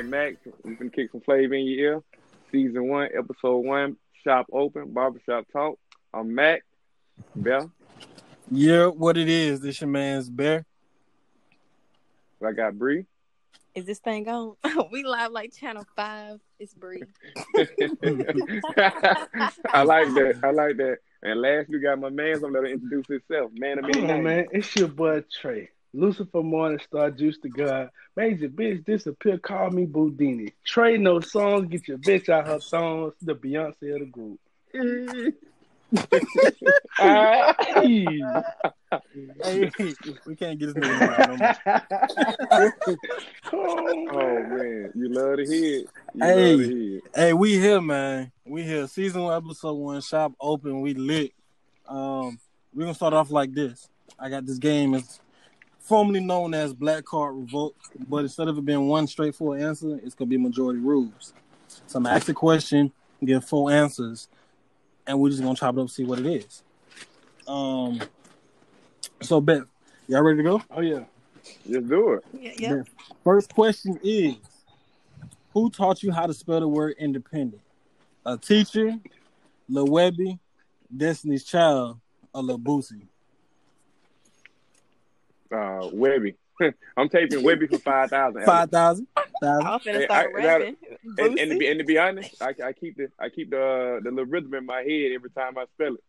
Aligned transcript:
It's 0.00 0.06
your 0.06 0.10
man 0.10 0.36
Max. 0.44 0.56
We 0.64 0.76
can 0.76 0.90
kick 0.90 1.10
some 1.12 1.20
flavor 1.20 1.54
in 1.54 1.66
your 1.66 1.78
ear. 1.78 2.02
Season 2.50 2.88
one, 2.88 3.10
episode 3.16 3.58
one. 3.58 3.96
Shop 4.24 4.46
open, 4.50 4.92
barbershop 4.92 5.44
talk. 5.52 5.78
I'm 6.14 6.34
Mac. 6.34 6.62
Bell. 7.36 7.70
Yeah, 8.50 8.86
what 8.86 9.18
it 9.18 9.28
is. 9.28 9.60
This 9.60 9.80
your 9.80 9.90
man's 9.90 10.30
bear. 10.30 10.64
I 12.44 12.52
got 12.52 12.78
Bri. 12.78 13.04
Is 13.74 13.84
this 13.84 13.98
thing 13.98 14.26
on? 14.26 14.56
we 14.90 15.04
live 15.04 15.32
like 15.32 15.54
Channel 15.54 15.84
Five. 15.94 16.40
It's 16.58 16.72
Bri. 16.72 17.02
I 17.54 17.66
like 19.82 20.08
that. 20.14 20.40
I 20.42 20.50
like 20.50 20.78
that. 20.78 20.96
And 21.22 21.42
last 21.42 21.68
we 21.68 21.78
got 21.78 22.00
my 22.00 22.08
man. 22.08 22.36
I'm 22.42 22.54
gonna 22.54 22.68
introduce 22.68 23.06
himself. 23.06 23.50
Man 23.54 23.78
of 23.78 23.82
many 23.82 24.00
Come 24.00 24.04
on, 24.04 24.08
names. 24.08 24.24
man. 24.24 24.46
It's 24.52 24.74
your 24.76 24.88
boy 24.88 25.22
Trey. 25.40 25.68
Lucifer 25.92 26.42
Morningstar, 26.42 27.16
Juice 27.16 27.38
Da 27.38 27.48
God. 27.48 27.90
Made 28.16 28.40
your 28.40 28.50
bitch 28.50 28.84
disappear, 28.84 29.38
call 29.38 29.70
me 29.70 29.86
Boudini. 29.86 30.52
Trade 30.64 31.00
no 31.00 31.20
songs, 31.20 31.68
get 31.68 31.88
your 31.88 31.98
bitch 31.98 32.28
out 32.28 32.46
her 32.46 32.60
songs, 32.60 33.14
the 33.22 33.34
Beyonce 33.34 33.94
of 33.94 34.00
the 34.00 34.06
group. 34.06 34.40
Hey, 39.42 39.70
we 40.26 40.36
can't 40.36 40.58
get 40.58 40.66
this 40.66 40.74
nigga 40.74 41.26
no 41.26 41.36
more. 41.36 41.54
Oh 43.52 44.42
man, 44.44 44.92
you 44.94 45.08
love 45.08 45.38
to 45.38 45.46
hear 45.46 45.84
Hey. 46.18 46.52
love 46.52 46.60
to 46.60 46.68
hear. 46.68 47.00
Hey, 47.14 47.32
we 47.32 47.58
here, 47.58 47.80
man. 47.80 48.30
We 48.44 48.62
here. 48.62 48.86
Season 48.86 49.22
one, 49.22 49.36
episode 49.36 49.74
one. 49.74 50.00
Shop 50.00 50.32
open. 50.40 50.80
We 50.80 50.94
lit. 50.94 51.32
Um, 51.88 52.38
we're 52.74 52.84
gonna 52.84 52.94
start 52.94 53.14
off 53.14 53.30
like 53.30 53.52
this. 53.52 53.88
I 54.18 54.28
got 54.28 54.46
this 54.46 54.58
game. 54.58 54.94
It's 54.94 55.20
formerly 55.90 56.20
known 56.20 56.54
as 56.54 56.72
Black 56.72 57.04
Card 57.04 57.34
Revoked, 57.34 58.08
but 58.08 58.18
instead 58.18 58.46
of 58.46 58.56
it 58.56 58.64
being 58.64 58.86
one 58.86 59.08
straightforward 59.08 59.60
answer, 59.60 59.98
it's 60.04 60.14
gonna 60.14 60.28
be 60.28 60.38
majority 60.38 60.78
rules. 60.78 61.34
So 61.88 61.96
I'm 61.96 62.04
gonna 62.04 62.14
ask 62.14 62.28
a 62.28 62.32
question, 62.32 62.92
give 63.24 63.44
four 63.44 63.72
answers, 63.72 64.28
and 65.04 65.18
we're 65.18 65.30
just 65.30 65.42
gonna 65.42 65.56
chop 65.56 65.74
it 65.74 65.78
up, 65.78 65.80
and 65.80 65.90
see 65.90 66.04
what 66.04 66.20
it 66.20 66.26
is. 66.26 66.62
Um. 67.48 68.00
So, 69.20 69.40
Beth, 69.40 69.64
y'all 70.06 70.22
ready 70.22 70.36
to 70.36 70.42
go? 70.44 70.62
Oh 70.70 70.80
yeah. 70.80 71.02
Just 71.68 71.88
do 71.88 72.12
it. 72.12 72.24
Yeah, 72.40 72.52
yeah. 72.56 72.82
First 73.24 73.52
question 73.52 73.98
is 74.04 74.36
Who 75.54 75.70
taught 75.70 76.04
you 76.04 76.12
how 76.12 76.26
to 76.26 76.34
spell 76.34 76.60
the 76.60 76.68
word 76.68 76.94
independent? 77.00 77.62
A 78.24 78.38
teacher, 78.38 78.96
Lil 79.68 79.88
Webbie, 79.88 80.38
Destiny's 80.96 81.42
Child, 81.42 81.98
or 82.32 82.44
Lil 82.44 82.60
Boosie? 82.60 83.08
Uh, 85.52 85.90
Webbie. 85.92 86.34
I'm 86.96 87.08
taping 87.08 87.40
Webbie 87.40 87.68
for 87.70 87.78
five 87.78 88.10
thousand. 88.10 88.44
5,000? 88.46 89.06
I'm 89.16 89.80
finna 89.80 89.82
Hey, 89.84 90.04
start 90.04 90.30
I- 90.34 90.38
rapping. 90.38 90.76
And, 91.18 91.38
and, 91.38 91.50
to 91.52 91.58
be, 91.58 91.66
and 91.68 91.78
to 91.78 91.84
be 91.84 91.98
honest, 91.98 92.40
I, 92.42 92.54
I 92.64 92.72
keep 92.72 92.96
the 92.96 93.08
I 93.18 93.28
keep 93.30 93.50
the 93.50 93.60
uh, 93.62 94.00
the 94.02 94.10
little 94.10 94.26
rhythm 94.26 94.52
in 94.54 94.66
my 94.66 94.82
head 94.82 95.12
every 95.14 95.30
time 95.30 95.56
I 95.58 95.64
spell 95.74 95.94
it. 95.94 96.04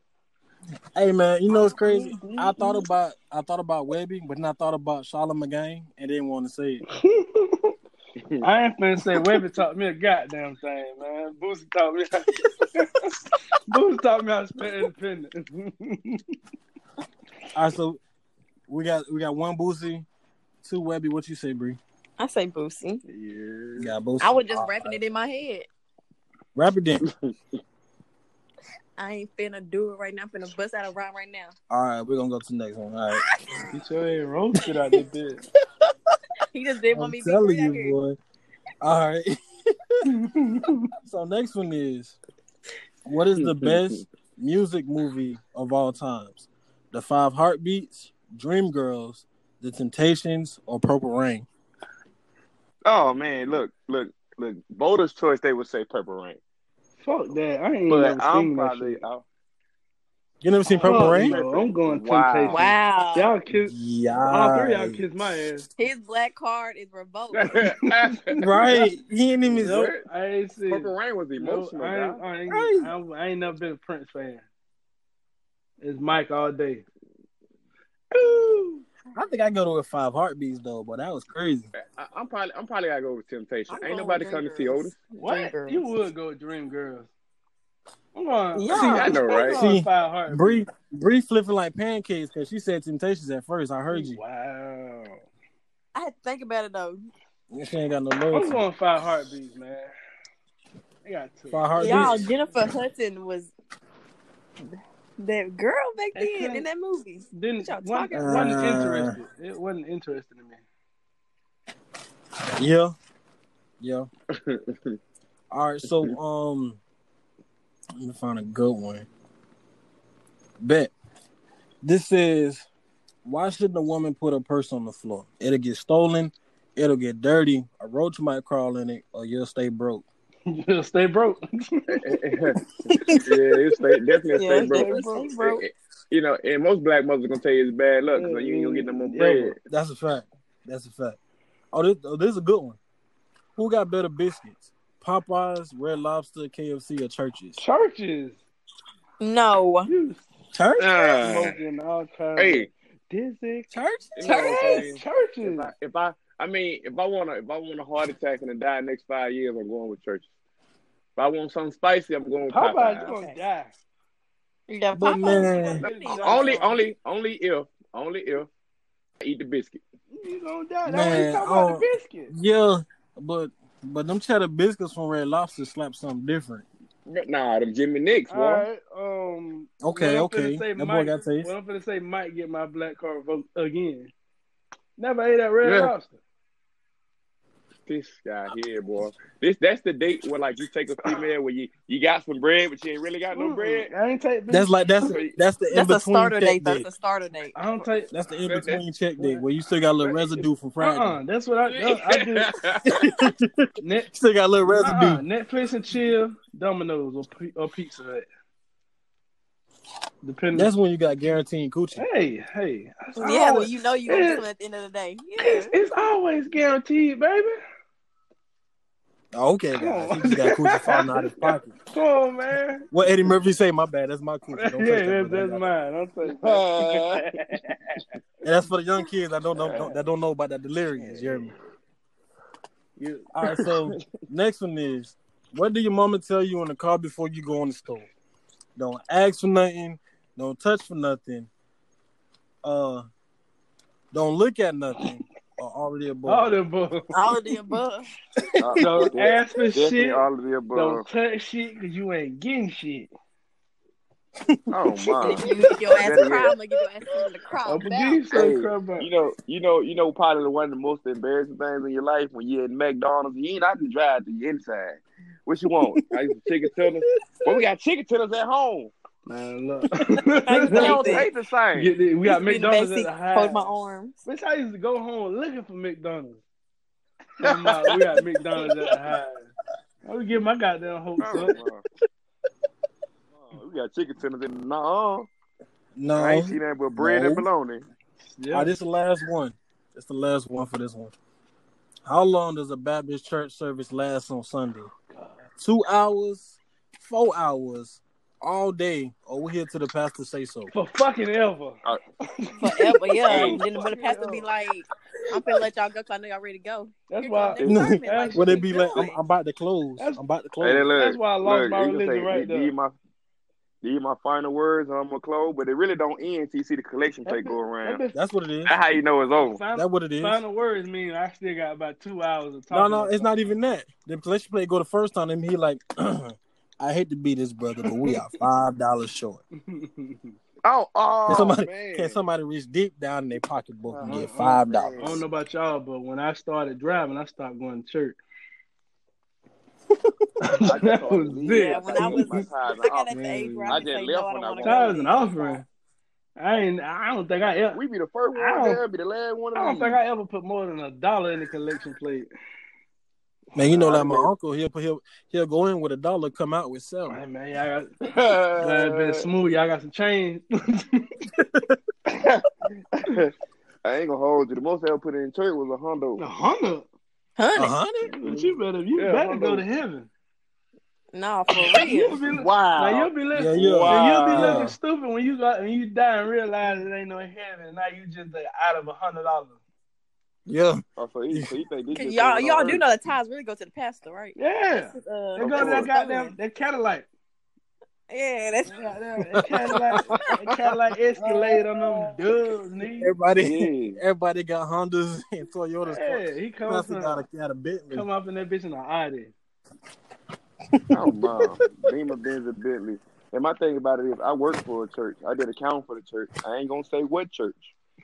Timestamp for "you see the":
316.60-316.84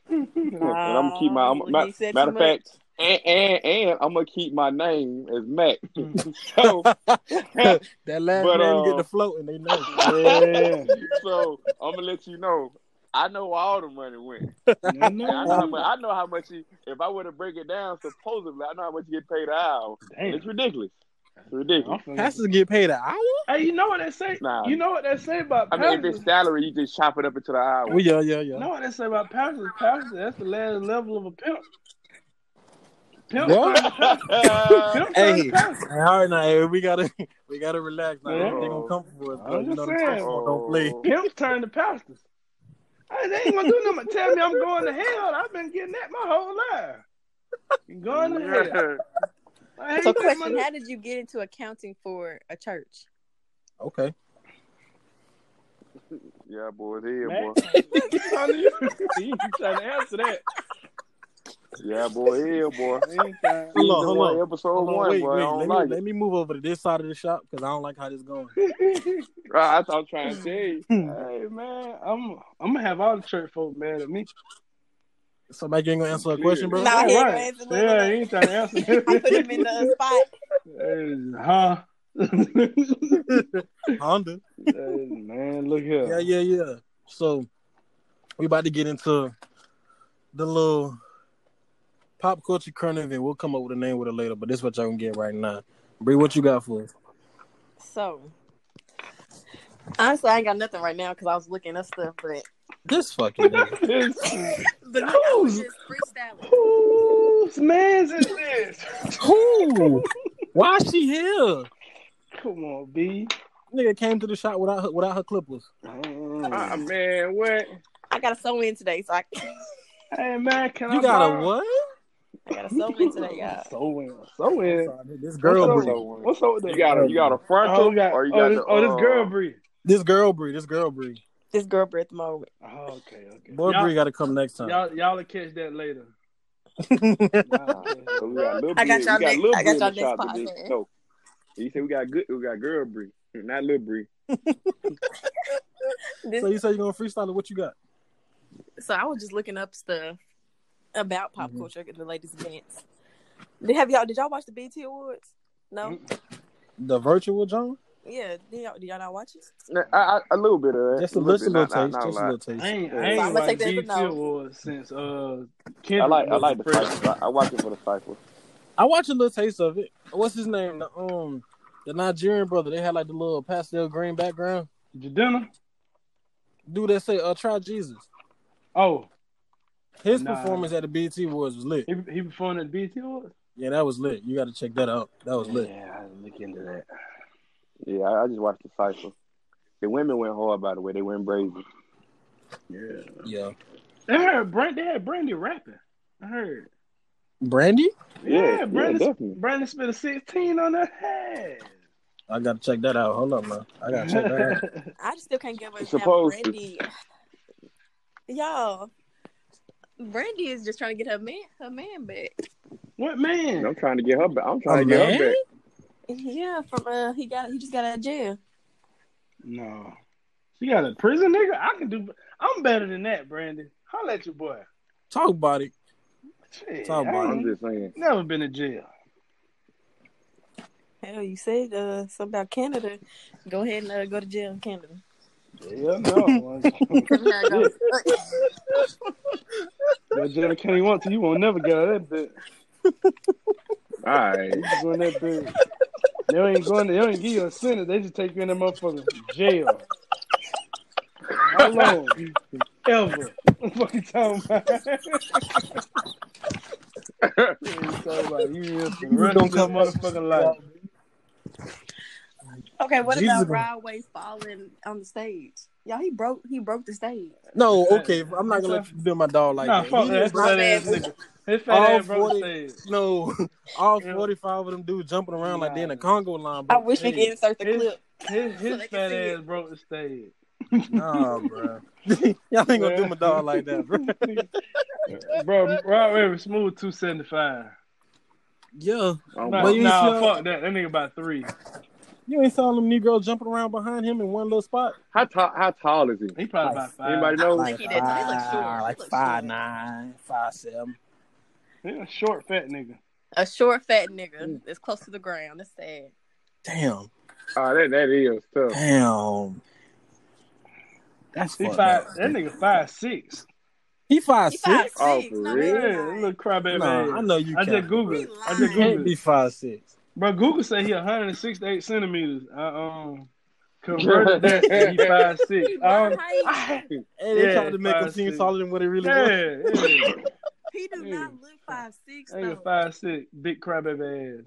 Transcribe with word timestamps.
And 0.10 0.64
I'm 0.64 1.10
gonna 1.10 1.20
keep 1.20 1.32
my. 1.32 1.48
I'm, 1.50 1.60
Nah, 1.60 1.66
matter 1.66 1.86
he 1.88 1.92
said 1.92 2.16
matter 2.16 2.32
too 2.32 2.38
of 2.38 2.44
fact, 2.44 2.78
and, 3.00 3.22
and 3.26 3.66
and 3.66 3.98
I'm 4.02 4.14
gonna 4.14 4.26
keep 4.26 4.54
my 4.54 4.70
name 4.70 5.28
as 5.30 5.46
Mac. 5.48 5.78
so 6.56 6.84
that 7.06 7.82
last 8.22 8.44
But, 8.44 8.58
name 8.58 8.78
uh, 8.78 8.84
get 8.86 8.98
the 8.98 9.04
float 9.04 9.40
and 9.40 9.50
they 9.50 9.58
know. 9.58 9.80
Yeah. 10.10 10.84
so 11.22 11.60
I'm 11.82 11.96
gonna 11.96 12.08
let 12.08 12.28
you 12.28 12.38
know. 12.38 12.72
I 13.14 13.30
know 13.30 13.48
where 13.48 13.60
all 13.60 13.82
the 13.82 13.88
money 13.88 14.18
went. 14.18 14.54
I 14.68 14.74
And 14.84 15.24
I 15.24 15.46
know 15.46 15.56
how 15.56 15.66
much. 15.68 15.84
I 15.86 15.96
know 15.96 16.14
how 16.14 16.28
much. 16.28 16.52
You, 16.52 16.64
if 16.86 17.02
I 17.02 17.10
were 17.10 17.24
to 17.24 17.32
break 17.32 17.56
it 17.56 17.68
down, 17.68 18.00
supposedly, 18.02 18.64
I 18.70 18.74
know 18.74 18.84
how 18.84 18.92
much 18.92 19.06
you 19.08 19.20
get 19.20 19.30
paid 19.30 19.48
an 19.48 19.56
hour. 19.58 19.96
Damn. 20.16 20.34
It's 20.34 20.46
ridiculous. 20.46 20.92
It's 21.46 21.54
ridiculous. 21.54 22.02
Pastors 22.16 22.48
get 22.48 22.68
paid 22.68 22.90
an 22.90 23.00
hour? 23.04 23.16
Hey, 23.48 23.64
you 23.64 23.72
know 23.72 23.88
what 23.88 24.00
they 24.00 24.12
say? 24.12 24.38
Nah. 24.42 24.68
You 24.68 24.76
know 24.76 24.92
what 24.92 25.04
they 25.04 25.18
say 25.18 25.40
about 25.40 25.70
I 25.72 25.78
mean, 25.78 26.00
if 26.00 26.16
it's 26.16 26.24
salary, 26.24 26.66
you 26.66 26.74
just 26.74 26.96
chop 26.96 27.18
it 27.18 27.26
up 27.26 27.36
into 27.36 27.52
the 27.52 27.58
hour. 27.58 27.88
Well, 27.88 28.00
yeah, 28.00 28.20
yeah, 28.20 28.36
yeah. 28.36 28.56
You 28.56 28.60
know 28.60 28.70
what 28.70 28.84
they 28.84 28.92
say 28.92 29.06
about 29.06 29.30
pastors? 29.30 29.70
Pastors, 29.80 30.12
that's 30.14 30.38
the 30.38 30.46
last 30.46 30.84
level 30.84 31.18
of 31.18 31.26
a 31.26 31.32
pimp. 31.32 31.60
Pimp. 33.30 33.50
What? 33.50 33.94
pastor. 33.94 34.26
Pimp 34.94 35.16
Hey, 35.16 35.44
to 35.44 35.52
pastor. 35.52 35.90
hey, 35.90 36.00
all 36.00 36.20
right 36.20 36.30
now, 36.30 36.42
hey, 36.42 36.66
we 36.66 36.82
gotta 36.82 37.12
we 37.50 37.60
gotta 37.60 37.82
relax 37.82 38.20
now. 38.24 38.32
Yeah. 38.32 38.60
They 38.60 38.68
gonna 38.68 38.88
come 38.88 39.04
for 39.18 39.34
us. 39.34 39.40
I'm 39.44 39.50
bro. 39.50 39.60
You 39.60 39.66
just 39.66 39.78
know 39.78 39.86
the 39.86 39.98
saying. 39.98 40.10
Texans 40.10 40.46
don't 40.46 40.68
play. 40.70 40.92
Oh. 40.94 41.02
Pimps 41.02 41.34
turn 41.36 41.62
to 41.62 41.68
pastors. 41.68 42.20
Hey, 43.12 43.30
they 43.30 43.36
ain't 43.36 43.56
gonna 43.56 43.70
do 43.70 43.82
nothing 43.84 44.06
but 44.06 44.12
tell 44.12 44.36
me 44.36 44.42
I'm 44.42 44.60
going 44.60 44.86
to 44.86 44.94
hell. 44.94 45.36
I've 45.36 45.54
been 45.54 45.72
getting 45.72 45.94
that 45.94 46.10
my 46.12 46.26
whole 46.26 46.56
life. 46.72 46.96
Going 48.02 48.34
to 48.34 48.48
hell. 48.48 48.98
I 49.80 49.96
hate 49.96 50.04
So, 50.04 50.14
question: 50.14 50.58
How 50.58 50.70
did 50.70 50.88
you 50.88 50.98
get 50.98 51.18
into 51.20 51.40
accounting 51.40 51.96
for 52.04 52.40
a 52.50 52.56
church? 52.58 53.06
Okay. 53.82 54.14
Yeah, 56.50 56.70
boy, 56.72 57.02
here, 57.02 57.28
Man, 57.28 57.54
boy. 57.54 57.62
you 57.76 58.20
trying 58.30 58.54
to- 58.54 58.72
trying 59.58 59.78
to 59.78 59.84
answer 59.84 60.16
that. 60.18 60.40
Yeah, 61.84 62.08
boy, 62.08 62.36
here, 62.46 62.70
boy. 62.70 63.00
He 63.12 63.18
Hold 63.18 63.36
on, 63.44 63.68
Season 63.76 63.76
hold 63.76 64.18
on. 64.20 64.42
Episode 64.42 64.74
Hold 64.74 64.90
on, 64.90 64.96
one, 64.96 65.10
wait, 65.10 65.22
boy. 65.22 65.30
wait. 65.36 65.36
I 65.36 65.40
don't 65.42 65.60
Let, 65.60 65.68
like 65.68 65.78
me, 65.80 65.84
it. 65.92 65.96
let 65.96 66.04
me 66.04 66.12
move 66.14 66.34
over 66.34 66.54
to 66.54 66.62
this 66.62 66.80
side 66.82 67.02
of 67.02 67.08
the 67.08 67.16
shop 67.16 67.42
because 67.52 67.62
I 67.64 67.68
don't 67.68 67.82
like 67.82 67.98
how 67.98 68.10
this 68.10 68.22
going. 68.22 68.48
Right, 69.50 69.84
I, 69.90 69.94
I'm 69.94 70.06
trying 70.06 70.36
to 70.36 70.42
tell 70.42 70.54
you. 70.54 70.84
Hmm. 70.88 71.10
hey 71.10 71.46
man, 71.52 71.96
I'm 72.06 72.36
I'm 72.62 72.74
gonna 72.74 72.82
have 72.88 73.02
all 73.02 73.18
the 73.18 73.24
church 73.28 73.52
folk 73.52 73.76
mad 73.78 74.02
at 74.02 74.10
me. 74.10 74.26
So 75.52 75.68
Mike, 75.68 75.88
ain't 75.88 76.02
gonna 76.02 76.12
answer 76.12 76.32
a 76.32 76.38
question, 76.38 76.70
bro. 76.70 76.84
Nah, 76.84 77.06
he 77.06 77.16
All 77.16 77.22
ain't 77.22 77.30
right. 77.30 77.38
answer, 77.38 77.66
look, 77.66 77.82
Yeah, 77.82 78.06
he 78.06 78.12
ain't 78.14 78.30
trying 78.30 78.48
to 78.48 78.54
answer. 78.54 79.04
I 79.08 79.20
put 79.20 79.34
him 79.34 79.50
in 79.52 79.64
the 79.64 79.96
spot. 79.96 80.24
huh? 81.42 81.84
Honda. 84.02 84.42
Hey, 84.66 85.06
man, 85.10 85.70
look 85.70 85.84
here. 85.84 86.08
Yeah, 86.08 86.20
yeah, 86.20 86.40
yeah. 86.40 86.76
So 87.08 87.48
we 88.38 88.46
about 88.46 88.66
to 88.66 88.70
get 88.70 88.88
into 88.88 89.34
the 90.34 90.46
little 90.46 90.98
pop 92.20 92.44
culture 92.46 92.72
current 92.72 93.00
event. 93.00 93.24
We'll 93.24 93.36
come 93.36 93.56
up 93.56 93.62
with 93.62 93.72
a 93.72 93.80
name 93.80 93.98
with 93.98 94.08
it 94.10 94.14
later, 94.14 94.36
but 94.36 94.50
this 94.50 94.60
is 94.60 94.64
what 94.64 94.76
y'all 94.78 94.88
can 94.88 94.98
get 94.98 95.16
right 95.16 95.34
now. 95.34 95.62
Bri, 96.02 96.16
what 96.16 96.36
you 96.36 96.42
got 96.42 96.66
for 96.66 96.84
us? 96.84 96.94
So, 97.80 98.32
honestly, 99.98 100.30
I 100.30 100.38
ain't 100.38 100.46
got 100.46 100.58
nothing 100.58 100.82
right 100.82 100.96
now 100.96 101.14
because 101.14 101.28
I 101.28 101.36
was 101.36 101.50
looking 101.50 101.78
up 101.78 101.86
stuff, 101.86 102.16
but 102.22 102.44
This 102.86 103.14
fucking 103.14 103.46
nigga. 103.50 103.80
This- 103.88 104.66
but 104.90 105.04
look, 105.04 105.14
I 105.14 105.40
was 105.42 105.58
just 105.60 105.76
freestyling. 105.90 106.46
Whose 106.50 107.58
man's 107.58 108.12
is 108.12 108.26
this? 108.26 109.18
Who? 109.22 110.04
Why 110.54 110.78
is 110.78 110.90
she 110.90 111.06
here? 111.08 111.64
Come 112.42 112.64
on, 112.64 112.86
B. 112.92 113.28
Nigga 113.76 113.98
came 113.98 114.20
to 114.20 114.28
the 114.28 114.36
shop 114.36 114.58
without 114.60 114.84
her, 114.84 114.92
without 114.92 115.16
her 115.16 115.24
clippers. 115.24 115.70
Ah, 115.86 116.76
man, 116.78 117.36
what? 117.36 117.66
I 118.10 118.20
got 118.20 118.38
a 118.38 118.42
sew 118.42 118.62
in 118.62 118.76
today, 118.76 119.02
so 119.02 119.14
I, 119.14 119.24
Hey 120.16 120.38
man, 120.38 120.70
can 120.72 120.90
You 120.92 120.94
I 120.94 120.96
You 120.96 121.02
got 121.02 121.22
a 121.22 121.46
what? 121.46 121.66
I 122.50 122.54
got 122.54 122.66
a 122.66 122.70
sew 122.70 122.88
in 122.98 123.14
today, 123.14 123.36
y'all. 123.40 123.64
So 123.70 124.00
in, 124.00 124.16
so 124.38 124.62
in. 124.62 125.20
This 125.22 125.36
girl 125.36 125.68
What's 125.68 125.86
Bri. 125.86 125.94
up? 125.94 126.00
What's 126.24 126.42
up 126.42 126.54
with 126.54 126.64
that? 126.64 126.72
You 126.72 126.78
got 126.78 126.98
a 127.04 127.10
you 127.10 127.16
got 127.16 127.34
a 127.34 127.38
frontal 127.46 127.88
Oh, 127.88 127.92
got, 127.92 128.14
or 128.14 128.26
you 128.26 128.32
oh, 128.34 128.50
this, 128.50 128.58
the, 128.60 128.66
oh, 128.66 128.82
this 128.82 128.92
uh, 128.92 128.96
girl 128.96 129.26
Bri. 129.26 129.56
This 129.84 130.04
girl 130.04 130.32
Bri. 130.32 130.54
This 130.54 130.66
girl 130.66 130.90
Bri. 130.92 131.22
This 131.52 131.66
girl 131.66 131.86
Bri 131.86 132.02
at 132.02 132.12
moment. 132.12 132.52
Oh, 132.64 132.68
okay, 132.98 133.26
okay. 133.36 133.52
Boy 133.54 133.72
y'all, 133.72 133.84
Bri 133.84 133.94
got 133.94 134.04
to 134.06 134.12
come 134.12 134.34
next 134.34 134.54
time. 134.54 134.70
y'all, 134.70 134.94
y'all 134.96 135.16
will 135.16 135.24
catch 135.24 135.54
that 135.56 135.74
later. 135.74 136.06
So 136.90 136.96
got 136.98 138.78
I 138.78 138.86
got 138.86 139.02
y'all 139.04 139.18
we 139.18 139.26
got 139.26 139.38
next- 139.38 139.56
I 139.56 139.64
got 139.64 139.78
y'all 139.78 139.92
next 139.92 139.96
today, 139.96 140.16
podcast. 140.18 140.68
So 140.68 140.88
you 141.58 141.70
said 141.72 141.82
we 141.84 141.88
got 141.88 142.12
good, 142.12 142.26
we 142.30 142.42
got 142.42 142.60
girl 142.60 142.86
Bri, 142.86 143.10
not 143.34 143.64
little 143.64 143.86
Bri. 143.86 144.08
So 146.42 146.48
you 146.48 146.58
say 146.60 146.70
you're 146.70 146.78
gonna 146.78 146.92
freestyle 146.94 147.30
it? 147.30 147.32
What 147.34 147.50
you 147.50 147.56
got? 147.56 147.74
so 148.80 148.94
I 148.94 149.06
was 149.06 149.20
just 149.22 149.32
looking 149.32 149.56
up 149.58 149.74
stuff 149.74 150.18
about 150.94 151.32
pop 151.34 151.52
Mhm. 151.52 151.58
culture 151.60 151.84
and 151.88 151.96
the 151.96 152.04
latest 152.06 152.34
events. 152.40 152.84
Did 153.66 153.76
have 153.78 153.90
y'all? 153.90 154.06
Did 154.06 154.18
y'all 154.18 154.30
watch 154.30 154.46
the 154.46 154.52
BET 154.52 154.74
Awards? 154.84 155.30
No. 155.72 155.98
The 156.78 157.00
virtual 157.00 157.46
John? 157.46 157.78
Yeah. 158.08 158.38
Did 158.52 158.62
y'all, 158.62 158.74
did 158.80 158.84
y'all 158.84 159.00
not 159.00 159.14
watch 159.14 159.36
it? 159.36 159.46
Nah, 159.70 159.82
I, 159.92 159.98
I, 159.98 160.20
a 160.32 160.38
little 160.38 160.58
bit 160.58 160.76
of 160.76 160.96
that. 160.96 160.98
Just 161.02 161.16
a 161.16 161.20
little 161.20 161.34
little, 161.48 161.66
bit, 161.66 161.74
little 161.74 161.88
not- 161.88 161.92
taste. 161.92 161.94
not- 161.94 162.00
not 162.00 162.06
Just 162.08 162.20
a 162.20 162.24
little 162.24 162.38
taste. 162.40 162.64
I 162.64 162.68
ain't, 162.70 162.94
I 162.94 162.98
I'm 162.98 163.04
ain't 163.06 163.18
gonna 163.20 163.34
like 163.34 163.46
take 163.48 163.60
that 163.60 163.68
as 163.68 163.74
a 163.74 163.76
BET 163.82 163.88
no. 163.88 164.08
Awards 164.12 164.60
since 164.60 164.92
uh 164.92 165.44
I 165.68 165.72
Kendrick 165.84 166.10
like 166.10 166.28
I 166.30 166.36
like 166.38 166.58
the 166.58 166.64
president. 166.64 166.92
cipher. 167.04 167.20
I, 167.22 167.26
I 167.26 167.30
watch 167.30 167.54
it 167.54 167.62
for 167.62 167.70
the 167.70 167.78
cipher. 167.84 168.16
I 168.78 168.86
watch 168.86 169.10
a 169.10 169.14
little 169.14 169.30
taste 169.32 169.60
of 169.60 169.78
it. 169.78 169.90
What's 170.12 170.36
his 170.36 170.48
name? 170.48 170.80
The 170.80 170.90
um, 170.98 171.44
the 171.86 171.94
Nigerian 171.94 172.48
brother. 172.48 172.70
They 172.72 172.82
had 172.82 172.94
like 172.94 173.08
the 173.08 173.14
little 173.14 173.42
pastel 173.44 173.90
green 173.90 174.16
background. 174.16 174.68
Jadena? 174.98 175.48
Dude 176.72 176.90
that 176.90 177.02
say 177.02 177.20
uh 177.20 177.34
try 177.34 177.60
Jesus. 177.60 177.98
Oh, 178.76 179.08
His 180.04 180.22
Nah. 180.22 180.36
performance 180.36 180.72
at 180.74 180.82
the 180.84 180.88
BET 180.88 181.18
Awards 181.20 181.56
was 181.56 181.66
lit. 181.66 181.86
he 181.88 181.96
he 182.14 182.22
performed 182.22 182.60
at 182.60 182.72
the 182.72 182.88
BET 182.88 183.04
Awards. 183.04 183.34
Yeah, 183.56 183.72
that 183.72 183.84
was 183.86 183.98
lit. 183.98 184.22
You 184.24 184.36
got 184.38 184.46
to 184.46 184.54
check 184.54 184.76
that 184.76 184.88
out. 184.88 185.10
That 185.26 185.36
was 185.36 185.50
lit. 185.50 185.70
Yeah, 185.70 185.92
I 185.92 186.02
had 186.04 186.12
look 186.24 186.40
into 186.40 186.60
that. 186.62 186.84
Yeah, 187.86 188.00
I, 188.02 188.24
I 188.24 188.28
just 188.28 188.40
watched 188.40 188.64
the 188.64 188.70
cipher. 188.76 189.14
The 189.82 189.90
women 189.90 190.18
went 190.18 190.34
hard, 190.34 190.62
by 190.62 190.74
the 190.76 190.82
way. 190.82 190.94
They 190.94 191.02
went 191.02 191.26
brazen. 191.26 191.64
Yeah, 192.70 192.80
Yeah. 193.26 193.52
I 194.10 194.18
heard 194.24 194.52
Brand. 194.52 194.78
They 194.78 194.86
had 194.86 195.04
Brandy 195.06 195.34
rapping. 195.34 195.76
I 196.22 196.28
heard. 196.28 196.70
Brandy? 197.42 197.90
Yeah, 198.24 198.32
Yeah, 198.32 198.58
yeah, 198.60 198.66
Brandy. 198.66 199.00
definitely. 199.00 199.36
Brandy 199.38 199.66
spit 199.68 199.90
a 199.90 199.94
sixteen 199.94 200.58
on 200.60 200.74
her 200.74 200.90
head. 201.00 201.58
I 202.30 202.40
got 202.40 202.62
to 202.62 202.72
check 202.72 202.82
that 202.82 202.98
out. 202.98 203.16
Hold 203.16 203.34
up, 203.34 203.46
man. 203.46 203.66
I 203.86 203.92
got 203.92 204.08
to 204.08 204.14
check 204.14 204.24
that 204.28 204.42
out. 204.42 204.94
I 205.04 205.12
just 205.12 205.26
still 205.26 205.40
can't 205.40 205.58
get 205.60 205.70
over 205.70 205.80
It's 205.80 205.92
how 205.92 206.00
supposed 206.00 206.38
to. 206.38 206.52
Brandy. 206.52 206.80
Y'all, 208.28 208.90
Brandy 210.00 210.48
is 210.50 210.64
just 210.66 210.78
trying 210.80 210.98
to 210.98 211.04
get 211.04 211.12
her 211.12 211.20
man 211.20 211.42
her 211.60 211.70
man 211.70 212.06
back. 212.06 212.32
what 212.98 213.18
man? 213.18 213.66
I'm 213.66 213.76
trying 213.76 213.98
to 213.98 214.04
get 214.04 214.18
her 214.20 214.28
back. 214.28 214.46
I'm 214.48 214.60
trying 214.62 214.80
A 214.80 214.84
to 214.86 214.90
get 214.90 215.00
man? 215.00 215.14
her 215.20 215.26
back. 215.28 215.36
Yeah, 216.08 216.62
from 216.70 216.88
uh, 216.88 217.14
he 217.14 217.26
got 217.26 217.50
he 217.52 217.58
just 217.58 217.72
got 217.72 217.84
out 217.86 217.98
of 217.98 218.04
jail. 218.04 218.38
No. 219.44 219.94
She 220.60 220.68
got 220.70 220.86
a 220.86 220.96
prison 220.96 221.34
nigga? 221.34 221.56
I 221.60 221.78
can 221.78 221.90
do 221.90 222.08
I'm 222.40 222.64
better 222.64 222.88
than 222.88 223.04
that, 223.04 223.28
Brandy. 223.30 223.68
Holla 223.86 224.14
at 224.14 224.26
your 224.26 224.36
boy. 224.36 224.60
Talk 225.10 225.30
about 225.30 225.62
it. 225.62 225.74
Shit, 226.52 226.86
Talk 226.86 227.08
about 227.08 227.26
it. 227.26 227.30
I'm 227.30 227.44
just 227.44 227.62
saying. 227.62 227.94
never 227.96 228.24
been 228.24 228.42
in 228.42 228.54
jail. 228.54 228.86
Hell, 231.04 231.22
you 231.22 231.36
said 231.38 231.74
uh 231.74 232.08
something 232.08 232.30
about 232.40 232.50
Canada. 232.50 232.98
Go 233.48 233.62
ahead 233.64 233.84
and 233.84 233.92
uh, 233.92 234.06
go 234.06 234.20
to 234.20 234.26
jail 234.26 234.52
in 234.52 234.60
Canada. 234.60 234.96
Yeah, 235.70 235.98
no. 235.98 236.62
Go- 236.62 237.70
That 240.12 240.32
jail 240.34 240.56
can't 240.56 240.78
even 240.78 240.86
want 240.86 241.04
to. 241.04 241.12
You 241.12 241.22
won't 241.22 241.40
never 241.40 241.60
get 241.60 241.74
out 241.78 241.90
of 241.90 242.10
that 242.10 242.10
bit. 242.10 242.32
All 244.06 244.14
right. 244.14 244.54
You 244.54 244.64
just 244.64 244.82
go 244.82 244.92
in 244.92 245.00
that 245.00 245.20
bit. 245.20 245.54
They 246.30 246.40
ain't 246.40 246.66
going. 246.66 246.88
They 246.88 246.98
don't 246.98 247.20
give 247.20 247.32
you 247.32 247.46
a 247.46 247.52
sentence. 247.52 247.88
They 247.88 248.00
just 248.00 248.16
take 248.16 248.36
you 248.36 248.42
in 248.42 248.50
that 248.50 248.58
motherfucker 248.58 249.06
jail. 249.30 249.82
How 251.54 251.68
long? 251.70 252.14
Ever? 252.88 253.34
What 253.60 253.92
the 253.92 253.98
you 253.98 254.02
talking 254.02 254.44
about? 254.46 254.70
You 257.62 257.98
talking 258.04 258.28
about? 258.28 258.50
You 258.50 258.62
here 258.64 258.92
for 258.92 259.06
the 259.08 259.08
You 259.12 259.18
rest 259.18 259.36
gonna 259.36 259.50
of 259.50 259.54
your 259.54 259.68
come 259.68 259.74
back. 259.74 259.88
motherfucking 259.88 260.30
life. 260.30 260.58
okay, 262.82 263.02
what 263.02 263.18
Jesus. 263.18 263.42
about 263.42 263.50
Rod 263.50 263.84
Wave 263.84 264.04
falling 264.14 264.72
on 264.86 265.00
the 265.00 265.06
stage? 265.06 265.54
Y'all, 265.88 266.00
he 266.00 266.10
broke 266.12 266.42
he 266.50 266.60
broke 266.60 266.86
the 266.86 266.94
stage. 266.94 267.32
No, 267.56 267.88
okay. 268.00 268.22
I'm 268.22 268.48
not 268.48 268.62
going 268.62 268.64
to 268.64 268.68
let 268.80 268.92
you 268.92 268.98
do 269.02 269.16
my 269.16 269.28
dog 269.28 269.56
like 269.56 269.68
Nah, 269.68 269.82
that. 269.84 269.90
fuck 269.90 270.04
He 270.06 270.10
that. 270.12 270.24
was 270.24 270.32
That's 270.34 270.48
fat 270.48 270.58
my 270.58 270.64
ass 270.64 270.84
nigga. 270.86 271.14
His 271.46 271.62
fat 271.62 271.78
All 271.78 271.84
ass 272.00 272.06
broke 272.06 272.20
40 272.32 272.42
the 272.42 272.70
stage. 272.70 272.92
No, 272.92 273.34
all 273.78 274.02
45 274.02 274.66
of 274.68 274.72
them 274.72 274.82
dudes 274.84 275.10
jumping 275.10 275.34
around 275.34 275.62
like 275.62 275.74
they 275.76 275.82
in 275.84 275.90
the 275.90 275.96
Nah. 275.96 276.02
Congo 276.02 276.34
line. 276.34 276.66
I 276.70 276.76
Bro. 276.76 276.82
wish 276.86 277.02
we 277.02 277.12
could 277.14 277.24
insert 277.30 277.58
the 277.58 277.66
his- 277.66 277.82
clip. 277.82 278.00
His, 278.28 278.54
his 278.62 278.78
they 278.80 278.88
can 278.88 278.90
fat 278.90 279.12
ass 279.14 279.40
it. 279.40 279.46
broke 279.46 279.70
the 279.70 279.78
stage. 279.78 280.32
Nah, 280.92 281.40
bro. 281.40 281.80
Y'all 282.06 282.70
ain't 282.72 282.82
gonna 282.82 282.98
do 282.98 283.08
my 283.08 283.16
dog 283.16 283.46
like 283.46 283.64
that, 283.66 283.86
bro. 283.88 284.00
Bro, 285.46 285.78
Rod 285.86 286.14
Wave 286.14 286.42
smooth 286.42 286.78
two 286.78 286.92
seventy 286.92 287.24
five. 287.24 287.68
Yeah, 288.78 289.14
Oh, 289.38 289.50
Nah, 289.50 289.72
nah 289.72 290.20
fuck 290.20 290.44
that. 290.44 290.62
That 290.62 290.72
nigga 290.74 290.88
about 290.88 291.16
three. 291.16 291.46
You 292.28 292.42
ain't 292.42 292.54
saw 292.54 292.74
them 292.76 292.90
Negroes 292.90 293.26
jumping 293.26 293.48
around 293.48 293.72
behind 293.72 294.06
him 294.06 294.20
in 294.20 294.28
one 294.28 294.44
little 294.46 294.62
spot. 294.62 294.94
How 295.12 295.26
tall? 295.26 295.52
How 295.56 295.72
tall 295.72 296.10
is 296.12 296.20
he? 296.20 296.28
He 296.38 296.46
probably 296.46 296.74
about 296.74 296.92
five. 296.94 297.12
Anybody 297.14 297.38
know? 297.38 297.64
think 297.64 297.80
he 297.80 297.88
did. 297.88 297.94
He 297.96 298.00
look 298.00 298.40
short. 298.52 298.82
Like 298.82 299.00
look 299.00 299.10
five 299.10 299.36
short. 299.40 299.46
nine, 299.46 300.16
five 300.26 300.54
seven. 300.54 300.96
He 301.84 301.90
a 301.90 302.06
short 302.08 302.46
fat 302.46 302.68
nigga. 302.68 302.98
A 303.36 303.46
short 303.46 303.86
fat 303.86 304.10
nigga 304.10 304.42
mm. 304.42 304.62
that's 304.66 304.80
close 304.80 305.00
to 305.02 305.12
the 305.12 305.20
ground. 305.20 305.60
That's 305.60 305.72
sad. 305.76 306.12
Damn, 306.64 307.10
Oh, 307.56 307.74
that 307.74 307.90
that 307.92 308.10
is 308.10 308.44
tough. 308.54 308.74
damn. 308.74 309.62
That's 311.34 311.58
He 311.58 311.66
five. 311.66 311.80
up. 311.80 312.16
That 312.16 312.32
nigga 312.32 312.52
five 312.60 312.90
six. 312.90 313.46
He 314.10 314.20
five 314.20 314.52
He 314.52 314.58
five 314.58 314.84
six. 314.84 314.96
Oh, 315.00 315.22
six. 315.22 315.30
for 315.30 315.42
No, 315.44 315.54
real? 315.54 315.66
he 315.66 315.72
Yeah, 315.72 315.96
not. 315.96 316.16
little 316.16 316.34
crybaby. 316.34 316.80
Nah. 316.80 317.18
I 317.18 317.22
know 317.22 317.38
you 317.38 317.58
I 317.58 317.64
can't. 317.66 317.78
just 317.78 317.88
Google. 317.90 318.16
He 318.16 318.24
it. 318.24 318.30
I 318.48 318.56
just 318.56 318.74
Can't 318.74 319.06
be 319.06 319.16
five 319.16 319.54
six. 319.54 319.97
Bro, 320.18 320.34
Google 320.34 320.64
say 320.64 320.84
he 320.84 320.94
168 320.94 321.84
centimeters. 321.84 322.44
I 322.56 322.68
um 322.68 323.30
converted 323.84 324.42
that 324.42 324.64
to 324.64 324.92
he 324.92 324.98
five 325.08 325.40
six. 325.40 325.68
He 325.68 325.76
Um, 325.76 326.14
height. 326.18 326.44
I, 326.48 326.84
Hey, 326.90 327.36
they 327.36 327.44
Yeah, 327.46 327.54
tried 327.54 327.72
to 327.74 327.78
make 327.78 327.96
him 327.96 328.10
seem 328.12 328.28
six. 328.30 328.38
taller 328.40 328.58
than 328.58 328.72
what 328.72 328.82
he 328.82 328.88
really 328.88 329.10
was. 329.10 329.30
yeah, 329.30 329.58
yeah. 329.88 330.14
He 330.74 330.88
do 330.94 331.06
Yeah. 331.06 331.16
not 331.20 331.34
look 331.42 331.52
five 331.68 331.94
six 332.08 332.34
Nigga 332.34 332.56
though. 332.56 332.62
five 332.64 332.96
six, 332.96 333.26
big 333.42 333.60
crybaby 333.62 334.40
ass. 334.40 334.46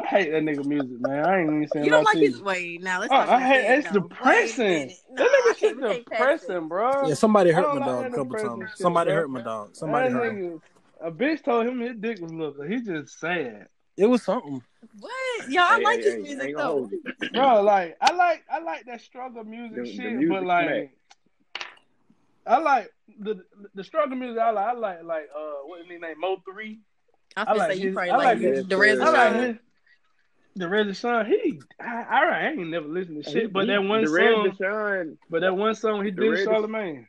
I 0.00 0.06
hate 0.06 0.30
that 0.32 0.42
nigga 0.42 0.64
music, 0.64 1.00
man. 1.00 1.24
I 1.24 1.38
ain't 1.40 1.48
even 1.50 1.68
saying 1.68 1.84
You 1.84 1.90
don't 1.92 2.02
lie 2.04 2.10
like 2.10 2.18
to 2.18 2.24
his 2.24 2.38
you. 2.38 2.44
wait 2.44 2.82
now. 2.82 3.00
Let's 3.00 3.12
Oh, 3.12 3.16
talk 3.16 3.28
I 3.28 3.40
hate 3.46 3.78
it's 3.78 3.88
though. 3.90 4.00
depressing. 4.00 4.58
Wait 4.66 4.74
a 4.74 4.78
minute. 4.80 4.96
No, 5.10 5.24
that 5.24 5.30
nigga 5.30 5.44
can't- 5.44 5.58
shit 5.58 5.76
we 5.76 5.82
can't 5.82 6.06
pass 6.10 6.40
depressing, 6.40 6.68
bro. 6.68 7.08
Yeah, 7.08 7.14
somebody 7.14 7.50
hurt 7.52 7.74
my 7.74 7.86
dog 7.86 8.06
a 8.06 8.10
couple 8.10 8.36
times. 8.36 8.70
shit, 8.70 8.78
Somebody 8.78 9.10
bro. 9.10 9.16
hurt 9.20 9.30
my 9.30 9.42
dog. 9.42 9.74
Somebody 9.76 10.08
that 10.08 10.14
hurt 10.18 10.32
him. 10.32 10.36
nigga, 10.36 10.60
a 11.00 11.10
bitch 11.12 11.44
told 11.44 11.66
him 11.66 11.80
his 11.80 11.96
dick 11.98 12.20
was 12.20 12.32
little. 12.32 12.62
He 12.64 12.80
just 12.82 13.18
sad, 13.20 13.68
It 13.96 14.06
was 14.06 14.22
something. 14.22 14.62
What? 14.98 15.48
Y'all 15.48 15.62
I 15.62 15.76
Hey, 15.78 15.82
like 15.84 15.98
hey, 15.98 16.04
his 16.04 16.14
hey, 16.14 16.20
music 16.20 16.48
ain't 16.48 16.56
though. 16.56 16.90
bro. 17.32 17.62
Like 17.62 17.96
I 18.00 18.12
like 18.12 18.44
I 18.50 18.58
like 18.60 18.84
that 18.86 19.00
struggle 19.00 19.44
music 19.44 19.76
The- 19.76 19.82
the 19.82 19.92
shit, 19.92 20.12
music 20.12 20.28
but 20.30 20.44
like 20.44 20.66
smack. 20.68 21.66
I 22.46 22.58
like 22.58 22.90
the 23.20 23.42
the 23.74 23.84
struggle 23.84 24.16
music. 24.16 24.38
I 24.40 24.50
like 24.50 24.66
I 24.66 24.72
like 24.72 25.02
like 25.04 25.28
uh 25.36 25.52
what 25.66 25.80
is 25.80 25.86
his 25.88 26.00
name 26.00 26.18
Mo 26.20 26.42
three. 26.50 26.80
I 27.36 27.40
was 27.40 27.48
I 27.48 27.52
gonna 27.52 27.58
like 27.68 27.72
say 27.76 27.82
you 27.82 27.92
probably 27.92 28.10
I 28.10 28.16
like, 28.16 28.24
like 28.26 28.38
the, 28.40 28.46
his- 28.48 28.66
the 28.68 28.76
Reza 28.76 29.02
I 29.04 29.30
like 29.30 29.58
The 30.56 30.68
Red 30.68 30.96
Sean, 30.96 31.26
he, 31.26 31.60
I, 31.80 31.84
I, 32.02 32.24
I 32.28 32.48
ain't 32.50 32.68
never 32.68 32.86
listened 32.86 33.24
to 33.24 33.28
shit, 33.30 33.42
He- 33.42 33.46
but 33.48 33.66
that 33.66 33.82
one 33.82 34.02
the 34.02 34.06
song, 34.06 34.16
Red 34.16 34.34
Deshaun, 34.56 35.16
but 35.28 35.40
that 35.40 35.56
one 35.56 35.74
song 35.74 36.04
he 36.04 36.10
the 36.12 36.20
did 36.22 36.30
Red- 36.30 36.44
Charlemagne. 36.44 37.08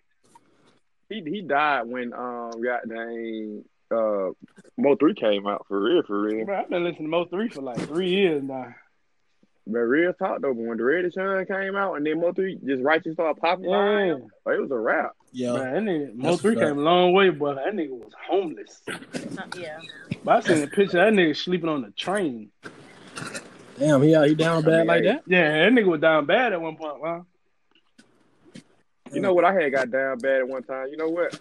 he 1.09 1.21
he 1.23 1.41
died 1.41 1.83
when 1.85 2.11
um 2.13 2.51
goddamn 2.63 3.63
uh 3.95 4.31
Mo 4.77 4.95
three 4.95 5.13
came 5.13 5.47
out 5.47 5.65
for 5.67 5.79
real 5.81 6.03
for 6.03 6.19
real. 6.21 6.45
Bro, 6.45 6.59
I've 6.59 6.69
been 6.69 6.83
listening 6.83 7.03
to 7.05 7.09
Mo 7.09 7.25
three 7.25 7.49
for 7.49 7.61
like 7.61 7.79
three 7.87 8.09
years 8.09 8.43
now. 8.43 8.73
But 9.67 9.79
real 9.79 10.13
talk 10.13 10.41
though, 10.41 10.53
but 10.53 10.63
when 10.63 10.77
the 10.77 10.83
Red 10.83 11.11
Sun 11.11 11.45
came 11.47 11.75
out 11.75 11.95
and 11.95 12.05
then 12.05 12.19
Mo 12.19 12.31
three 12.33 12.59
just 12.63 12.83
righteous 12.83 13.13
started 13.13 13.41
popping 13.41 13.65
Yeah. 13.65 13.77
behind 13.77 14.09
him, 14.11 14.27
oh, 14.45 14.51
it 14.51 14.61
was 14.61 14.69
a 14.71 14.77
wrap. 14.77 15.13
Yeah. 15.31 15.53
Man, 15.53 15.85
that 15.85 15.91
nigga 15.91 16.15
Mo 16.15 16.37
three 16.37 16.55
came 16.55 16.77
a 16.77 16.81
long 16.81 17.13
way, 17.13 17.29
but 17.29 17.55
that 17.55 17.73
nigga 17.73 17.89
was 17.89 18.11
homeless. 18.29 18.81
Yeah. 19.57 19.79
But 20.23 20.35
I 20.37 20.39
seen 20.53 20.63
a 20.63 20.67
picture 20.67 20.99
of 21.03 21.13
that 21.15 21.19
nigga 21.19 21.35
sleeping 21.35 21.69
on 21.69 21.81
the 21.81 21.91
train. 21.91 22.51
Damn, 23.79 24.01
he 24.03 24.15
out, 24.15 24.27
he 24.27 24.35
down 24.35 24.63
bad 24.63 24.85
like 24.87 25.03
that? 25.03 25.23
Yeah, 25.27 25.65
that 25.65 25.71
nigga 25.73 25.87
was 25.87 25.99
down 26.01 26.25
bad 26.27 26.53
at 26.53 26.61
one 26.61 26.77
point, 26.77 27.03
man. 27.03 27.25
You 29.11 29.21
know 29.21 29.33
what? 29.33 29.45
I 29.45 29.53
had 29.53 29.71
got 29.71 29.91
down 29.91 30.17
bad 30.19 30.41
at 30.41 30.47
one 30.47 30.63
time. 30.63 30.87
You 30.91 30.97
know 30.97 31.09
what? 31.09 31.39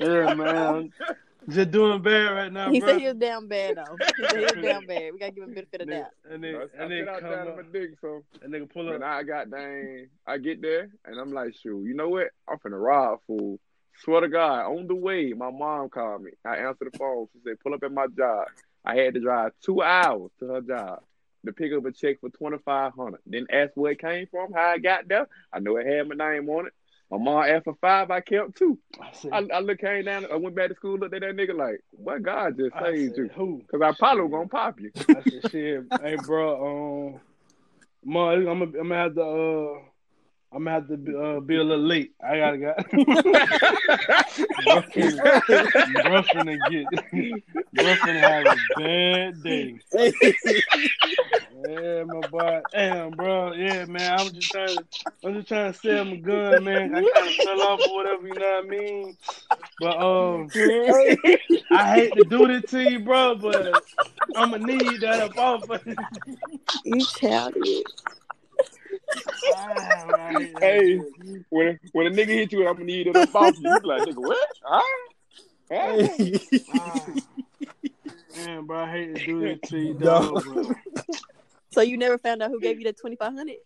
yeah, 0.00 0.34
man. 0.34 0.92
Just 1.48 1.70
doing 1.70 2.02
bad 2.02 2.30
right 2.32 2.52
now, 2.52 2.70
he 2.70 2.80
bro. 2.80 2.88
said 2.88 3.00
he 3.00 3.06
was 3.06 3.16
down 3.16 3.48
bad 3.48 3.76
though. 3.76 3.96
He 4.16 4.24
said 4.28 4.38
he 4.38 4.44
was 4.46 4.54
down 4.64 4.86
bad. 4.86 5.12
We 5.12 5.18
gotta 5.18 5.32
give 5.32 5.44
him 5.44 5.50
a 5.50 5.54
benefit 5.54 5.80
of 5.80 5.88
that. 5.88 6.10
And 6.30 6.44
I, 6.44 6.48
then, 6.48 6.56
I 6.56 6.82
and 6.82 6.92
then 6.92 7.06
come 7.06 7.30
down 7.30 7.48
up, 7.48 7.56
my 7.56 7.62
dick, 7.72 7.90
so 8.00 8.22
and 8.42 8.52
nigga 8.52 8.70
pull 8.72 8.86
when 8.86 9.02
up. 9.02 9.02
I 9.02 9.22
got 9.22 9.50
dang, 9.50 10.08
I 10.26 10.38
get 10.38 10.60
there 10.60 10.90
and 11.06 11.18
I'm 11.18 11.32
like, 11.32 11.54
shoot, 11.54 11.84
you 11.86 11.94
know 11.94 12.08
what? 12.08 12.28
I'm 12.48 12.58
finna 12.58 12.82
rob 12.82 13.20
fool. 13.26 13.58
Swear 14.04 14.20
to 14.20 14.28
God, 14.28 14.66
on 14.66 14.86
the 14.86 14.94
way, 14.94 15.32
my 15.32 15.50
mom 15.50 15.88
called 15.88 16.22
me. 16.22 16.30
I 16.44 16.56
answered 16.58 16.92
the 16.92 16.98
phone. 16.98 17.26
She 17.32 17.40
said, 17.44 17.58
pull 17.60 17.74
up 17.74 17.82
at 17.82 17.92
my 17.92 18.06
job. 18.16 18.46
I 18.84 18.96
had 18.96 19.14
to 19.14 19.20
drive 19.20 19.52
two 19.62 19.82
hours 19.82 20.30
to 20.38 20.46
her 20.46 20.60
job 20.60 21.02
to 21.46 21.52
pick 21.52 21.72
up 21.72 21.84
a 21.84 21.92
check 21.92 22.20
for 22.20 22.30
twenty 22.30 22.58
five 22.58 22.92
hundred. 22.94 23.20
Didn't 23.28 23.52
ask 23.52 23.72
where 23.74 23.92
it 23.92 24.00
came 24.00 24.26
from, 24.26 24.52
how 24.52 24.68
I 24.68 24.78
got 24.78 25.08
there. 25.08 25.28
I 25.52 25.60
know 25.60 25.76
it 25.76 25.86
had 25.86 26.08
my 26.08 26.14
name 26.14 26.48
on 26.48 26.66
it. 26.66 26.72
My 27.10 27.18
mom 27.18 27.44
asked 27.44 27.64
for 27.64 27.74
five, 27.80 28.10
I 28.10 28.20
kept 28.20 28.56
two. 28.56 28.78
I 29.00 29.12
said, 29.12 29.32
I, 29.32 29.56
I 29.56 29.60
look 29.60 29.78
came 29.78 30.04
down, 30.04 30.26
I 30.30 30.36
went 30.36 30.54
back 30.54 30.68
to 30.68 30.74
school, 30.74 30.98
looked 30.98 31.14
at 31.14 31.22
that 31.22 31.36
nigga 31.36 31.56
like, 31.56 31.80
what 31.92 32.22
God 32.22 32.58
just 32.58 32.74
I 32.76 32.92
saved 32.92 33.14
said, 33.14 33.24
you? 33.24 33.30
who? 33.34 33.62
Cause 33.70 33.80
I 33.82 33.92
probably 33.92 34.24
was 34.24 34.32
gonna 34.32 34.48
pop 34.48 34.78
you. 34.80 34.90
I 35.08 35.22
said, 35.22 35.50
shit, 35.50 35.84
hey, 36.02 36.16
bro, 36.16 37.14
um, 37.14 37.20
Ma, 38.04 38.30
I'm 38.30 38.44
gonna, 38.44 38.64
I'm 38.64 38.72
gonna 38.72 38.94
have 38.94 39.14
to, 39.14 39.22
uh, 39.22 39.78
I'm 40.50 40.64
gonna 40.64 40.70
have 40.70 40.88
to 40.88 40.96
be, 40.96 41.14
uh, 41.14 41.40
be 41.40 41.56
a 41.56 41.62
little 41.62 41.84
late. 41.84 42.12
I 42.24 42.38
gotta 42.38 42.58
go. 42.58 42.74
bro 42.86 43.04
finna 46.22 46.56
get, 46.70 46.86
bro 47.74 47.94
finna 47.96 48.20
have 48.20 48.46
a 48.46 48.56
bad 48.76 49.42
day. 49.42 49.78
Yeah, 51.66 52.04
my 52.04 52.20
boy. 52.28 52.62
Damn, 52.72 53.10
bro. 53.10 53.52
Yeah, 53.52 53.84
man. 53.86 54.20
I'm 54.20 54.32
just 54.32 54.50
trying 54.50 54.76
to, 54.76 54.84
I'm 55.24 55.34
just 55.34 55.48
trying 55.48 55.72
to 55.72 55.78
sell 55.78 56.04
my 56.04 56.16
gun, 56.16 56.64
man. 56.64 56.94
I 56.94 57.02
kind 57.02 57.28
of 57.28 57.34
fell 57.34 57.62
off 57.62 57.80
or 57.86 57.94
whatever, 57.96 58.26
you 58.26 58.34
know 58.34 58.40
what 58.40 58.64
I 58.64 58.68
mean? 58.68 59.16
But 59.80 59.98
um, 59.98 60.48
I 61.72 61.94
hate 61.94 62.14
to 62.14 62.24
do 62.24 62.46
this 62.46 62.70
to 62.70 62.80
you, 62.80 63.00
bro, 63.00 63.34
but 63.34 63.82
I'm 64.36 64.52
gonna 64.52 64.64
need 64.64 65.00
that 65.00 65.20
up 65.20 65.36
off. 65.36 65.68
of 65.68 65.86
you. 65.86 65.96
You 66.84 67.04
childish. 67.04 67.68
Damn, 67.68 67.82
I 67.82 67.82
hate 68.78 68.90
that 68.90 68.97
Hey, 70.60 71.00
when 71.50 71.78
when 71.92 72.06
a 72.06 72.10
nigga 72.10 72.26
hit 72.28 72.52
you, 72.52 72.66
I'm 72.66 72.74
gonna 72.74 72.84
need 72.84 73.06
it 73.06 73.16
up 73.16 73.34
off 73.34 73.54
you. 73.58 73.70
You 73.70 73.80
like, 73.82 74.02
nigga, 74.04 74.16
what? 74.16 74.48
Huh? 74.62 74.82
Huh? 75.70 76.08
Ah. 76.74 77.04
Damn, 78.34 78.66
bro. 78.66 78.84
I 78.84 78.90
hate 78.90 79.18
to 79.18 79.26
do 79.26 79.40
this 79.40 79.70
to 79.70 79.78
you, 79.78 79.94
dog. 79.94 80.44
But 80.54 81.16
So 81.70 81.80
you 81.80 81.96
never 81.96 82.18
found 82.18 82.42
out 82.42 82.50
who 82.50 82.60
gave 82.60 82.78
you 82.78 82.84
the 82.84 82.92
twenty 82.92 83.16
five 83.16 83.32
hundred? 83.32 83.56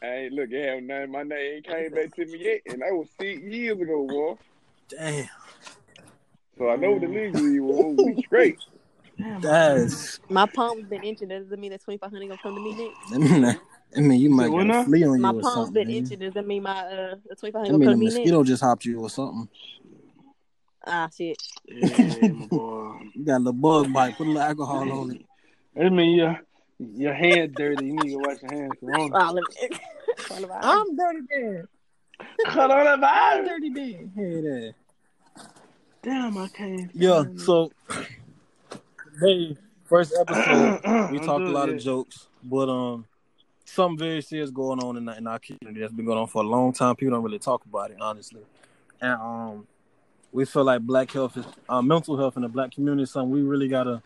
Hey, 0.00 0.28
look, 0.30 0.50
yeah, 0.50 0.78
none, 0.80 1.10
my 1.10 1.22
name 1.22 1.56
ain't 1.56 1.66
came 1.66 1.90
back 1.90 2.14
to 2.16 2.26
me 2.26 2.38
yet, 2.44 2.60
and 2.66 2.82
that 2.82 2.92
was 2.92 3.08
six 3.18 3.40
years 3.42 3.80
ago, 3.80 4.06
boy. 4.06 4.36
Damn. 4.88 5.28
So 6.58 6.68
I 6.68 6.76
know 6.76 6.98
the 6.98 7.06
legally 7.06 7.58
was 7.60 7.96
we 7.96 8.22
straight. 8.22 8.58
That's 9.40 10.18
My 10.28 10.46
palm's 10.46 10.84
been 10.86 11.02
inching. 11.02 11.28
Does 11.28 11.48
that 11.48 11.58
mean 11.58 11.70
that 11.70 11.82
twenty 11.82 11.98
five 11.98 12.10
hundred 12.10 12.28
gonna 12.28 12.40
come 12.42 12.54
to 12.54 12.60
me 12.60 12.92
next? 13.10 13.64
I 13.96 14.00
mean, 14.00 14.02
that- 14.02 14.04
I 14.04 14.08
mean 14.08 14.20
you 14.20 14.30
might 14.30 14.44
Say 14.44 14.50
what 14.50 14.66
get 14.66 14.76
a 14.76 14.84
flea 14.84 15.04
on 15.04 15.14
you 15.16 15.18
My 15.22 15.28
or 15.30 15.40
palm's 15.40 15.54
something. 15.54 15.74
been 15.74 15.88
man. 15.88 15.96
inching. 15.96 16.18
Does 16.20 16.34
that 16.34 16.46
mean 16.46 16.62
my 16.62 16.70
uh 16.80 17.14
the 17.28 17.36
twenty 17.36 17.52
five 17.52 17.62
I 17.66 17.70
mean 17.70 17.80
gonna 17.80 17.84
a 17.84 17.86
come 17.86 17.92
to 17.94 17.96
me 17.98 18.04
next? 18.06 18.14
mosquito 18.16 18.44
just 18.44 18.62
hopped 18.62 18.84
you 18.84 19.00
or 19.00 19.10
something. 19.10 19.48
Ah 20.86 21.08
shit. 21.16 21.36
yeah, 21.66 22.28
boy. 22.50 23.00
You 23.14 23.24
got 23.24 23.36
a 23.36 23.38
little 23.38 23.52
bug 23.54 23.92
bite. 23.92 24.16
Put 24.16 24.26
a 24.26 24.30
little 24.30 24.42
alcohol 24.42 24.92
on 24.92 25.10
it. 25.12 25.22
That 25.74 25.90
mean 25.90 26.16
your 26.16 26.40
your 26.78 27.14
hand 27.14 27.54
dirty. 27.54 27.86
You 27.86 27.92
need 27.94 28.10
to 28.10 28.16
wash 28.18 28.42
your 28.42 28.52
hands. 28.52 28.72
Corona. 28.80 29.32
Let 29.32 29.42
me. 30.40 30.48
I'm 30.60 30.96
dirty 30.96 31.20
Dan. 31.30 31.68
Coronavirus. 32.46 33.46
Dirty 33.46 33.70
Dan. 33.70 34.12
Hey 34.14 34.40
there. 34.40 34.72
Damn, 36.02 36.36
I 36.36 36.48
can't. 36.48 36.90
Yeah, 36.94 37.24
so 37.36 37.72
hey, 39.22 39.56
first 39.84 40.14
episode 40.20 40.80
we 41.12 41.18
talked 41.20 41.44
a 41.44 41.48
lot 41.50 41.68
yeah. 41.68 41.74
of 41.76 41.80
jokes, 41.80 42.28
but 42.42 42.68
um 42.68 43.06
something 43.74 43.98
very 43.98 44.22
serious 44.22 44.50
going 44.50 44.78
on 44.80 44.96
in, 44.96 45.08
in 45.08 45.26
our 45.26 45.38
community 45.38 45.80
that's 45.80 45.92
been 45.92 46.06
going 46.06 46.18
on 46.18 46.26
for 46.26 46.42
a 46.42 46.46
long 46.46 46.72
time. 46.72 46.96
People 46.96 47.14
don't 47.14 47.24
really 47.24 47.38
talk 47.38 47.64
about 47.64 47.90
it, 47.90 47.98
honestly. 48.00 48.42
And 49.00 49.20
um 49.20 49.66
we 50.32 50.44
feel 50.44 50.64
like 50.64 50.80
black 50.80 51.12
health 51.12 51.36
is 51.36 51.44
uh, 51.68 51.80
mental 51.80 52.16
health 52.16 52.36
in 52.36 52.42
the 52.42 52.48
black 52.48 52.72
community 52.72 53.04
is 53.04 53.10
something 53.10 53.30
we 53.30 53.42
really 53.42 53.68
gotta 53.68 54.02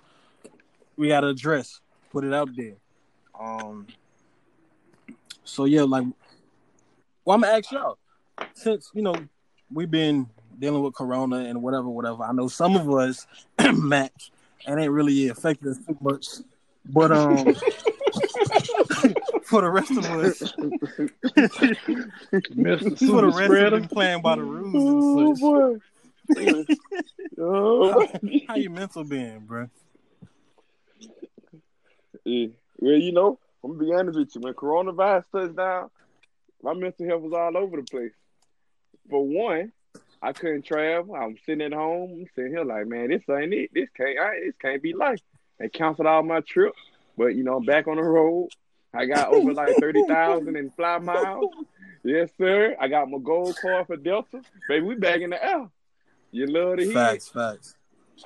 we 0.96 1.08
gotta 1.08 1.28
address, 1.28 1.80
put 2.10 2.24
it 2.24 2.34
out 2.34 2.54
there. 2.56 2.74
Um 3.38 3.86
so 5.44 5.64
yeah, 5.64 5.82
like 5.82 6.04
well 7.24 7.34
I'm 7.34 7.42
gonna 7.42 7.58
ask 7.58 7.70
y'all, 7.70 7.98
since 8.54 8.90
you 8.94 9.02
know 9.02 9.14
we've 9.72 9.90
been 9.90 10.26
dealing 10.58 10.82
with 10.82 10.94
corona 10.94 11.36
and 11.36 11.62
whatever, 11.62 11.88
whatever. 11.88 12.24
I 12.24 12.32
know 12.32 12.48
some 12.48 12.76
of 12.76 12.90
us 12.92 13.26
match 13.74 14.32
and 14.66 14.80
ain't 14.80 14.90
really 14.90 15.28
affected 15.28 15.68
us 15.68 15.78
too 15.86 15.96
much. 16.00 16.26
But 16.84 17.12
um 17.12 17.54
for 19.48 19.62
the 19.62 19.70
rest 19.70 19.90
of 19.90 20.04
us 20.04 20.38
for 20.38 20.46
the 22.76 22.96
Super 22.96 23.26
rest 23.26 23.52
of 23.52 23.70
them 23.72 23.88
playing 23.88 24.20
by 24.22 24.36
the 24.36 24.42
rules 24.42 24.74
Oh 24.76 25.28
and 25.30 25.38
such. 25.38 25.42
boy. 25.42 26.64
oh. 27.38 28.06
How 28.46 28.56
you 28.56 28.68
mental 28.68 29.04
being, 29.04 29.40
bro? 29.40 29.70
Yeah. 32.24 32.48
Well, 32.78 32.94
you 32.94 33.12
know, 33.12 33.38
I'm 33.64 33.76
gonna 33.76 33.84
be 33.84 33.94
honest 33.94 34.18
with 34.18 34.34
you. 34.34 34.40
When 34.42 34.52
coronavirus 34.54 35.24
touched 35.32 35.56
down, 35.56 35.90
my 36.62 36.74
mental 36.74 37.06
health 37.06 37.22
was 37.22 37.32
all 37.32 37.56
over 37.56 37.78
the 37.78 37.82
place. 37.84 38.12
For 39.08 39.24
one, 39.26 39.72
I 40.20 40.32
couldn't 40.32 40.66
travel. 40.66 41.14
I'm 41.14 41.38
sitting 41.46 41.62
at 41.64 41.72
home. 41.72 42.10
I'm 42.12 42.26
sitting 42.34 42.52
here 42.52 42.64
like, 42.64 42.86
man, 42.86 43.08
this 43.08 43.22
ain't 43.30 43.54
it. 43.54 43.70
This 43.72 43.88
can't. 43.96 44.18
I, 44.18 44.40
this 44.44 44.54
can't 44.60 44.82
be 44.82 44.92
life. 44.92 45.20
They 45.58 45.70
canceled 45.70 46.06
all 46.06 46.22
my 46.22 46.40
trip, 46.40 46.74
but 47.16 47.34
you 47.34 47.44
know, 47.44 47.56
I'm 47.56 47.64
back 47.64 47.88
on 47.88 47.96
the 47.96 48.02
road. 48.02 48.50
I 48.98 49.06
got 49.06 49.28
over 49.32 49.52
like 49.54 49.74
thirty 49.80 50.02
thousand 50.08 50.56
in 50.60 50.70
fly 50.70 50.98
miles. 50.98 51.46
Yes, 52.04 52.30
sir. 52.38 52.76
I 52.80 52.88
got 52.88 53.08
my 53.10 53.18
gold 53.18 53.56
card 53.60 53.86
for 53.86 53.96
Delta. 53.96 54.40
Baby, 54.68 54.86
we 54.86 54.94
back 54.96 55.20
in 55.20 55.30
the 55.30 55.44
L. 55.44 55.70
You 56.30 56.46
love 56.46 56.76
to 56.78 56.82
hear. 56.82 56.90
it. 56.90 56.94
Facts, 56.94 57.28
facts. 57.28 57.74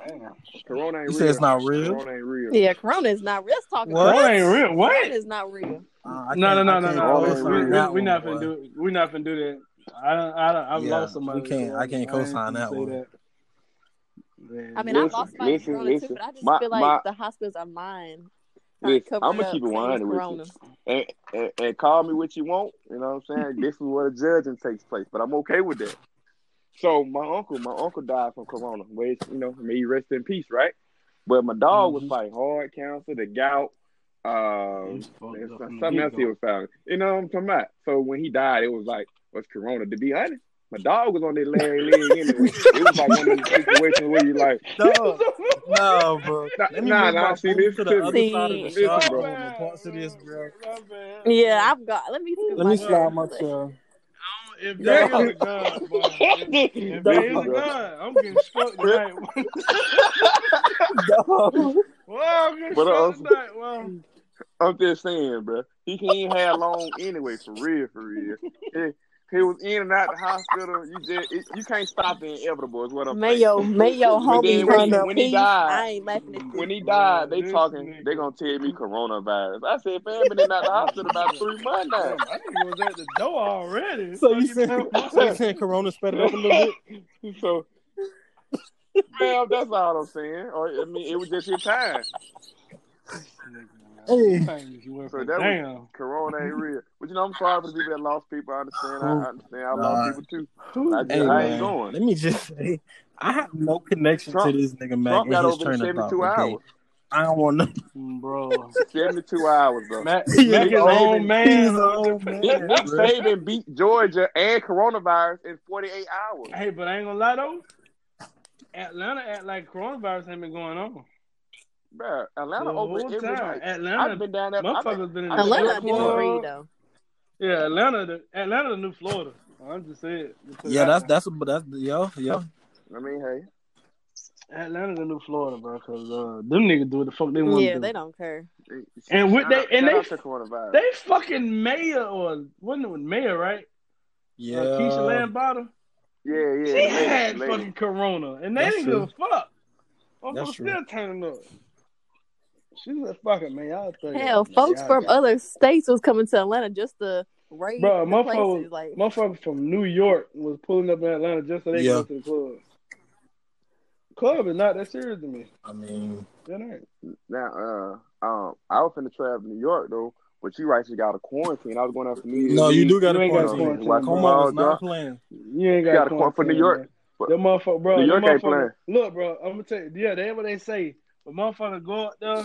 Damn. 0.07 0.33
Corona 0.67 0.99
ain't 0.99 1.11
You 1.11 1.17
real. 1.17 1.19
say 1.19 1.29
it's 1.29 1.39
not 1.39 1.63
real? 1.63 1.93
Corona 1.93 2.11
ain't 2.11 2.23
real. 2.23 2.53
Yeah, 2.55 2.73
Corona 2.73 3.09
is 3.09 3.21
not 3.21 3.45
real. 3.45 3.55
Let's 3.55 3.67
talk 3.67 3.87
What? 3.87 4.01
about 4.09 4.15
Corona 4.15 4.33
ain't 4.33 4.45
real. 4.47 4.61
Corona 4.69 4.75
What? 4.77 5.07
is 5.11 5.25
not 5.25 5.51
real. 5.51 5.83
Uh, 6.05 6.09
I 6.31 6.35
No, 6.35 6.55
no, 6.55 6.63
no, 6.63 6.79
no, 6.79 6.93
no. 6.93 7.25
co-sign 7.25 7.43
We, 7.45 7.51
we, 7.51 7.65
we 7.93 8.01
not 8.01 8.23
boy. 8.23 8.29
finna 8.31 8.39
do. 8.41 8.69
We 8.77 8.91
not 8.91 9.11
finna 9.11 9.23
do 9.25 9.35
that. 9.35 9.59
I 10.03 10.15
don't. 10.15 10.33
I 10.33 10.51
don't. 10.53 10.65
I've 10.65 10.83
Yeah, 10.83 10.89
lost 10.99 11.13
somebody. 11.13 11.41
we 11.41 11.47
can't- 11.49 11.75
I 11.75 11.87
can't 11.87 12.01
ain't 12.01 12.09
co-sign 12.11 12.53
finna 12.53 12.55
that 12.55 12.73
one. 12.73 12.89
that. 12.89 13.07
Man, 14.39 14.73
I 14.75 14.83
mean, 14.83 14.97
I 14.97 15.03
lost 15.03 15.33
my 15.37 15.45
listen, 15.45 15.73
Corona 15.73 15.89
listen. 15.91 16.07
too, 16.09 16.13
but 16.15 16.23
I 16.23 16.31
just 16.31 16.43
My- 16.43 16.59
feel 16.59 16.69
like 16.69 16.81
my- 16.81 16.99
the 17.05 17.13
hospitals 17.13 17.55
are 17.55 17.65
mine. 17.65 18.25
Listen, 18.87 19.19
I'ma 19.23 19.43
keep 19.51 19.63
it 19.63 19.67
100 19.67 20.05
with 20.07 20.17
you. 20.31 20.45
And, 20.85 21.05
and, 21.33 21.51
and 21.59 21.77
call 21.77 22.03
me 22.03 22.13
what 22.13 22.35
you 22.35 22.45
want. 22.45 22.73
You 22.89 22.99
know 22.99 23.15
what 23.21 23.35
I'm 23.37 23.53
saying? 23.53 23.61
this 23.61 23.75
is 23.75 23.81
where 23.81 24.09
the 24.09 24.15
judging 24.17 24.57
takes 24.57 24.83
place, 24.83 25.05
but 25.11 25.21
I'm 25.21 25.33
okay 25.35 25.61
with 25.61 25.77
that. 25.79 25.95
So 26.79 27.03
my 27.05 27.37
uncle, 27.37 27.59
my 27.59 27.75
uncle 27.75 28.01
died 28.01 28.33
from 28.35 28.45
corona. 28.45 28.83
Which 28.89 29.19
you 29.31 29.37
know, 29.37 29.55
may 29.59 29.75
he 29.75 29.85
rest 29.85 30.07
in 30.11 30.23
peace, 30.23 30.45
right? 30.51 30.73
But 31.27 31.45
my 31.45 31.53
dog 31.53 31.93
was 31.93 32.03
Mhm. 32.03 32.09
fighting 32.09 32.33
hard 32.33 32.73
cancer, 32.73 33.15
the 33.15 33.25
gout, 33.27 33.71
uh, 34.25 34.85
He 34.87 34.93
was 34.97 35.07
fucked 35.19 35.35
and 35.35 35.43
up 35.43 35.49
some- 35.49 35.57
from 35.57 35.75
the 35.75 35.79
something 35.85 35.99
else 35.99 36.13
he 36.15 36.25
was 36.25 36.37
fighting. 36.39 36.67
You 36.85 36.97
know 36.97 37.13
what 37.13 37.19
I'm 37.23 37.29
talking 37.29 37.47
about? 37.49 37.67
So 37.85 37.99
when 37.99 38.23
he 38.23 38.29
died, 38.29 38.63
it 38.63 38.71
was 38.71 38.85
like, 38.85 39.07
was 39.31 39.45
Corona. 39.47 39.85
To 39.85 39.97
be 39.97 40.13
honest, 40.13 40.41
my 40.73 40.79
dog 40.79 41.13
was 41.13 41.23
on 41.23 41.35
that 41.35 41.47
Larry 41.47 41.81
leg 41.83 42.01
anyway. 42.11 42.49
It 42.49 42.83
was 42.83 42.97
like 42.97 43.07
one 43.09 43.19
of 43.19 43.25
those 43.37 43.47
situations 43.49 44.09
where 44.09 44.25
you 44.25 44.33
like, 44.33 44.61
Dog. 44.77 45.21
No, 45.67 46.19
bro. 46.25 46.47
Nah, 46.59 46.67
Let 46.71 46.83
nah, 46.83 47.11
nah, 47.11 47.35
see, 47.35 47.53
phone 47.53 47.57
this 47.61 47.75
to 47.77 47.83
the 47.85 48.03
other 48.03 48.11
See, 48.17 48.31
side 48.33 48.51
of 48.51 48.57
the 48.57 48.63
listen, 48.63 48.83
shop, 48.83 49.09
bro. 49.09 49.21
bro. 49.21 49.53
Parts 49.57 49.85
of 49.85 49.93
this, 49.93 50.15
bro. 50.17 50.49
Yeah, 51.25 51.71
I've 51.71 51.85
got. 51.87 52.03
Let 52.11 52.21
me. 52.21 52.33
scoot 52.33 52.57
Let 52.57 52.67
me 52.67 52.75
slide 52.77 53.13
my 53.13 53.27
chair. 53.27 53.69
If 54.61 54.77
Yeah. 54.79 55.07
there 55.07 55.25
is 55.25 55.29
a 55.31 55.33
gun, 55.35 55.85
boy, 55.89 56.01
if, 56.19 56.71
if 56.75 57.03
there 57.03 57.23
is 57.23 57.31
a 57.37 57.41
Bro. 57.41 57.53
gun, 57.53 57.93
I'm 58.01 58.13
getting 58.13 58.37
struck 58.43 58.75
tonight. 58.77 59.13
Dog. 61.07 61.75
well, 62.07 62.49
I'm 62.49 62.59
getting 62.59 62.75
But 62.75 62.83
struck 62.83 62.97
also- 62.99 63.23
tonight. 63.23 63.49
Well, 63.57 63.91
I'm 64.59 64.77
just 64.77 65.01
saying, 65.03 65.41
bro. 65.43 65.63
He 65.85 65.97
can't 65.97 66.33
have 66.37 66.59
long 66.59 66.89
anyway, 66.99 67.37
for 67.37 67.53
real, 67.53 67.87
for 67.91 68.03
real. 68.03 68.35
He, 69.33 69.37
he 69.37 69.43
was 69.43 69.57
in 69.63 69.81
and 69.81 69.91
out 69.91 70.09
the 70.11 70.17
hospital. 70.17 70.85
You 70.85 70.99
just 70.99 71.31
it, 71.31 71.45
you 71.55 71.63
can't 71.63 71.87
stop 71.89 72.19
the 72.19 72.27
inevitable. 72.43 72.85
Is 72.85 72.93
what 72.93 73.07
I'm 73.07 73.19
May 73.19 73.29
saying. 73.31 73.41
your 73.41 73.63
may 73.65 73.91
your 73.93 74.19
But 74.19 74.25
homie 74.27 74.43
then 74.43 74.67
when 74.67 74.89
he- 74.91 74.97
when 75.07 75.17
he 75.17 75.31
died- 75.31 75.71
I 75.71 75.87
ain't 75.89 76.05
laughing 76.05 76.35
at 76.35 76.55
When 76.55 76.69
he 76.69 76.81
died, 76.81 77.29
they 77.31 77.41
talking. 77.41 78.03
They 78.05 78.15
gonna 78.15 78.35
tell 78.35 78.59
me 78.59 78.71
coronavirus. 78.73 79.63
I 79.65 79.77
said, 79.77 80.03
fam, 80.03 80.27
been 80.29 80.37
in 80.39 80.43
and 80.43 80.51
out 80.53 80.63
the 80.65 80.71
hospital 80.71 81.09
about 81.09 81.37
three 81.37 81.57
months 81.63 81.89
now. 81.91 82.17
I 82.31 82.37
think 82.37 82.59
it 82.59 82.63
was 82.65 82.79
at 82.79 82.95
the 82.97 83.05
door 83.17 83.39
already. 83.41 84.15
So 84.17 84.33
you 84.37 84.47
Fucking 84.47 84.67
saying, 84.67 84.89
hell. 84.93 85.09
so 85.11 85.23
you 85.23 85.35
saying 85.35 85.55
Corona 85.57 85.91
sped 85.91 86.13
it 86.13 86.21
up 86.21 86.33
a 86.33 86.35
little 86.37 86.73
bit? 86.89 87.35
so, 87.41 87.65
man, 89.19 89.45
that's 89.49 89.71
all 89.71 89.97
I'm 90.01 90.05
saying. 90.07 90.45
Or 90.53 90.67
I 90.69 90.85
mean, 90.85 91.11
it 91.11 91.19
was 91.19 91.29
just 91.29 91.47
your 91.47 91.57
time. 91.57 92.03
Hey. 94.07 94.39
Thanks, 94.39 94.85
you 94.85 94.93
went 94.93 95.11
So 95.11 95.17
from 95.19 95.27
that 95.27 95.37
was- 95.37 95.43
damn. 95.43 95.87
Corona 95.93 96.37
ain't 96.37 96.55
real. 96.55 96.81
But 96.99 97.09
you 97.09 97.15
know, 97.15 97.23
I'm 97.25 97.33
sorry 97.33 97.61
for 97.61 97.67
the 97.67 97.73
people 97.73 97.91
that 97.95 97.99
lost 98.01 98.29
people. 98.29 98.53
I 98.53 98.59
understand. 98.61 99.03
I, 99.03 99.07
I 99.07 99.29
understand. 99.29 99.63
I 99.63 99.75
Nah. 99.75 99.81
lost 99.81 100.09
people 100.09 100.23
too. 100.39 100.47
Who- 100.73 100.95
I 100.95 101.03
just, 101.03 101.11
Hey, 101.15 101.27
I 101.27 101.43
ain't 101.45 101.59
going. 101.59 101.93
Let 101.93 102.01
me 102.01 102.15
just 102.15 102.47
say, 102.47 102.79
I 103.17 103.33
have 103.33 103.53
no 103.53 103.79
connection 103.79 104.33
Trump- 104.33 104.51
to 104.51 104.57
this 104.57 104.73
nigga 104.73 104.99
Mac 104.99 105.11
Trump 105.13 105.25
and 105.25 105.31
got 105.31 105.45
his 105.45 105.53
over 105.55 105.63
train 105.65 105.81
in 105.81 105.89
of 105.89 105.95
thought. 105.95 106.09
72 106.09 106.25
Okay, 106.25 106.51
hours. 106.53 106.61
I 107.11 107.23
don't 107.23 107.37
want 107.37 107.57
no. 107.57 107.65
Mm, 107.95 108.21
Bro. 108.21 108.71
72 108.91 109.45
hours, 109.47 109.87
bro. 109.87 110.03
Mac, 110.03 110.23
He 110.35 110.47
Mac 110.49 110.67
is 110.71 110.79
old, 110.79 110.89
own 110.89 111.19
He's 111.21 111.27
man. 111.27 111.67
an 111.67 111.75
old 111.79 112.25
man. 112.25 112.39
Nick, 112.41 112.61
Nick. 112.63 112.85
Saban 112.87 113.45
beat 113.45 113.75
Georgia 113.75 114.27
and 114.35 114.63
coronavirus 114.63 115.45
in 115.45 115.59
48 115.67 116.07
hours. 116.09 116.47
Hey, 116.55 116.71
but 116.71 116.87
I 116.87 116.97
ain't 116.97 117.05
gonna 117.05 117.19
lie 117.19 117.35
though. 117.35 117.61
Atlanta 118.73 119.21
act 119.21 119.45
like 119.45 119.71
coronavirus 119.71 120.29
ain't 120.29 120.41
been 120.41 120.51
going 120.51 120.77
on. 120.79 121.05
Bro, 121.95 122.25
Atlanta 122.37 122.65
the 122.65 122.69
open 122.71 122.75
whole 123.01 123.05
every 123.13 123.19
time. 123.19 123.35
night. 123.35 123.61
I've 123.63 123.75
Atlanta, 123.75 124.15
been 124.15 124.31
down 124.31 124.51
there. 124.51 124.65
I've 124.65 124.83
been, 124.83 124.93
motherfuckers 124.93 125.13
been 125.13 125.25
in 125.25 125.31
I've 125.31 125.37
the 125.37 125.43
Atlanta 125.43 125.65
a 125.67 125.69
strip 125.75 125.83
down 125.95 126.07
there. 126.07 126.15
breed 126.15 126.43
though. 126.43 126.67
Yeah, 127.39 127.65
Atlanta, 127.65 128.05
the, 128.05 128.21
Atlanta, 128.33 128.69
the 128.69 128.77
new 128.77 128.91
Florida. 128.93 129.31
I'm 129.69 129.85
just 129.85 130.01
saying. 130.01 130.29
Just 130.47 130.57
put 130.59 130.71
it 130.71 130.73
Yeah, 130.73 130.81
out 130.83 130.87
that's 130.87 131.01
there. 131.03 131.15
that's 131.15 131.27
but 131.29 131.45
that's 131.45 131.65
yo 131.79 132.11
yo. 132.17 132.43
I 132.95 132.99
mean, 132.99 133.21
hey. 133.21 133.41
Atlanta, 134.55 134.95
the 134.95 135.05
new 135.05 135.19
Florida, 135.25 135.57
bro. 135.57 135.79
Cause 135.79 136.09
uh, 136.11 136.41
them 136.47 136.63
niggas 136.67 136.89
do 136.89 136.97
what 136.97 137.05
the 137.05 137.11
fuck 137.11 137.31
they 137.31 137.41
want 137.41 137.61
Yeah, 137.63 137.75
do. 137.75 137.79
they 137.79 137.91
don't 137.91 138.15
care. 138.17 138.45
And 139.09 139.33
with 139.33 139.47
they- 139.49 139.65
and 139.71 139.87
they- 139.87 139.93
out. 139.93 140.71
They 140.73 140.83
fucking 140.95 141.63
mayor 141.63 142.03
or 142.03 142.45
wasn't 142.59 142.85
it 142.85 142.89
with 142.89 143.01
mayor, 143.01 143.37
right? 143.37 143.65
Yeah, 144.37 144.59
Uh, 144.61 144.79
Keisha 144.79 145.05
Lance 145.07 145.31
Bottoms. 145.31 145.69
yeah, 146.25 146.35
yeah. 146.35 146.65
She 146.65 146.71
lady, 146.73 147.05
had 147.05 147.37
lady. 147.39 147.51
fucking 147.51 147.73
corona, 147.73 148.33
and 148.43 148.55
they 148.57 148.63
That's 148.63 148.75
didn't 148.77 148.91
give 148.91 149.01
a 149.03 149.07
fuck. 149.07 149.29
That's 149.29 149.47
Motherfuckers 150.49 150.53
true. 150.55 150.67
still 150.69 150.85
turning 150.85 151.23
up. 151.23 151.35
She's 152.83 152.97
a 153.07 153.13
fucking 153.23 153.53
man. 153.55 153.67
Y'all 153.67 153.93
think 154.01 154.15
Hell, 154.17 154.45
folks 154.45 154.79
y'all 154.79 154.87
from 154.87 155.03
got- 155.03 155.17
other 155.17 155.37
states 155.39 155.87
was 155.87 156.01
coming 156.01 156.25
to 156.27 156.39
Atlanta 156.41 156.69
just 156.69 156.97
to 156.99 157.25
raid 157.49 157.81
Bro, 157.81 158.05
the 158.05 158.11
motherfucker, 158.11 158.53
places. 158.53 158.71
Like, 158.71 158.91
motherfucker 158.95 159.43
from 159.43 159.69
New 159.69 159.83
York 159.83 160.29
was 160.33 160.57
pulling 160.65 160.89
up 160.89 160.99
in 160.99 161.05
Atlanta 161.09 161.41
just 161.43 161.63
so 161.65 161.71
they 161.71 161.81
Yeah. 161.81 161.91
go 161.93 162.03
to 162.03 162.13
the 162.15 162.21
club. 162.21 162.51
Club 164.15 164.47
is 164.47 164.55
not 164.55 164.75
that 164.75 164.91
serious 164.91 165.19
to 165.21 165.27
me. 165.27 165.45
I 165.65 165.73
mean, 165.73 166.25
That 166.45 166.61
ain't. 166.61 167.17
Now, 167.29 167.99
uh, 168.21 168.25
um, 168.25 168.53
I 168.69 168.81
was 168.81 168.91
finna 168.95 169.13
travel 169.13 169.41
to 169.41 169.47
New 169.47 169.59
York 169.59 169.89
though, 169.89 170.13
but 170.41 170.57
you 170.59 170.71
actually 170.73 170.97
got 170.97 171.15
a 171.15 171.19
quarantine. 171.19 171.77
I 171.77 171.83
was 171.83 171.93
going 171.93 172.07
out 172.07 172.19
for 172.19 172.27
New 172.27 172.37
Year's. 172.37 172.53
no, 172.53 172.69
you 172.69 172.85
do 172.87 172.99
got 173.01 173.15
You 173.15 173.21
a 173.21 173.23
ain't 173.23 173.33
got 173.33 173.45
quarantine. 173.47 173.85
quarantine. 173.85 174.05
Come 174.13 174.25
on, 174.25 174.55
not 174.55 174.61
drop. 174.63 174.79
playing. 174.79 175.19
You 175.31 175.71
ain't 175.71 175.85
got, 175.85 175.93
got 175.93 176.07
a 176.07 176.09
quar- 176.09 176.29
for 176.31 176.35
quarantine, 176.35 176.53
New 176.57 176.63
York. 176.63 176.79
man. 176.79 176.89
But 177.19 177.29
Them 177.29 177.41
motherfucker, 177.41 177.81
bro. 177.81 177.97
New 177.97 178.05
York 178.05 178.23
ain't 178.27 178.41
motherfucker- 178.41 178.73
Look, 178.87 179.13
bro, 179.13 179.37
I'm 179.43 179.51
gonna 179.51 179.63
tell 179.63 179.79
you. 179.79 179.91
Yeah, 179.95 180.15
that's 180.15 180.35
what 180.35 180.43
they 180.43 180.57
say. 180.57 180.95
But 181.25 181.33
motherfucker 181.33 181.83
go 181.83 181.93
out 182.07 182.15
there, 182.19 182.43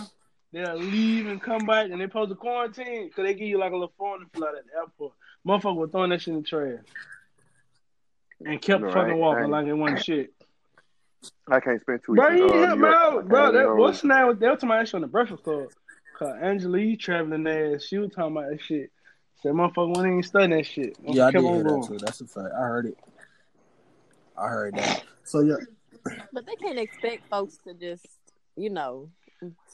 they'll 0.51 0.75
leave 0.75 1.27
and 1.27 1.41
come 1.41 1.65
back, 1.65 1.89
and 1.91 1.99
they 2.01 2.07
post 2.07 2.31
a 2.31 2.35
quarantine 2.35 3.07
because 3.07 3.23
they 3.25 3.33
give 3.33 3.47
you 3.47 3.59
like 3.59 3.71
a 3.71 3.75
little 3.75 3.93
foreign 3.97 4.25
flight 4.33 4.55
at 4.57 4.65
the 4.65 4.77
airport. 4.77 5.13
Motherfucker 5.47 5.75
was 5.75 5.89
throwing 5.91 6.09
that 6.11 6.21
shit 6.21 6.33
in 6.33 6.41
the 6.41 6.47
trash 6.47 6.79
and 8.45 8.61
kept 8.61 8.81
No, 8.81 8.89
I 8.89 8.93
fucking 8.93 9.17
walking 9.17 9.43
ain't- 9.43 9.51
like 9.51 9.67
it 9.67 9.73
wasn't 9.73 10.03
shit. 10.03 10.33
I 11.51 11.59
can't 11.59 11.81
spend 11.81 12.01
two 12.05 12.15
Bro, 12.15 12.29
weeks. 12.29 12.39
you 12.39 12.47
in, 12.47 12.63
uh, 12.63 12.67
help 12.67 12.79
me 12.79 12.87
out, 12.87 13.27
bro. 13.27 13.51
That, 13.51 13.75
what's 13.75 14.03
you. 14.03 14.09
the 14.09 14.15
name? 14.15 14.39
They 14.39 14.47
were 14.47 14.53
talking 14.55 14.69
about 14.69 14.79
that 14.79 14.87
shit 14.87 14.95
on 14.95 15.01
the 15.01 15.07
Breakfast 15.07 15.43
Club. 15.43 15.67
Cause 16.17 16.35
Angela 16.41 16.95
traveling 16.97 17.47
ass, 17.47 17.83
she 17.83 17.97
was 17.97 18.11
talking 18.11 18.35
about 18.37 18.49
that 18.49 18.61
shit. 18.61 18.91
Said 19.41 19.53
motherfucker 19.53 19.89
wasn't 19.89 20.07
even 20.07 20.23
studying 20.23 20.51
that 20.51 20.65
shit. 20.65 20.97
Yeah, 21.03 21.27
I 21.27 21.31
did 21.31 21.41
hear 21.41 21.63
that 21.63 21.85
too. 21.87 21.97
That's 21.97 22.19
a 22.21 22.25
fact. 22.27 22.49
I 22.57 22.61
heard 22.61 22.85
it. 22.87 22.97
I 24.37 24.47
heard 24.47 24.75
that. 24.75 25.03
So 25.23 25.39
yeah, 25.41 25.55
but 26.33 26.45
they 26.45 26.55
can't 26.55 26.77
expect 26.79 27.27
folks 27.29 27.57
to 27.65 27.73
just, 27.73 28.05
you 28.57 28.69
know, 28.69 29.09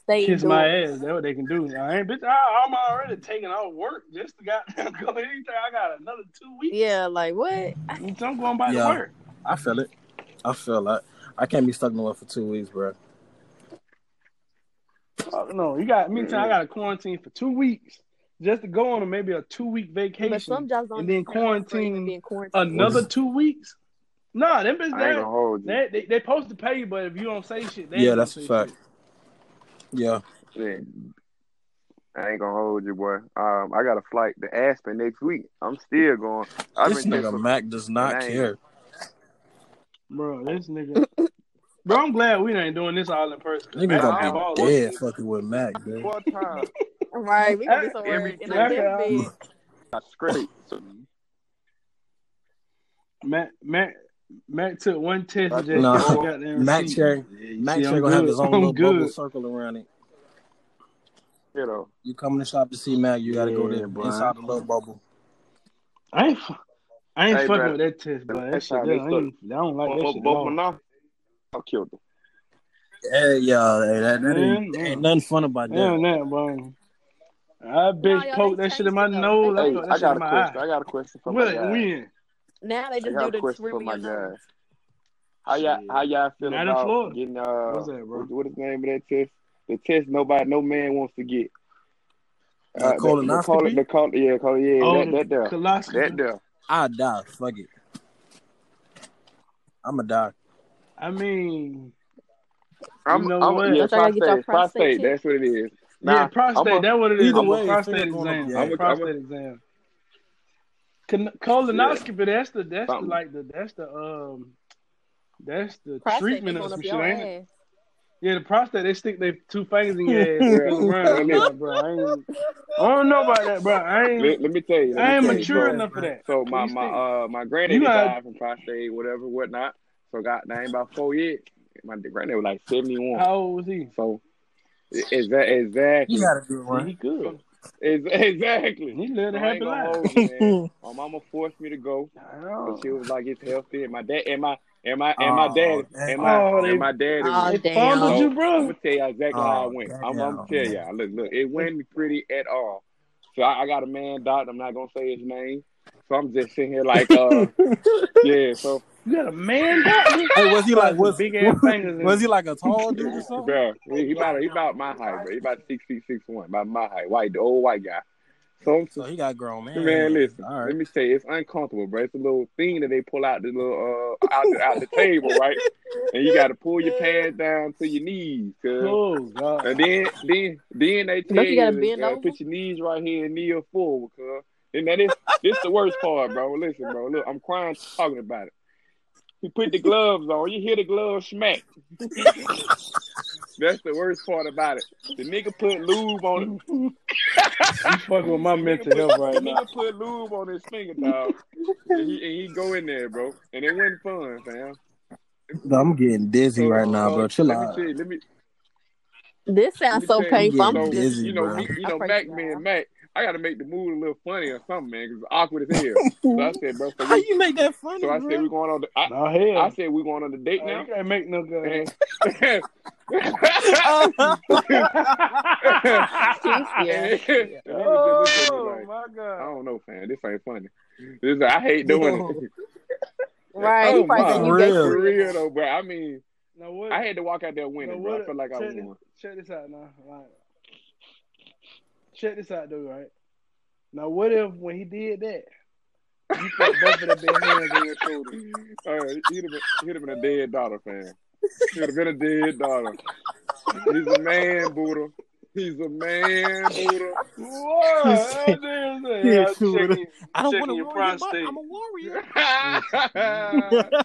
stay 0.06 0.26
Kiss 0.26 0.44
my 0.44 0.68
ass. 0.68 1.00
That's 1.00 1.12
what 1.12 1.24
they 1.24 1.34
can 1.34 1.46
do. 1.46 1.76
I 1.76 1.98
ain't 1.98 2.08
bitch. 2.08 2.24
I, 2.24 2.64
I'm 2.66 2.74
already 2.74 3.20
taking 3.22 3.50
off 3.50 3.74
work 3.74 4.04
just 4.14 4.38
to 4.38 4.44
goddamn 4.46 4.94
go 5.06 5.12
anything. 5.14 5.44
I 5.50 5.72
got 5.72 6.00
another 6.00 6.24
two 6.42 6.58
weeks. 6.60 6.76
Yeah, 6.76 7.08
like 7.08 7.34
what? 7.36 7.74
I'm 7.90 8.38
going 8.38 8.58
by 8.58 8.72
Yeah. 8.72 8.84
to 8.84 8.90
work. 8.90 9.14
I 9.46 9.56
feel 9.56 9.80
it. 9.80 9.90
I 10.44 10.54
feel 10.54 10.82
like 10.82 11.02
I 11.38 11.46
can't 11.48 11.66
be 11.66 11.74
stuck 11.74 11.92
nowhere 11.94 12.14
for 12.14 12.26
two 12.26 12.46
weeks, 12.46 12.70
bro. 12.70 12.94
Fuck 15.18 15.54
no, 15.54 15.78
you 15.78 15.86
got 15.86 16.12
me. 16.12 16.22
I 16.22 16.28
got 16.48 16.62
a 16.62 16.68
quarantine 16.68 17.18
for 17.18 17.30
two 17.32 17.52
weeks 17.52 18.00
just 18.42 18.62
to 18.62 18.68
go 18.68 18.94
on 18.94 19.02
a, 19.02 19.06
maybe 19.06 19.32
a 19.34 19.42
two 19.44 19.66
week 19.66 19.90
vacation. 19.92 20.30
But 20.32 20.42
some 20.42 20.68
jobs 20.68 20.90
don't 20.90 21.00
and 21.00 21.10
then 21.10 21.14
even 21.22 21.26
pay 21.26 21.34
for 21.34 21.40
even 21.40 21.64
quarantine 21.64 22.06
being 22.06 22.22
quarantined. 22.22 22.72
Another 22.74 23.06
two 23.06 23.34
weeks? 23.34 23.76
Nah, 24.34 24.64
them 24.64 24.76
bitches 24.78 24.82
I 24.82 24.84
ain't 24.86 25.00
that 25.00 25.14
gonna 25.16 25.26
hold 25.26 25.62
you. 25.64 25.68
they, 25.68 25.88
they 25.92 26.06
they 26.06 26.20
supposed 26.20 26.50
to 26.50 26.56
pay 26.56 26.80
you, 26.80 26.86
but 26.86 27.06
if 27.06 27.16
you 27.16 27.24
don't 27.24 27.46
say 27.46 27.66
shit, 27.66 27.90
they 27.90 28.02
Yeah, 28.02 28.16
that's 28.16 28.36
a 28.38 28.42
fact. 28.42 28.70
shit. 28.72 28.78
Yeah, 29.92 30.20
Yeah. 30.54 30.78
I 32.18 32.30
ain't 32.30 32.40
gonna 32.40 32.54
hold 32.54 32.86
you, 32.86 32.96
boy. 32.96 33.16
Um, 33.36 33.74
I 33.74 33.84
got 33.84 33.98
a 33.98 34.02
flight 34.10 34.36
to 34.42 34.56
Aspen 34.56 34.98
next 34.98 35.22
week. 35.22 35.48
I'm 35.62 35.76
still 35.78 36.16
going. 36.16 36.48
I've 36.78 36.94
this 36.94 37.06
nigga 37.06 37.32
just- 37.32 37.44
Mac 37.44 37.68
does 37.68 37.90
not 37.90 38.16
I 38.16 38.28
care. 38.28 38.58
Bro, 40.10 40.46
this 40.46 40.70
nigga. 40.70 41.06
Bro, 41.86 41.98
I'm 41.98 42.12
glad 42.14 42.42
we 42.42 42.54
ain't 42.56 42.74
doing 42.76 42.96
this 42.96 43.10
all 43.10 43.32
in 43.34 43.40
person. 43.40 43.72
Niggas 43.74 43.88
Man, 43.90 44.00
I 44.00 44.02
gonna 44.02 44.34
be 44.34 44.40
all 44.40 44.56
dead 44.56 44.94
fucking 44.96 45.26
with 45.28 45.44
Mac, 45.44 45.74
bro. 45.84 46.02
Four 46.02 46.22
times. 46.22 46.70
Right, 47.18 47.58
we 47.58 47.66
gonna 47.66 47.84
be 47.88 47.90
somewhere 47.94 48.14
Every 48.16 48.38
in 48.42 48.52
a 48.52 48.56
time. 48.56 48.98
bed. 48.98 49.32
I 49.94 50.00
scraped. 50.12 50.52
So, 50.68 50.82
Matt, 53.24 53.50
Matt, 54.30 54.72
Matt 54.72 54.80
took 54.82 54.98
one 54.98 55.26
test 55.26 55.54
and 55.58 55.66
just 55.66 55.82
Nah. 55.82 55.98
kept 55.98 56.10
the 56.10 56.18
goddamn 56.18 56.66
Mac 56.66 56.82
receipt. 56.84 56.96
chair, 56.96 57.26
Yeah, 57.40 57.58
Mac 57.60 57.76
see, 57.78 57.82
chair 57.84 57.96
I'm 57.96 58.02
gonna 58.02 58.16
have 58.16 58.26
his 58.26 58.40
own 58.40 58.46
I'm 58.48 58.62
little 58.62 58.74
bubble 58.74 59.08
circle 59.10 59.46
around 59.48 59.78
it. 59.78 59.88
you 61.56 61.66
know, 61.66 61.88
You 62.04 62.14
come 62.14 62.34
in 62.34 62.40
the 62.40 62.46
shop 62.46 62.70
to 62.72 62.78
see 62.78 62.96
Mac, 62.96 63.22
you 63.22 63.34
gotta 63.34 63.52
go 63.52 63.68
there 63.68 63.88
boy. 63.88 64.06
inside 64.06 64.36
the 64.36 64.42
little 64.42 64.62
bubble. 64.62 65.02
I 66.14 66.28
ain't, 66.28 66.40
fu- 66.40 66.56
I 67.16 67.28
ain't 67.30 67.40
Hey, 67.40 67.48
fucking 67.48 67.62
bro. 67.64 67.72
with 67.72 67.82
that 67.82 68.00
test, 68.00 68.28
bro. 68.28 68.42
that 68.42 68.52
Next 68.52 68.66
shit, 68.66 68.78
time 68.78 68.90
I, 68.90 68.94
ain't, 68.94 69.36
I 69.44 69.48
don't 69.48 69.76
like 69.76 69.90
that 70.00 70.12
shit. 70.14 70.24
both 70.24 70.52
at 70.52 70.60
all. 70.60 70.80
I 71.54 71.60
killed 71.66 71.92
them. 71.92 72.00
Hey, 73.12 73.38
yeah, 73.40 73.86
hey, 73.86 74.00
that, 74.00 74.22
that 74.22 74.38
ain't, 74.38 74.72
Man, 74.72 74.86
ain't 74.88 75.02
nothing 75.02 75.22
fun 75.22 75.44
about 75.44 75.70
that. 75.70 75.76
Damn 75.76 76.02
that, 76.02 76.26
boy. 76.30 76.74
I 77.64 77.92
bitch 77.92 78.26
y'all, 78.26 78.36
poked 78.36 78.58
that 78.58 78.74
shit 78.74 78.88
in 78.88 78.94
my 78.94 79.06
changed 79.06 79.18
it, 79.18 79.22
nose. 79.22 79.58
I 79.58 79.64
Hey, 79.64 79.74
put 79.74 79.86
that 79.86 79.92
I 79.94 80.00
got 80.00 80.18
a 80.18 80.20
question. 80.20 80.58
I 80.58 80.68
got 80.68 80.82
a 80.82 80.86
question 80.86 81.22
for 81.24 81.34
my 81.34 81.44
What? 81.44 81.70
When? 81.72 82.08
Now 82.66 82.90
they 82.90 83.00
just 83.00 83.14
got 83.14 83.22
do 83.22 83.28
a 83.28 83.32
the 83.32 83.40
question 83.40 83.64
for 83.70 83.80
screaming 83.80 83.86
my 84.02 84.10
your 84.10 84.38
How 85.44 85.56
y'all 85.56 85.80
how 85.90 86.02
y'all 86.02 86.32
feel 86.40 86.50
Not 86.50 86.68
about 86.68 87.14
getting 87.14 87.38
uh 87.38 87.72
What's 87.74 87.88
that, 87.88 88.06
bro? 88.06 88.20
what, 88.22 88.30
what 88.32 88.48
is 88.48 88.56
the 88.56 88.62
name 88.62 88.84
of 88.84 88.90
that 88.90 89.08
test? 89.08 89.32
The 89.68 89.78
test 89.78 90.08
nobody 90.08 90.46
no 90.46 90.62
man 90.62 90.96
wants 90.96 91.14
to 91.16 91.24
get. 91.24 91.52
Uh, 92.80 92.80
the, 92.80 92.96
the, 92.96 92.98
col- 92.98 93.62
colonoscopy? 93.62 93.76
the 93.76 93.86
col- 93.86 94.16
yeah, 94.16 94.38
col- 94.38 94.58
yeah, 94.58 94.84
Oh, 94.84 95.06
that 95.06 95.12
that 95.12 95.30
there. 95.30 95.48
coloscopy. 95.50 96.00
That 96.00 96.18
there. 96.18 96.42
I 96.68 96.88
die. 96.88 97.22
Fuck 97.28 97.54
it. 97.58 97.68
I'ma 99.84 100.04
die. 100.04 100.32
I 100.98 101.12
mean, 101.12 101.94
I'm, 103.06 103.22
You 103.24 103.28
know 103.30 103.40
I'm 103.40 103.56
what? 103.56 103.68
yeah, 103.70 103.76
y'all 103.76 103.88
gotta 103.88 104.12
get 104.12 104.24
prostate, 104.24 104.46
prostate, 104.46 104.46
prostate? 104.46 105.02
That's 105.04 105.24
what 105.24 105.36
it 105.36 105.44
is. 105.44 105.72
yeah, 106.02 106.14
Nah, 106.14 106.28
prostate. 106.28 106.74
I'm 106.74 106.82
That's 106.82 106.98
what 106.98 107.12
it 107.12 107.20
is. 107.20 107.28
Either 107.30 107.40
I'm 107.40 107.48
a 107.48 107.50
way, 107.52 107.66
prostate 107.68 107.96
finger 107.96 108.12
going 108.12 108.28
up 108.30 108.36
exam. 108.36 108.50
your 108.50 108.58
Yeah, 108.58 108.72
ass. 108.72 108.78
prostate 108.78 109.16
exam. 109.16 109.62
Con- 111.08 111.32
colonoscopy. 111.42 112.26
That's 112.26 112.50
the 112.52 112.64
that's 112.64 112.92
the 112.92 113.00
like 113.00 113.32
the 113.32 113.44
that's 113.44 113.74
the 113.74 113.90
um 113.92 114.52
that's 115.46 115.78
the 115.86 116.00
Prostate 116.00 116.22
treatment 116.22 116.58
of 116.58 116.62
going 116.62 116.70
some 116.72 116.82
shit, 116.82 116.92
your 116.94 117.06
ain't 117.06 117.22
it? 117.22 117.48
Yeah, 118.22 118.34
the 118.36 118.42
prostate, 118.42 118.84
they 118.84 118.94
stick 118.94 119.20
their 119.20 119.38
two 119.50 119.66
fingers 119.66 119.98
in 120.00 120.08
your 120.08 120.22
ass 120.22 120.42
and 120.42 120.88
Yeah. 120.88 121.06
I'm 121.06 121.28
like, 121.28 121.60
bro, 121.60 121.72
I, 121.74 121.92
ain't, 121.92 122.26
I 122.80 122.88
don't 122.96 123.10
know 123.10 123.24
about 123.24 123.44
that, 123.46 123.62
bro. 123.62 123.74
I 123.76 124.06
ain't, 124.06 124.22
Let, 124.24 124.42
let 124.42 124.52
me 124.52 124.62
tell 124.62 124.78
you. 124.82 124.96
let 124.96 125.06
I 125.06 125.16
ain't 125.18 125.26
tell 125.26 125.34
you, 125.34 125.40
mature 125.40 125.70
enough 125.70 125.92
for 125.92 126.02
that. 126.02 126.24
So 126.26 126.44
my 126.46 126.66
my 126.66 126.86
uh 126.88 127.28
my 127.28 127.46
granddaddy 127.46 127.76
You 127.80 127.84
gotta- 127.86 128.10
died 128.10 128.24
from 128.24 128.34
prostate, 128.36 128.92
whatever, 128.94 129.28
whatnot. 129.28 129.76
So 130.12 130.22
got 130.22 130.48
name 130.48 130.70
about 130.70 130.96
four 130.96 131.14
years. 131.14 131.42
My 131.84 131.98
granddad 131.98 132.38
was 132.38 132.44
like 132.46 132.62
seventy 132.68 132.98
one. 132.98 133.20
How 133.20 133.36
old 133.36 133.56
was 133.58 133.66
he? 133.68 133.90
So 133.96 134.22
is 134.92 135.28
that 135.30 135.50
exactly? 135.50 136.16
You 136.16 136.22
got 136.22 136.38
a 136.38 136.42
good 136.42 136.66
one. 136.66 136.88
he 136.88 136.94
good. 136.94 137.42
Is, 137.82 138.02
exactly. 138.12 138.94
He 138.94 139.08
lived 139.08 139.36
a 139.36 139.40
So 139.40 139.46
happy 139.46 139.60
life. 139.66 139.86
hold. 139.86 140.70
My 140.84 140.94
mama 140.94 141.20
forced 141.32 141.60
me 141.60 141.70
to 141.70 141.78
go. 141.78 142.10
But 142.14 142.80
she 142.82 142.90
was 142.90 143.08
like, 143.08 143.26
"It's 143.26 143.42
healthy." 143.42 143.84
And 143.84 143.92
my 143.92 144.04
dad, 144.04 144.24
and 144.28 144.42
my, 144.42 144.58
and 144.84 145.00
my, 145.00 145.16
and 145.20 145.36
my 145.36 145.48
Oh, 145.48 145.54
dad, 145.56 145.86
damn. 145.94 146.10
and 146.10 146.22
my, 146.22 146.44
Oh, 146.44 146.64
and 146.64 146.80
my 146.80 146.92
dad. 146.92 147.22
Oh, 147.26 147.30
was- 147.32 147.52
They 147.54 147.58
damn. 147.58 147.74
fondled 148.00 148.20
you, 148.20 148.28
I'm 148.28 148.36
gonna 148.36 148.74
tell 148.84 148.92
y'all 148.92 149.10
exactly 149.10 149.42
how 149.42 149.64
Oh, 149.66 149.70
it 149.70 149.74
went. 149.74 149.90
damn. 149.90 150.04
I'm, 150.04 150.20
I'm 150.20 150.36
gonna 150.36 150.48
tell 150.48 150.66
y'all. 150.66 150.96
Look, 150.96 151.10
look, 151.14 151.30
it 151.34 151.46
wasn't 151.46 151.90
pretty 151.90 152.26
at 152.32 152.46
all. 152.48 152.84
So 153.36 153.42
I, 153.42 153.64
I 153.64 153.68
got 153.68 153.84
a 153.84 153.88
man 153.88 154.24
doctor. 154.24 154.52
I'm 154.52 154.58
not 154.58 154.74
gonna 154.76 154.90
say 154.96 155.16
his 155.18 155.26
name. 155.26 155.64
So 156.08 156.16
I'm 156.16 156.34
just 156.34 156.54
sitting 156.54 156.72
here 156.72 156.84
like, 156.86 157.12
uh, 157.12 157.48
yeah. 158.24 158.54
So, 158.62 158.84
You 159.06 159.16
got 159.16 159.28
a 159.28 159.32
man 159.32 159.84
doctor? 159.84 160.28
Hey, 160.36 160.52
was 160.52 160.66
he 160.66 160.74
like 160.74 160.98
was 160.98 161.16
big 161.18 161.36
ass 161.36 161.56
fingers? 161.64 162.04
was 162.04 162.20
he 162.20 162.28
like 162.28 162.48
a 162.48 162.56
tall 162.56 162.92
dude 162.92 163.14
or 163.14 163.22
something? 163.22 163.46
bro, 163.46 163.74
he, 163.92 164.08
he 164.08 164.12
about 164.14 164.42
he 164.42 164.48
about 164.48 164.76
my 164.76 164.94
height, 164.94 165.24
bro. 165.24 165.32
He 165.32 165.38
about 165.38 165.60
six 165.68 165.86
feet 165.86 166.04
six 166.08 166.24
one, 166.26 166.46
about 166.46 166.68
my 166.68 166.88
height. 166.88 167.10
White, 167.10 167.34
the 167.34 167.40
old 167.40 167.64
white 167.64 167.84
guy. 167.84 168.00
So 168.64 168.88
So 168.90 169.04
he 169.04 169.16
got 169.16 169.38
grown 169.38 169.66
man. 169.66 169.86
Man, 169.86 170.14
listen. 170.14 170.44
All 170.44 170.66
Let 170.66 170.76
me 170.76 170.86
say, 170.86 171.12
it's 171.12 171.24
uncomfortable, 171.28 171.86
bro. 171.86 172.04
It's 172.04 172.16
a 172.16 172.18
little 172.18 172.48
thing 172.58 172.80
that 172.82 172.90
they 172.90 173.02
pull 173.02 173.24
out 173.24 173.44
the 173.44 173.50
little 173.50 174.18
uh 174.22 174.34
out 174.34 174.46
the, 174.52 174.62
out 174.62 174.80
the 174.80 174.88
table, 174.96 175.30
right? 175.30 175.58
And 176.14 176.24
you 176.24 176.34
got 176.34 176.48
to 176.48 176.56
pull 176.56 176.82
your 176.82 176.98
pants 177.00 177.38
down 177.38 177.74
to 177.74 177.88
your 177.88 178.04
knees, 178.04 178.54
cause 178.62 178.84
Oh 178.84 179.20
God! 179.26 179.68
and 179.68 179.80
then 179.80 180.08
then 180.24 180.60
then 180.72 181.06
they 181.06 181.22
tell 181.22 181.36
Don't 181.36 181.48
you 181.48 181.56
gotta 181.56 181.80
to, 181.80 182.08
uh, 182.08 182.16
put 182.16 182.40
your 182.40 182.50
knees 182.50 182.82
right 182.82 183.04
here 183.04 183.26
and 183.26 183.36
kneel 183.36 183.66
forward, 183.72 184.10
cuz. 184.16 184.44
And 184.74 184.88
that 184.88 185.00
is 185.00 185.12
this 185.44 185.58
the 185.64 185.70
worst 185.70 185.96
part, 186.02 186.34
bro. 186.34 186.54
Listen, 186.54 186.92
bro. 186.92 187.08
Look, 187.08 187.26
I'm 187.28 187.40
crying 187.40 187.76
talking 187.96 188.18
about 188.18 188.48
it. 188.48 188.54
You 189.46 189.52
put 189.52 189.72
the 189.72 189.78
gloves 189.78 190.28
on, 190.28 190.52
you 190.52 190.60
hear 190.60 190.76
the 190.76 190.84
gloves 190.84 191.28
smack. 191.28 191.64
That's 192.00 193.80
the 193.84 193.94
worst 193.96 194.26
part 194.26 194.48
about 194.48 194.78
it. 194.78 194.86
The 195.18 195.24
nigga 195.24 195.56
put 195.60 195.82
lube 195.82 196.26
on 196.26 196.56
it. 196.56 196.62
You 196.68 196.96
fucking 198.08 198.32
with 198.32 198.42
my 198.42 198.56
mental 198.56 198.98
health 198.98 199.12
put- 199.12 199.20
right 199.22 199.34
the 199.36 199.42
now. 199.42 199.54
nigga 199.62 199.72
put 199.72 199.96
lube 200.00 200.34
on 200.34 200.48
his 200.48 200.64
finger, 200.68 200.96
dog. 200.96 201.36
and, 201.90 202.10
he, 202.10 202.14
and 202.16 202.50
he 202.50 202.50
go 202.56 202.74
in 202.74 202.88
there, 202.88 203.08
bro. 203.08 203.36
And 203.54 203.64
it 203.64 203.76
wasn't 203.76 204.02
fun, 204.02 204.40
fam. 204.44 204.74
I'm 205.72 205.96
getting 205.96 206.32
dizzy 206.32 206.64
So- 206.64 206.70
right 206.70 206.88
uh, 206.88 206.90
now, 206.90 207.14
bro. 207.14 207.28
Chill 207.28 207.46
let 207.46 207.60
Me 207.60 207.66
out. 207.68 207.76
tell 207.76 207.86
you, 207.88 207.94
let 207.94 208.08
me, 208.08 208.20
This 209.46 209.80
let 209.80 209.92
sounds 209.92 210.02
me 210.02 210.08
so 210.08 210.24
painful. 210.28 210.62
I'm 210.64 210.74
so, 210.74 210.92
dizzy, 210.92 211.28
you 211.28 211.34
know, 211.34 211.44
bro. 211.44 211.56
me, 211.58 211.68
you 211.70 211.88
know, 211.88 212.00
Mac 212.00 212.26
for. 212.26 212.60
Mac, 212.60 212.88
I 213.18 213.24
got 213.24 213.32
to 213.32 213.40
make 213.40 213.58
the 213.58 213.64
mood 213.64 213.96
a 213.96 214.00
little 214.00 214.18
funny 214.26 214.50
or 214.50 214.60
something, 214.68 214.90
man, 214.92 215.08
because 215.08 215.18
it's 215.24 215.28
awkward 215.32 215.72
as 215.72 215.82
hell. 215.82 215.94
So 216.22 216.42
I 216.42 216.52
said, 216.52 216.78
bro, 216.78 216.90
so, 216.98 217.06
How 217.06 217.16
we, 217.16 217.26
you 217.30 217.38
make 217.38 217.56
that 217.56 217.74
funny, 217.76 218.02
so 218.02 218.10
I 218.10 218.20
bro? 218.20 218.30
said 218.30 218.42
we 218.42 218.50
going 218.50 218.72
on. 218.72 218.82
The, 218.82 218.88
I, 218.96 219.08
No 219.08 219.26
hell. 219.30 219.58
I 219.62 219.70
said 219.70 219.90
we 219.90 220.04
going 220.04 220.24
on 220.24 220.32
the 220.32 220.38
date 220.38 220.60
Oh, 220.64 220.68
now. 220.68 220.82
you 220.82 220.88
can't 220.94 221.08
make 221.08 221.28
no 221.30 221.44
good. 221.52 221.66
And, 221.66 221.94
oh 227.70 228.26
like, 228.68 228.88
my 228.88 229.04
I 229.24 229.38
don't 229.40 229.66
know, 229.66 229.82
fam. 229.86 230.08
This 230.08 230.18
ain't 230.26 230.44
funny. 230.44 230.68
This, 231.22 231.42
I 231.42 231.60
hate 231.60 231.88
doing 231.88 232.38
it. 232.44 232.52
Right. 233.54 233.94
Oh, 233.96 234.06
my. 234.06 234.18
For 234.34 234.54
real. 234.56 234.68
for 234.74 234.92
For 234.92 235.00
real. 235.02 235.16
real 235.26 235.34
though, 235.34 235.50
bro. 235.50 235.66
I 235.68 235.82
mean, 235.82 236.22
Now 236.60 236.72
what? 236.72 236.92
I 236.92 237.04
had 237.06 237.16
to 237.18 237.24
walk 237.24 237.44
out 237.44 237.56
there 237.56 237.68
winning, 237.68 237.98
now 237.98 238.04
bro. 238.04 238.14
I 238.14 238.18
what- 238.18 238.26
felt 238.26 238.38
like 238.38 238.52
I 238.54 238.60
check 238.60 238.84
won. 238.84 238.98
Check 239.22 239.36
this 239.38 239.50
out 239.50 239.70
now. 239.70 239.90
Like, 240.06 240.26
check 242.16 242.36
this 242.36 242.52
out 242.52 242.70
though, 242.70 242.82
right? 242.82 243.08
Now 243.94 244.10
what 244.10 244.32
if 244.32 244.52
when 244.54 244.76
he 244.76 244.84
did 244.84 245.22
that, 245.22 245.44
you 246.42 246.50
put 246.58 246.76
both 246.82 247.02
of 247.02 247.22
their 247.22 247.40
hands 247.42 247.72
on 247.74 247.86
your 247.86 247.96
shoulder? 247.96 248.32
Uh, 248.88 249.22
he'd 249.30 249.44
have 249.44 249.52
been, 249.52 249.62
he'd 249.82 249.96
have 249.96 250.06
been 250.06 250.18
a 250.18 250.22
dead 250.22 250.52
daughter, 250.52 250.80
fam. 250.84 251.14
He'd 251.74 251.82
have 251.82 251.96
been 251.96 252.08
a 252.08 252.14
dead 252.14 252.60
daughter. 252.60 252.94
He's 253.94 254.08
a 254.08 254.20
man, 254.20 254.74
Buddha. 254.74 255.08
He's 255.54 255.80
a 255.80 255.90
man, 255.90 256.64
Buddha. 256.70 257.14
What? 257.38 258.08
I. 258.08 258.58
Yeah, 259.24 259.46
I'm 259.48 259.56
sure. 259.56 259.88
checking, 259.88 260.06
I 260.34 260.42
don't 260.44 260.60
want 260.60 260.72
to 260.72 260.76
your 260.76 260.86
ruin 260.86 261.08
your 261.08 261.18
butt. 261.18 261.20
prostate. 261.20 261.48
I'm 261.48 261.58
a 261.58 261.62
warrior. 261.62 262.24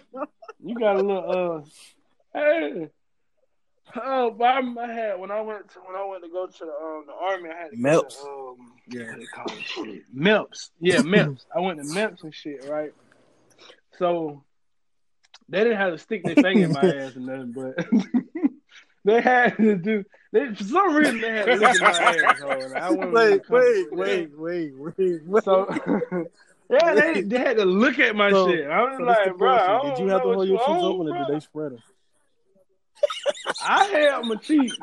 You 0.63 0.75
got 0.77 0.95
a 0.95 1.01
little 1.01 1.65
uh 2.33 2.39
hey. 2.39 2.89
Oh, 3.95 4.31
but 4.31 4.45
I, 4.45 4.59
I 4.59 4.93
had 4.93 5.19
when 5.19 5.31
I 5.31 5.41
went 5.41 5.69
to 5.71 5.79
when 5.85 5.95
I 5.95 6.05
went 6.05 6.23
to 6.23 6.29
go 6.29 6.47
to 6.47 6.65
the 6.65 6.71
um 6.71 7.03
the 7.07 7.13
army, 7.13 7.49
I 7.49 7.61
had 7.63 7.71
to 7.71 7.77
go 7.77 7.81
Melps. 8.03 8.21
to 8.21 8.27
um 8.27 8.73
Yeah. 8.89 9.07
what 9.09 9.19
they 9.19 9.25
call 9.25 9.45
it 9.57 9.63
shit. 9.65 10.15
MEPS. 10.15 10.69
Yeah, 10.79 10.97
MEPS. 11.01 11.45
I 11.55 11.59
went 11.59 11.79
to 11.79 11.85
MEPS 11.85 12.23
and 12.23 12.33
shit, 12.33 12.65
right? 12.69 12.93
So 13.97 14.43
they 15.49 15.59
didn't 15.63 15.77
have 15.77 15.91
to 15.93 15.97
stick 15.97 16.23
their 16.23 16.35
finger 16.35 16.65
in 16.65 16.71
my 16.73 16.79
ass 17.03 17.15
or 17.15 17.19
nothing, 17.19 17.51
but 17.53 17.85
they 19.03 19.21
had 19.21 19.57
to 19.57 19.75
do 19.75 20.03
they 20.31 20.53
for 20.53 20.63
some 20.63 20.95
reason 20.95 21.19
they 21.21 21.29
had 21.31 21.45
to 21.45 21.55
look 21.55 21.63
at 21.63 21.81
my 21.81 22.29
asshole. 22.29 22.51
and 22.51 22.73
I 22.77 22.91
Wait, 22.91 23.11
wait, 23.11 23.11
comfortable 23.11 23.11
with 23.11 23.47
that. 23.49 23.49
wait, 23.97 24.31
wait, 24.37 24.73
wait, 24.77 25.21
wait. 25.25 25.43
So 25.43 25.67
yeah, 26.69 26.93
they, 26.95 27.21
they 27.21 27.37
had 27.37 27.57
to 27.57 27.65
look 27.65 27.99
at 27.99 28.15
my 28.15 28.31
So- 28.31 28.49
shit. 28.49 28.65
I 28.69 28.81
was 28.83 28.97
So 28.97 29.03
like, 29.03 29.37
bro. 29.37 29.49
I 29.53 29.81
Did 29.81 29.89
don't 29.89 29.99
you 30.05 30.07
have 30.07 30.21
know 30.23 30.29
to 30.29 30.33
hold 30.35 30.47
you 30.47 30.53
your 30.53 30.59
cheeks 30.59 30.69
on, 30.69 30.83
open 30.83 31.07
or 31.09 31.17
did 31.27 31.35
they 31.35 31.39
spread 31.41 31.71
them? 31.73 31.79
I 33.63 33.85
held 33.85 34.27
my 34.27 34.35
cheeks. 34.35 34.77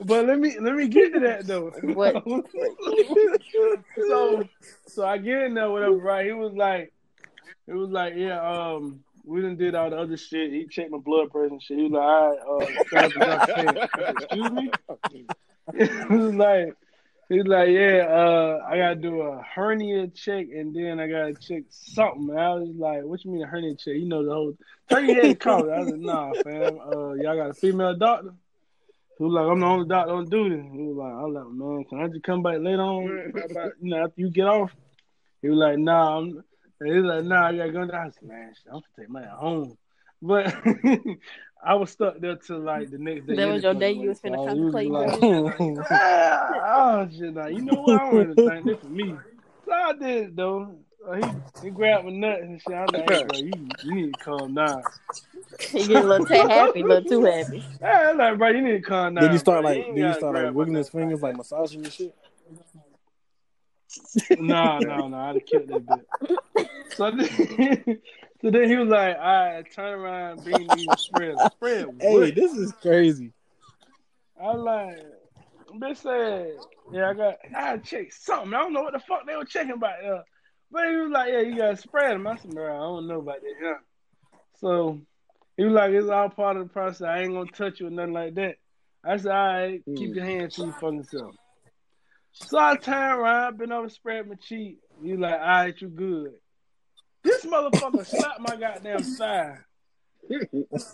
But 0.00 0.26
let 0.26 0.38
me 0.38 0.58
let 0.60 0.74
me 0.74 0.88
get 0.88 1.14
to 1.14 1.20
that 1.20 1.46
though. 1.46 1.72
What? 1.82 2.22
so 4.08 4.44
so 4.86 5.06
I 5.06 5.18
get 5.18 5.42
in 5.44 5.54
there, 5.54 5.70
whatever, 5.70 5.96
right? 5.96 6.26
He 6.26 6.32
was 6.32 6.52
like 6.52 6.92
it 7.66 7.74
was 7.74 7.90
like, 7.90 8.14
yeah, 8.16 8.40
um, 8.40 9.00
we 9.24 9.42
done 9.42 9.56
did 9.56 9.74
all 9.74 9.90
the 9.90 9.96
other 9.96 10.16
shit. 10.16 10.52
He 10.52 10.66
checked 10.66 10.90
my 10.90 10.98
blood 10.98 11.30
pressure 11.30 11.52
and 11.52 11.62
shit. 11.62 11.78
He 11.78 11.88
was 11.88 11.92
like, 11.92 12.02
all 12.46 12.58
right, 12.58 12.76
uh, 12.76 12.84
stand 12.86 13.22
up 13.22 13.48
and 13.48 13.76
drop 13.76 13.78
your 13.78 13.88
pants. 13.88 13.88
I 13.98 14.10
excuse 14.10 14.50
me? 14.52 14.70
he 16.10 16.16
was 16.16 16.34
like 16.34 16.74
He's 17.28 17.44
like, 17.44 17.70
yeah, 17.70 18.06
uh, 18.08 18.64
I 18.68 18.76
gotta 18.76 18.94
do 18.96 19.20
a 19.22 19.42
hernia 19.42 20.06
check 20.08 20.46
and 20.54 20.74
then 20.74 21.00
I 21.00 21.08
gotta 21.08 21.34
check 21.34 21.64
something. 21.70 22.30
And 22.30 22.38
I 22.38 22.54
was 22.54 22.68
like, 22.76 23.02
what 23.02 23.24
you 23.24 23.32
mean 23.32 23.42
a 23.42 23.46
hernia 23.46 23.74
check? 23.74 23.94
You 23.94 24.06
know 24.06 24.24
the 24.24 24.32
whole 24.32 24.56
your 24.90 25.14
head. 25.14 25.38
I 25.44 25.56
was 25.56 25.90
like, 25.90 26.00
nah, 26.00 26.32
fam. 26.44 26.78
Uh, 26.78 27.14
y'all 27.14 27.36
got 27.36 27.50
a 27.50 27.54
female 27.54 27.96
doctor? 27.96 28.32
He 29.18 29.24
was 29.24 29.32
like, 29.32 29.46
I'm 29.46 29.60
the 29.60 29.66
only 29.66 29.88
doctor 29.88 30.12
on 30.12 30.26
duty. 30.26 30.62
He 30.72 30.82
was 30.82 30.96
like, 30.96 31.12
I'm 31.12 31.32
like, 31.32 31.50
man, 31.50 31.84
can 31.84 32.00
I 32.00 32.08
just 32.08 32.22
come 32.22 32.42
back 32.42 32.58
later 32.60 32.82
on? 32.82 33.32
About, 33.50 33.72
you 33.80 33.90
know, 33.90 34.04
after 34.04 34.20
you 34.20 34.30
get 34.30 34.46
off. 34.46 34.72
He 35.42 35.48
was 35.48 35.58
like, 35.58 35.78
nah. 35.78 36.18
I'm, 36.18 36.44
and 36.80 36.92
he 36.92 37.00
was 37.00 37.06
like, 37.06 37.24
nah, 37.24 37.48
I 37.48 37.56
gotta 37.56 37.72
go. 37.72 37.82
I 37.82 38.10
said, 38.10 38.28
man, 38.28 38.52
shit, 38.54 38.66
I'm 38.66 38.74
gonna 38.74 38.84
take 38.98 39.08
my 39.08 39.24
home. 39.24 39.76
But 40.20 40.54
I 41.64 41.74
was 41.74 41.90
stuck 41.90 42.20
there 42.20 42.36
till 42.36 42.60
like 42.60 42.90
the 42.90 42.98
next 42.98 43.26
day. 43.26 43.36
That 43.36 43.48
was 43.48 43.62
your 43.62 43.74
day 43.74 43.92
you 43.92 44.08
was 44.10 44.20
finna 44.20 44.36
So 44.36 44.42
I 44.44 44.46
contemplate 44.46 44.90
like, 44.90 45.20
doing? 45.20 45.78
ah, 45.90 46.76
oh 46.76 47.08
shit! 47.10 47.34
Now 47.34 47.46
you 47.46 47.62
know 47.62 47.80
what? 47.80 48.00
I 48.00 48.10
don't 48.10 48.14
really 48.14 48.48
think 48.48 48.66
this 48.66 48.78
for 48.80 48.86
me. 48.86 49.16
So 49.64 49.72
I 49.72 49.92
did 49.92 50.02
it 50.08 50.36
though. 50.36 50.76
Uh, 51.08 51.14
he 51.14 51.22
he 51.64 51.70
grabbed 51.70 52.04
my 52.04 52.10
nuts 52.12 52.42
and 52.42 52.62
shit. 52.62 52.74
I 52.74 52.82
was 52.82 52.92
like, 52.92 53.10
hey, 53.10 53.24
bro, 53.28 53.38
you, 53.38 53.68
you 53.84 53.94
need 53.94 54.14
to 54.14 54.20
calm 54.20 54.54
down. 54.54 54.82
He 55.70 55.86
get 55.86 56.04
a 56.04 56.06
little 56.06 56.26
too 56.26 56.34
happy, 56.48 56.80
a 56.80 56.84
little 56.84 57.08
too 57.08 57.24
happy. 57.24 57.60
Hey, 57.80 57.86
I 57.86 58.08
was 58.08 58.18
like, 58.18 58.38
bro, 58.38 58.48
you 58.48 58.62
need 58.62 58.72
to 58.72 58.80
calm 58.80 59.14
down. 59.14 59.24
Did 59.24 59.32
you 59.32 59.38
start 59.38 59.62
bro. 59.62 59.70
like? 59.70 59.86
ain't 59.86 59.96
Did 59.96 60.06
you 60.06 60.14
start 60.14 60.34
like 60.34 60.54
wiggling 60.54 60.76
his 60.76 60.88
fingers, 60.88 61.22
like 61.22 61.36
like 61.36 61.38
massaging 61.38 61.82
your 61.82 61.90
shit? 61.90 62.14
that. 64.28 64.40
Nah, 64.40 64.78
nah, 64.80 65.08
nah. 65.08 65.30
I'd 65.30 65.36
have 65.36 65.46
killed 65.46 65.68
that 65.68 65.86
bit. 65.86 66.68
So 66.90 67.10
then, 67.10 68.00
so 68.46 68.50
then 68.52 68.68
he 68.68 68.76
was 68.76 68.88
like, 68.88 69.16
all 69.16 69.24
right, 69.24 69.72
turn 69.74 69.98
around, 69.98 70.44
being 70.44 70.70
these 70.70 71.00
spread, 71.00 71.34
spread. 71.56 71.88
Hey, 72.00 72.16
what? 72.16 72.34
this 72.36 72.52
is 72.52 72.70
crazy. 72.80 73.32
I 74.40 74.54
was 74.54 74.60
like, 74.62 75.80
bitch 75.80 75.96
said, 75.96 76.52
yeah, 76.92 77.10
I 77.10 77.14
got, 77.14 77.34
I 77.52 77.60
had 77.60 77.84
to 77.84 78.06
something. 78.10 78.54
I 78.54 78.58
don't 78.58 78.72
know 78.72 78.82
what 78.82 78.92
the 78.92 79.00
fuck 79.00 79.26
they 79.26 79.34
were 79.34 79.44
checking 79.44 79.72
about. 79.72 80.04
Uh, 80.04 80.22
but 80.70 80.88
he 80.88 80.94
was 80.94 81.10
like, 81.10 81.32
yeah, 81.32 81.40
you 81.40 81.56
gotta 81.56 81.76
spread 81.76 82.12
them. 82.12 82.28
I 82.28 82.36
said, 82.36 82.52
bro, 82.52 82.72
I 82.72 82.78
don't 82.78 83.08
know 83.08 83.18
about 83.18 83.40
that. 83.40 83.54
Yeah. 83.60 83.78
So 84.60 85.00
he 85.56 85.64
was 85.64 85.72
like, 85.72 85.90
it's 85.90 86.08
all 86.08 86.28
part 86.28 86.56
of 86.56 86.68
the 86.68 86.72
process. 86.72 87.02
I 87.02 87.22
ain't 87.22 87.32
gonna 87.32 87.50
touch 87.50 87.80
you 87.80 87.88
or 87.88 87.90
nothing 87.90 88.12
like 88.12 88.36
that. 88.36 88.58
I 89.04 89.16
said, 89.16 89.32
all 89.32 89.46
right, 89.46 89.82
keep 89.96 90.14
your 90.14 90.24
hands 90.24 90.54
to 90.54 90.66
your 90.66 90.72
fucking 90.74 91.02
self. 91.02 91.34
So 92.30 92.58
I 92.58 92.76
turned 92.76 93.20
around, 93.20 93.58
been 93.58 93.72
over, 93.72 93.88
spread 93.88 94.28
my 94.28 94.36
cheek. 94.36 94.78
He 95.02 95.10
was 95.10 95.20
like, 95.20 95.34
all 95.34 95.38
right, 95.40 95.80
you 95.80 95.88
good. 95.88 96.34
This 97.26 97.44
motherfucker 97.44 98.06
slapped 98.06 98.40
my 98.40 98.56
goddamn 98.56 99.02
thigh. 99.02 99.58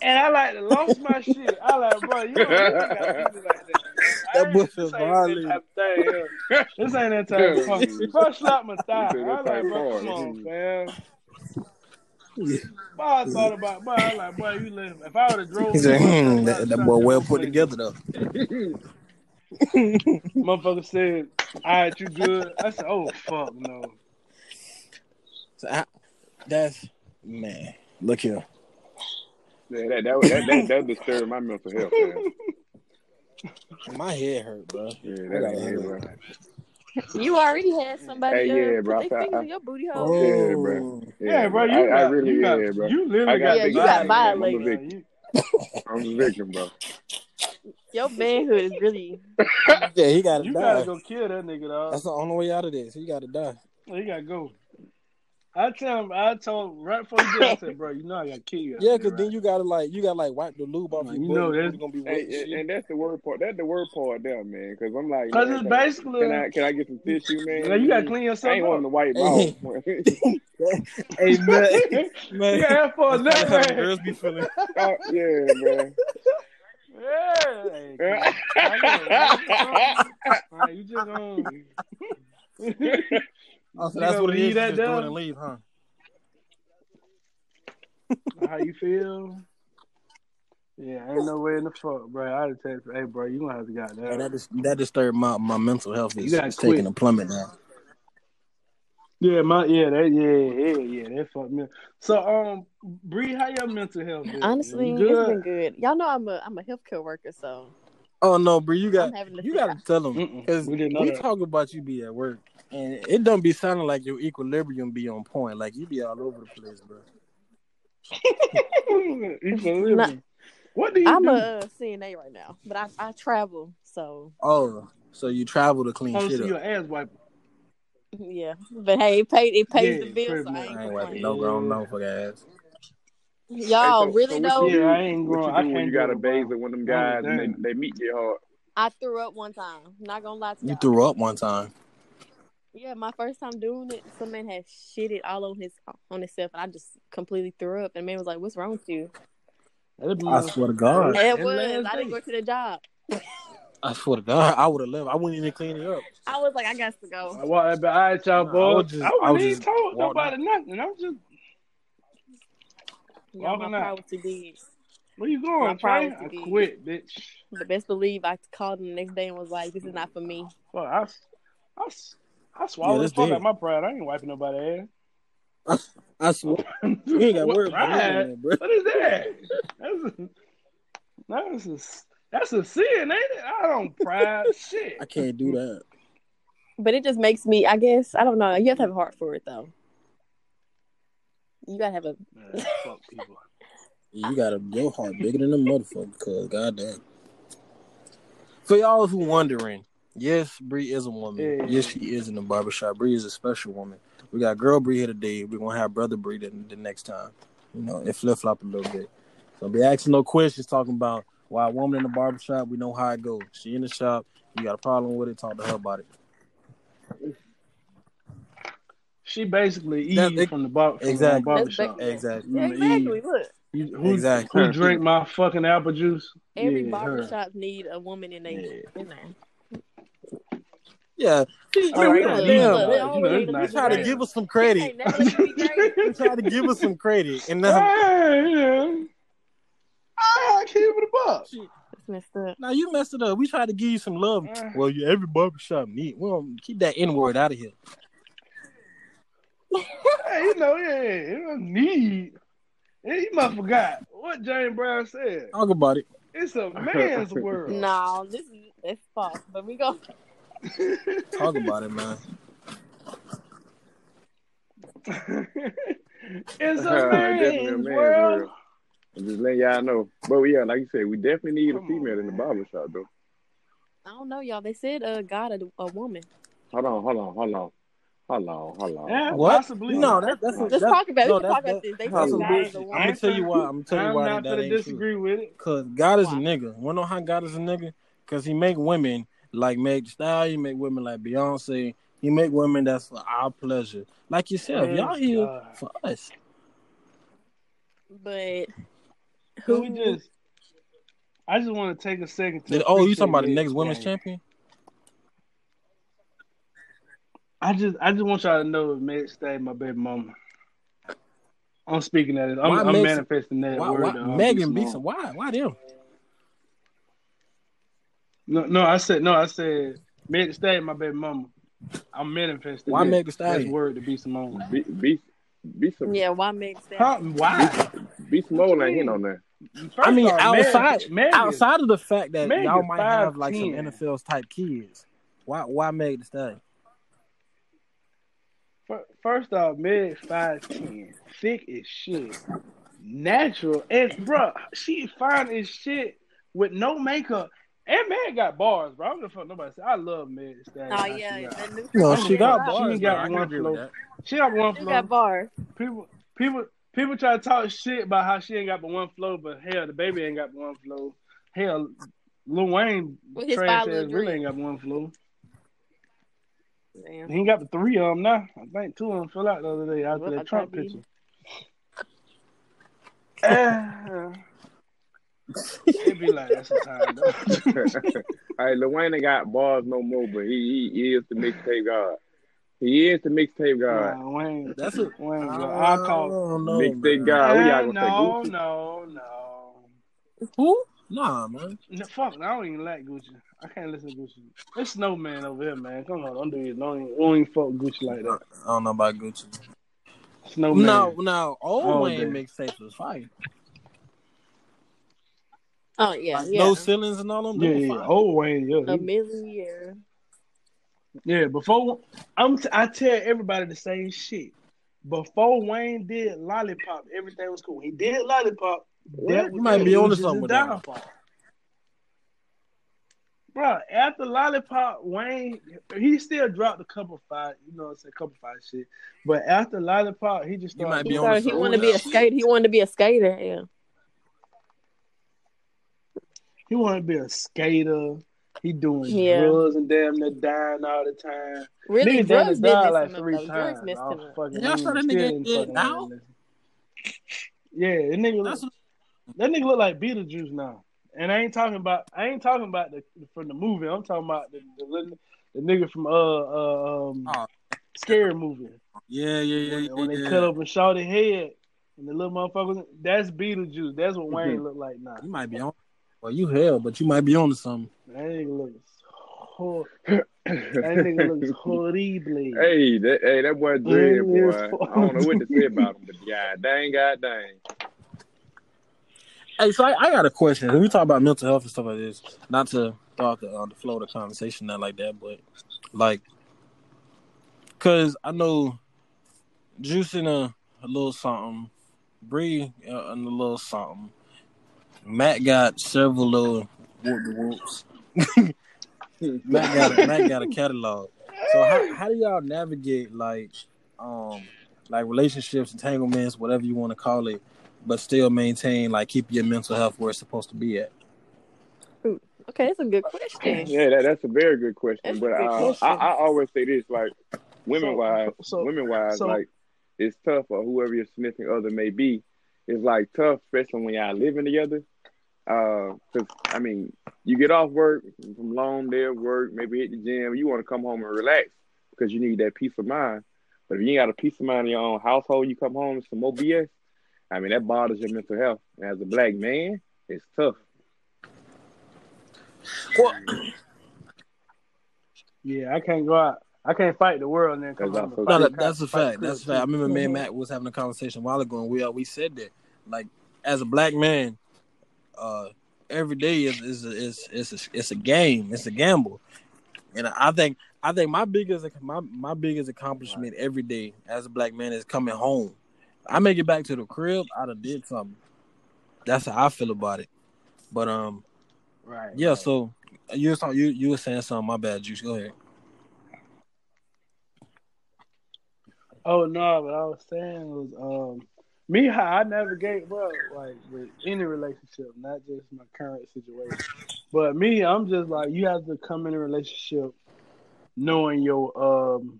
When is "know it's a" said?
427.77-428.11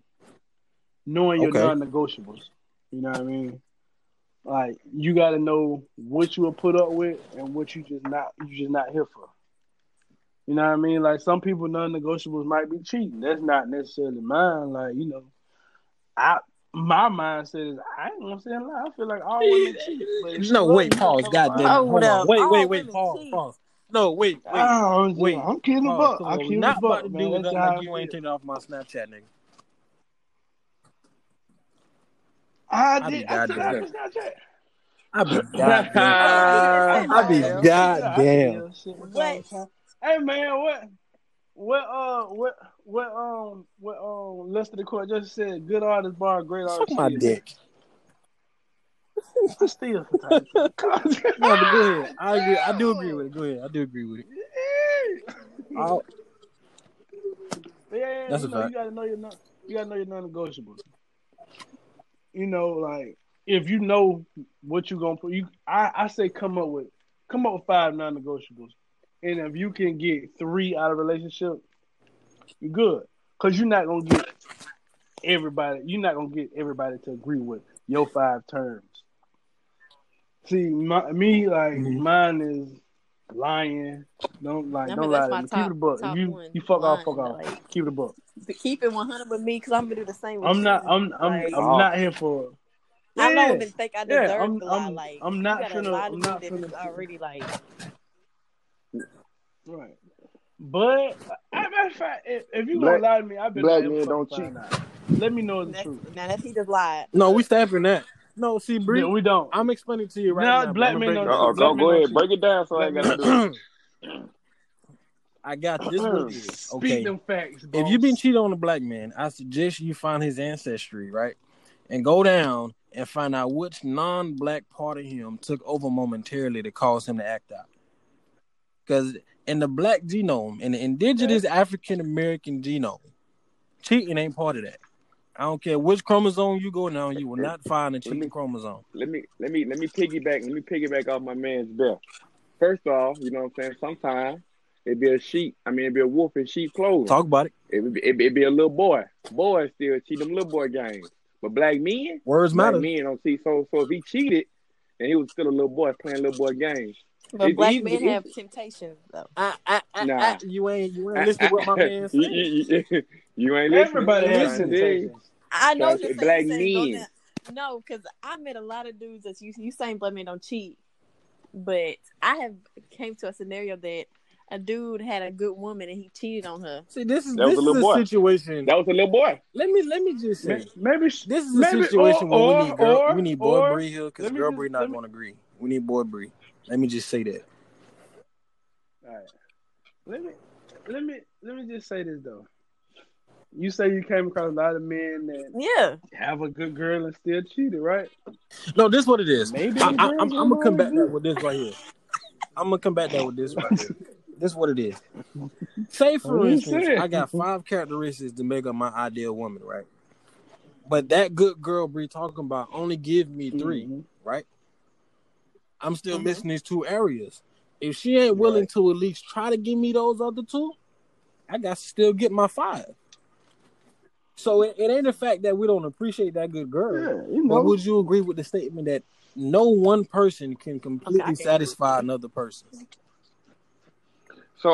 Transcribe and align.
knowing 1.06 1.42
your 1.42 1.52
Okay. 1.52 1.60
non 1.60 1.80
negotiables. 1.80 2.42
You 2.92 3.02
know 3.02 3.12
what 3.12 3.22
I 3.22 3.24
mean? 3.24 3.62
Like 4.46 4.78
you 4.94 5.14
gotta 5.16 5.40
know 5.40 5.84
what 5.96 6.36
you 6.38 6.44
will 6.44 6.54
put 6.54 6.76
up 6.76 6.92
with 6.92 7.20
and 7.36 7.54
what 7.54 7.76
you 7.76 7.84
just 7.84 8.04
not 8.06 8.28
you 8.46 8.58
just 8.58 8.72
not 8.72 8.92
here 8.92 9.06
for. 9.06 9.28
You 10.48 10.56
know 10.56 10.64
what 10.64 10.72
I 10.74 10.76
mean? 10.78 11.02
Like 11.02 11.22
some 11.22 11.42
people 11.42 11.68
non 11.68 11.92
negotiables 11.94 12.46
might 12.46 12.70
be 12.70 12.80
cheating. 12.84 13.22
That's 13.22 13.42
not 13.42 13.70
necessarily 13.70 14.22
mine. 14.22 14.72
Like, 14.74 14.94
you 14.96 15.08
know, 15.08 15.24
I 16.18 16.40
my 16.74 17.08
mindset 17.10 17.74
is 17.74 17.80
I 17.98 18.08
ain't 18.08 18.22
gonna 18.22 18.42
say 18.42 18.52
a 18.52 18.60
lie. 18.60 18.86
I 18.88 18.92
feel 18.96 19.08
like 19.08 19.24
all 19.24 19.50
women 19.50 19.76
cheat. 19.86 20.06
But 20.22 20.42
No, 20.52 20.66
love 20.66 20.76
wait, 20.76 20.92
you, 20.92 20.98
pause. 20.98 21.22
that's 21.22 21.34
God 21.34 21.58
damn 21.58 21.66
it. 21.68 21.70
Oh, 21.70 21.88
Hold 21.88 22.04
on. 22.04 22.28
Wait, 22.28 22.40
all 22.42 22.52
wait, 22.52 22.66
wait. 22.70 22.82
women 22.82 22.94
Pause. 22.94 23.20
cheat. 23.20 23.32
Pause. 23.32 23.60
No, 23.92 24.12
wait, 24.12 24.40
wait. 24.44 24.62
Oh, 24.62 25.04
I'm, 25.04 25.16
Wait. 25.18 25.38
I'm 25.38 25.60
keeping 25.60 25.84
the 25.84 25.90
Pause. 25.90 26.20
buck. 26.20 26.22
I'm 26.32 26.40
kidding 26.40 26.60
not 26.60 26.76
the 26.82 26.88
about 26.88 27.04
to 27.04 27.10
man. 27.10 27.22
do 27.22 27.32
That's 27.32 27.44
nothing 27.44 27.62
like 27.62 27.82
you 27.84 27.98
ain't 27.98 28.10
feel. 28.10 28.12
taking 28.12 28.28
off 28.28 28.44
my 28.44 28.58
Snapchat, 28.58 29.08
nigga. 29.08 29.22
I 32.72 33.00
I 33.00 33.10
be 33.10 33.18
did. 33.18 33.26
I 33.28 33.46
took 33.46 33.58
out 33.60 33.76
goddamn. 33.76 33.82
the 33.82 33.88
Snapchat. 33.88 34.32
I 35.14 35.24
be 35.26 35.36
Oh, 35.36 35.40
goddamn. 35.58 36.24
yeah, 36.74 37.12
I 37.14 37.28
be 37.28 37.44
goddamn. 37.46 38.74
Shit 38.74 38.98
What? 38.98 39.44
Hey 40.04 40.18
man, 40.18 40.60
what? 40.60 40.84
What? 41.56 41.84
Uh, 41.88 42.26
what? 42.26 42.56
What? 42.84 43.12
Um, 43.14 43.66
what? 43.80 43.98
Um, 43.98 44.52
Lester 44.52 44.76
the 44.76 44.84
court 44.84 45.10
just 45.10 45.36
said, 45.36 45.68
"Good 45.68 45.84
artist 45.84 46.18
bar, 46.18 46.44
great 46.44 46.68
Suck 46.68 46.80
artist." 46.80 46.96
my 46.98 47.10
cheating." 47.10 47.20
dick. 47.20 47.44
I 49.62 49.66
still. 49.68 50.08
No, 50.14 50.70
but 51.40 51.72
go 51.72 52.02
ahead. 52.02 52.16
I 52.20 52.38
agree. 52.38 52.58
I 52.58 52.78
do 52.78 52.92
agree 52.92 53.14
with 53.14 53.26
it. 53.28 53.34
Go 53.34 53.44
ahead. 53.44 53.62
I 53.64 53.68
do 53.68 53.82
agree 53.82 54.06
with 54.06 54.20
it. 54.22 54.26
I'll, 55.78 56.02
Yeah, 57.92 58.28
That's 58.30 58.44
you 58.44 58.50
know, 58.50 58.68
you 58.68 58.74
gotta 58.74 58.92
know 58.92 59.04
your 59.04 59.18
non, 59.18 59.32
you 59.68 59.76
gotta 59.76 59.90
know 59.90 59.96
your 59.96 60.06
non-negotiables. 60.06 60.80
You 62.34 62.48
know, 62.48 62.70
like 62.70 63.18
if 63.46 63.70
you 63.70 63.80
know 63.80 64.26
what 64.62 64.90
you're 64.90 65.00
gonna 65.00 65.18
put, 65.18 65.34
you 65.34 65.48
I, 65.68 65.92
I 65.96 66.08
say 66.08 66.30
come 66.30 66.58
up 66.58 66.68
with 66.70 66.88
come 67.30 67.46
up 67.46 67.54
with 67.54 67.66
five 67.66 67.96
non-negotiables, 67.96 68.70
and 69.24 69.40
if 69.40 69.56
you 69.56 69.72
can 69.72 69.98
get 69.98 70.38
three 70.38 70.76
out 70.76 70.92
of 70.92 71.00
a 71.00 71.02
relationship, 71.04 71.54
you're 72.60 72.72
good. 72.72 73.04
Cause 73.40 73.58
you're 73.58 73.68
not 73.68 73.86
gonna 73.88 74.04
get 74.04 74.26
everybody. 75.24 75.82
You're 75.86 76.02
not 76.02 76.16
gonna 76.16 76.30
get 76.30 76.52
everybody 76.56 76.98
to 77.06 77.12
agree 77.12 77.40
with 77.40 77.62
your 77.88 78.08
five 78.08 78.42
terms. 78.48 78.84
See, 80.48 80.70
my, 80.70 81.12
me 81.12 81.48
like 81.48 81.74
Mhm. 81.74 81.98
mine 82.00 82.42
is 82.42 82.80
lying. 83.34 84.06
Don't 84.42 84.72
like, 84.72 84.84
I 84.84 84.88
mean, 84.88 84.96
don't 84.98 85.10
lie 85.12 85.22
to 85.22 85.28
my 85.30 85.42
me. 85.42 85.48
Keep 85.48 85.50
top- 85.52 85.66
it 85.68 85.72
a 85.72 85.76
buck. 85.76 85.96
If 85.96 86.02
top 86.02 86.18
you 86.18 86.32
one, 86.32 86.50
you 86.54 86.62
fuck 86.62 86.82
off, 86.84 87.00
fuck 87.04 87.18
off. 87.18 87.44
like- 87.44 87.68
Keep 87.70 87.84
it 87.84 87.88
a 87.88 87.92
buck. 87.92 88.16
But 88.46 88.56
keep 88.58 88.84
it 88.84 88.92
100 88.92 89.30
with 89.30 89.42
me 89.42 89.58
because 89.58 89.72
I'm 89.74 89.84
gonna 89.86 89.96
do 89.96 90.06
the 90.06 90.14
same 90.14 90.42
with 90.42 90.50
I'm 90.50 90.58
you. 90.58 90.64
not. 90.64 90.84
I'm. 90.88 91.14
I'm. 91.20 91.32
Like, 91.44 91.54
I'm 91.54 91.64
Oh. 91.64 91.78
not 91.78 91.98
here 91.98 92.12
for. 92.12 92.50
I 93.18 93.30
Yeah, 93.30 93.48
don't 93.48 93.56
even 93.62 93.70
think 93.74 93.92
I 93.96 94.00
yeah, 94.00 94.22
deserve 94.24 94.42
I'm- 94.42 94.60
to 94.60 94.66
lie. 94.66 94.78
I'm- 94.84 94.96
like 94.96 95.20
I'm 95.22 95.42
not 95.42 95.60
gotta 95.62 95.76
finna- 95.76 95.92
lie 95.92 96.00
to 96.00 96.06
I'm 96.06 96.20
me 96.20 96.20
not 96.28 96.42
that 96.42 96.52
finna- 96.52 96.64
it's 96.64 96.74
already 96.88 97.18
like 97.20 97.44
Right. 99.66 99.96
But 100.60 101.18
I, 101.52 101.62
matter 101.70 101.88
of 101.88 101.94
fact, 101.94 102.26
if, 102.26 102.44
if 102.54 102.68
you 102.68 102.80
Black- 102.80 103.02
gonna 103.02 103.14
lie 103.14 103.22
to 103.22 103.26
me, 103.28 103.38
I 103.38 103.50
bet 103.50 103.64
black 103.64 103.84
I 103.84 103.88
men 103.88 104.06
don't 104.08 104.30
fucking 104.30 104.46
cheat. 104.50 104.58
out. 104.58 104.82
Let 105.10 105.34
me 105.34 105.42
know 105.42 105.66
the 105.66 105.72
that's, 105.72 105.84
truth. 105.84 106.16
now 106.16 106.28
that 106.28 106.40
he 106.40 106.54
just 106.54 106.70
lied. 106.70 107.08
no, 107.14 107.32
we 107.32 107.44
stamping 107.44 107.84
that. 107.84 108.06
No, 108.36 108.58
see, 108.60 108.80
Bri, 108.80 109.02
Yeah, 109.02 109.08
we 109.08 109.22
don't. 109.22 109.50
I'm 109.54 109.70
explaining 109.70 110.08
to 110.10 110.22
you 110.22 110.34
right 110.34 110.46
Nah, 110.46 110.66
now. 110.66 110.74
black 110.74 110.98
men 110.98 111.14
don't 111.14 111.28
Uh-oh, 111.28 111.50
it 111.50 111.56
Black 111.56 111.68
go, 111.70 111.76
men 111.76 111.86
go 111.86 111.92
don't 111.92 112.04
ahead, 112.04 112.14
break 112.14 112.32
it 112.32 112.42
down 112.42 112.66
so 112.68 112.78
I 112.82 112.86
ain't 112.88 112.96
gotta 112.96 113.18
do. 114.02 114.30
I 115.44 115.56
got 115.58 115.82
this. 115.92 116.02
What 116.02 116.32
it 116.32 116.36
is. 116.36 116.46
Speak 116.46 116.76
Okay. 116.94 117.04
them 117.04 117.20
facts. 117.28 117.66
If 117.74 117.88
you've 117.90 118.02
been 118.02 118.12
boss. 118.12 118.20
cheated 118.22 118.38
on 118.38 118.54
a 118.54 118.56
black 118.56 118.82
man, 118.82 119.14
I 119.18 119.30
suggest 119.30 119.80
you 119.82 119.94
find 119.94 120.24
his 120.24 120.40
ancestry, 120.40 121.12
right? 121.12 121.36
And 121.90 122.04
go 122.06 122.24
down 122.24 122.74
and 122.94 123.08
find 123.10 123.36
out 123.36 123.52
which 123.54 123.84
non-black 123.84 124.70
part 124.70 124.98
of 124.98 125.06
him 125.06 125.38
took 125.42 125.62
over 125.66 125.90
momentarily 125.90 126.64
to 126.64 126.72
cause 126.72 127.08
him 127.08 127.18
to 127.18 127.28
act 127.28 127.52
out. 127.52 127.66
Because 128.86 129.18
in 129.48 129.60
the 129.60 129.68
black 129.68 130.04
genome, 130.04 130.62
in 130.62 130.72
the 130.72 130.82
indigenous 130.84 131.46
African 131.46 132.00
American 132.00 132.62
genome, 132.62 133.00
cheating 133.82 134.18
ain't 134.18 134.36
part 134.36 134.58
of 134.58 134.64
that. 134.64 134.80
I 135.36 135.44
don't 135.44 135.62
care 135.62 135.80
which 135.80 136.04
chromosome 136.06 136.58
you 136.58 136.72
go 136.72 136.90
down, 136.90 137.18
you 137.18 137.28
will 137.28 137.38
not 137.38 137.64
find 137.64 137.96
a 137.96 138.00
cheating 138.00 138.20
me- 138.20 138.30
chromosome. 138.30 138.82
let 138.94 139.10
me 139.10 139.24
let 139.40 139.52
me 139.52 139.66
let 139.66 139.80
me 139.80 139.88
piggyback 139.88 140.44
let 140.44 140.52
me 140.52 140.62
piggyback 140.62 141.08
off 141.08 141.22
my 141.22 141.34
man's 141.34 141.70
belt. 141.70 142.02
First 142.60 142.86
off, 142.88 143.18
you 143.20 143.32
know 143.32 143.42
what 143.44 143.52
I'm 143.58 143.64
saying. 143.64 143.76
Sometimes 143.80 144.42
it 144.86 145.00
be 145.00 145.12
a 145.12 145.20
sheep. 145.20 145.56
I 145.66 145.72
mean, 145.72 145.88
it 145.88 145.94
be 145.94 146.02
a 146.02 146.08
wolf 146.08 146.38
in 146.38 146.46
sheep 146.46 146.72
clothing. 146.74 147.08
Talk 147.08 147.26
about 147.26 147.48
it. 147.48 147.54
It 147.70 147.94
be, 147.94 148.00
it, 148.06 148.18
be, 148.18 148.26
it 148.28 148.34
be 148.34 148.44
a 148.44 148.50
little 148.52 148.70
boy. 148.70 149.04
Boys 149.32 149.72
still 149.76 150.00
cheat 150.08 150.20
them 150.20 150.30
little 150.34 150.50
boy 150.50 150.68
games, 150.68 151.10
but 151.42 151.54
black 151.54 151.80
men, 151.82 152.22
Words 152.26 152.54
black 152.54 152.68
matter. 152.74 152.80
men 152.80 153.04
don't 153.04 153.22
see 153.24 153.40
So 153.44 153.68
so 153.72 153.82
if 153.82 153.90
he 153.90 154.02
cheated 154.02 154.46
and 155.00 155.10
he 155.10 155.16
was 155.16 155.32
still 155.32 155.48
a 155.48 155.50
little 155.50 155.68
boy 155.68 155.94
playing 156.00 156.22
little 156.22 156.38
boy 156.38 156.54
games, 156.54 156.96
But 157.36 157.50
It- 157.50 157.56
black 157.58 157.74
it- 157.74 157.84
men 157.84 157.94
it- 157.94 158.04
have 158.04 158.32
temptations 158.32 158.98
though. 159.12 159.26
I, 159.36 159.56
I, 159.66 159.82
I, 159.94 160.06
Nah. 160.06 160.20
I, 160.20 160.38
you 160.46 160.70
ain't 160.70 160.94
you 160.94 161.16
ain't 161.16 161.26
listening 161.28 161.50
to 161.50 161.56
what 161.56 161.66
my 161.68 161.76
man 161.76 161.90
you, 162.02 162.08
said. 162.08 162.32
you, 162.32 162.86
you, 162.92 163.04
you 163.36 163.58
ain't 163.58 163.72
listening. 163.72 163.98
Everybody 164.04 164.28
has 164.28 164.58
trying 164.58 164.70
to 164.70 164.80
tell 164.80 164.88
you. 164.88 165.00
temptations. 165.08 165.32
I 165.52 165.74
know 165.74 165.80
Trying 165.86 165.92
what 165.94 166.02
to 166.02 166.08
you're 166.08 166.08
saying. 166.18 166.48
black 166.48 166.58
saying 166.58 166.92
men. 166.94 167.08
No, 167.54 167.80
because 167.86 168.06
I 168.22 168.38
met 168.38 168.56
a 168.56 168.62
lot 168.62 168.88
of 168.88 169.00
dudes 169.00 169.24
that 169.24 169.42
you 169.42 169.52
you 169.58 169.72
saying 169.72 169.98
black 169.98 170.14
men 170.14 170.26
don't 170.26 170.42
cheat, 170.42 170.78
but 171.54 171.96
I 172.22 172.36
have 172.38 172.54
came 172.92 173.16
to 173.16 173.28
a 173.30 173.34
scenario 173.34 173.76
that 173.78 174.06
a 174.52 174.60
dude 174.60 175.02
had 175.02 175.24
a 175.24 175.32
good 175.32 175.54
woman 175.54 175.90
and 175.90 175.98
he 175.98 176.10
cheated 176.14 176.46
on 176.46 176.62
her. 176.62 176.84
See, 176.88 177.04
this 177.04 177.26
is 177.26 177.36
That 177.36 177.46
was 177.48 177.56
this 177.56 177.58
a 177.58 177.62
is 177.62 177.66
little 177.66 177.78
a 177.78 177.82
boy. 177.82 177.96
situation. 178.04 178.66
That 178.66 178.78
was 178.78 178.88
a 178.88 178.92
little 178.92 179.08
boy. 179.12 179.42
Let 179.56 179.70
me 179.70 179.82
let 179.84 180.02
me 180.04 180.14
just 180.20 180.44
say, 180.44 180.66
Maybe 180.76 181.06
this 181.06 181.26
is 181.28 181.56
a 181.58 181.64
situation 181.64 182.30
or, 182.30 182.48
where 182.48 182.58
we 182.64 182.64
need 182.70 182.78
girl, 182.78 182.96
or, 182.98 183.16
we 183.16 183.22
need 183.24 183.40
boy 183.40 183.74
Bri 183.74 183.90
here 183.90 184.06
because 184.06 184.32
girl 184.32 184.52
Bri 184.52 184.70
not 184.70 184.88
going 184.90 185.02
to 185.02 185.08
agree. 185.08 185.34
We 185.60 185.70
need 185.70 185.88
boy 185.88 186.04
Bri. 186.04 186.32
Let 186.68 186.80
me 186.80 186.88
just 186.88 187.10
say 187.10 187.24
that. 187.24 187.44
All 189.08 189.14
right. 189.14 189.24
Let 190.06 190.24
me 190.24 190.32
let 190.88 191.04
me 191.04 191.20
let 191.42 191.56
me 191.56 191.68
just 191.68 191.88
say 191.88 192.04
this 192.04 192.20
though. 192.24 192.46
You 193.56 193.70
say 193.70 193.90
you 193.90 194.04
came 194.04 194.28
across 194.28 194.50
a 194.50 194.52
lot 194.54 194.76
of 194.76 194.82
men 194.82 195.28
that 195.28 195.52
Yeah, 195.54 195.96
have 196.18 196.42
a 196.42 196.50
good 196.50 196.76
girl 196.76 197.06
and 197.06 197.16
still 197.16 197.42
cheated, 197.44 197.80
right? 197.80 198.10
No, 198.76 198.90
this 198.90 199.06
what 199.06 199.20
it 199.20 199.30
is. 199.30 199.52
Maybe 199.54 199.82
I, 199.82 199.90
I, 199.90 200.08
I'm, 200.20 200.32
I'm 200.34 200.50
gonna 200.50 200.58
come 200.58 200.76
back 200.76 200.94
that 200.94 201.10
with 201.12 201.24
this 201.24 201.42
right 201.42 201.56
here. 201.56 201.74
I'm 202.56 202.66
gonna 202.66 202.80
come 202.80 202.94
back 202.94 203.12
that 203.12 203.24
with 203.26 203.36
this 203.36 203.56
right 203.56 203.78
here. 203.78 203.96
This 204.36 204.52
is 204.52 204.58
what 204.58 204.72
it 204.72 204.80
is. 204.80 205.00
Say 205.90 206.18
for 206.18 206.40
What 206.40 206.50
instance. 206.50 206.88
I 206.98 207.08
got 207.08 207.30
five 207.30 207.64
characteristics 207.64 208.34
to 208.34 208.44
make 208.44 208.66
up 208.66 208.74
my 208.74 208.90
ideal 208.90 209.34
woman, 209.34 209.62
right? 209.64 209.86
But 210.90 211.10
that 211.10 211.36
good 211.36 211.62
girl 211.62 211.88
Bri 211.88 212.08
talking 212.08 212.44
about 212.46 212.70
only 212.74 212.98
give 212.98 213.30
me 213.30 213.52
3 213.52 213.86
Mhm. 213.86 214.04
right? 214.24 214.46
I'm 215.84 215.96
still 215.96 216.18
Mhm. 216.18 216.24
missing 216.24 216.50
these 216.50 216.62
two 216.64 216.86
areas. 216.88 217.44
If 217.82 217.98
she 217.98 218.18
ain't 218.18 218.38
willing 218.38 218.62
Right. 218.62 218.70
to 218.70 218.90
at 218.90 218.96
least 218.96 219.26
try 219.28 219.50
to 219.50 219.58
give 219.58 219.78
me 219.78 219.92
those 219.92 220.22
other 220.22 220.42
two, 220.42 220.72
I 221.50 221.58
got 221.58 221.78
to 221.78 221.84
still 221.84 222.14
get 222.14 222.32
my 222.32 222.48
five. 222.48 222.96
So 224.38 224.64
it, 224.64 224.76
it 224.80 224.90
ain't 224.90 225.04
the 225.04 225.14
fact 225.14 225.44
that 225.44 225.58
we 225.58 225.68
don't 225.68 225.86
appreciate 225.86 226.34
that 226.36 226.52
good 226.52 226.72
girl. 226.72 226.96
Yeah, 226.96 227.36
you 227.36 227.44
know. 227.44 227.56
But 227.56 227.66
would 227.66 227.86
you 227.86 228.00
agree 228.00 228.22
with 228.22 228.38
the 228.38 228.44
statement 228.44 228.88
that 228.88 229.04
no 229.36 229.66
one 229.70 230.06
person 230.06 230.56
can 230.56 230.80
completely 230.80 231.22
Okay, 231.22 231.24
I 231.24 231.36
can. 231.36 231.36
satisfy 231.36 232.00
another 232.00 232.30
person? 232.30 232.70
So, 234.58 234.72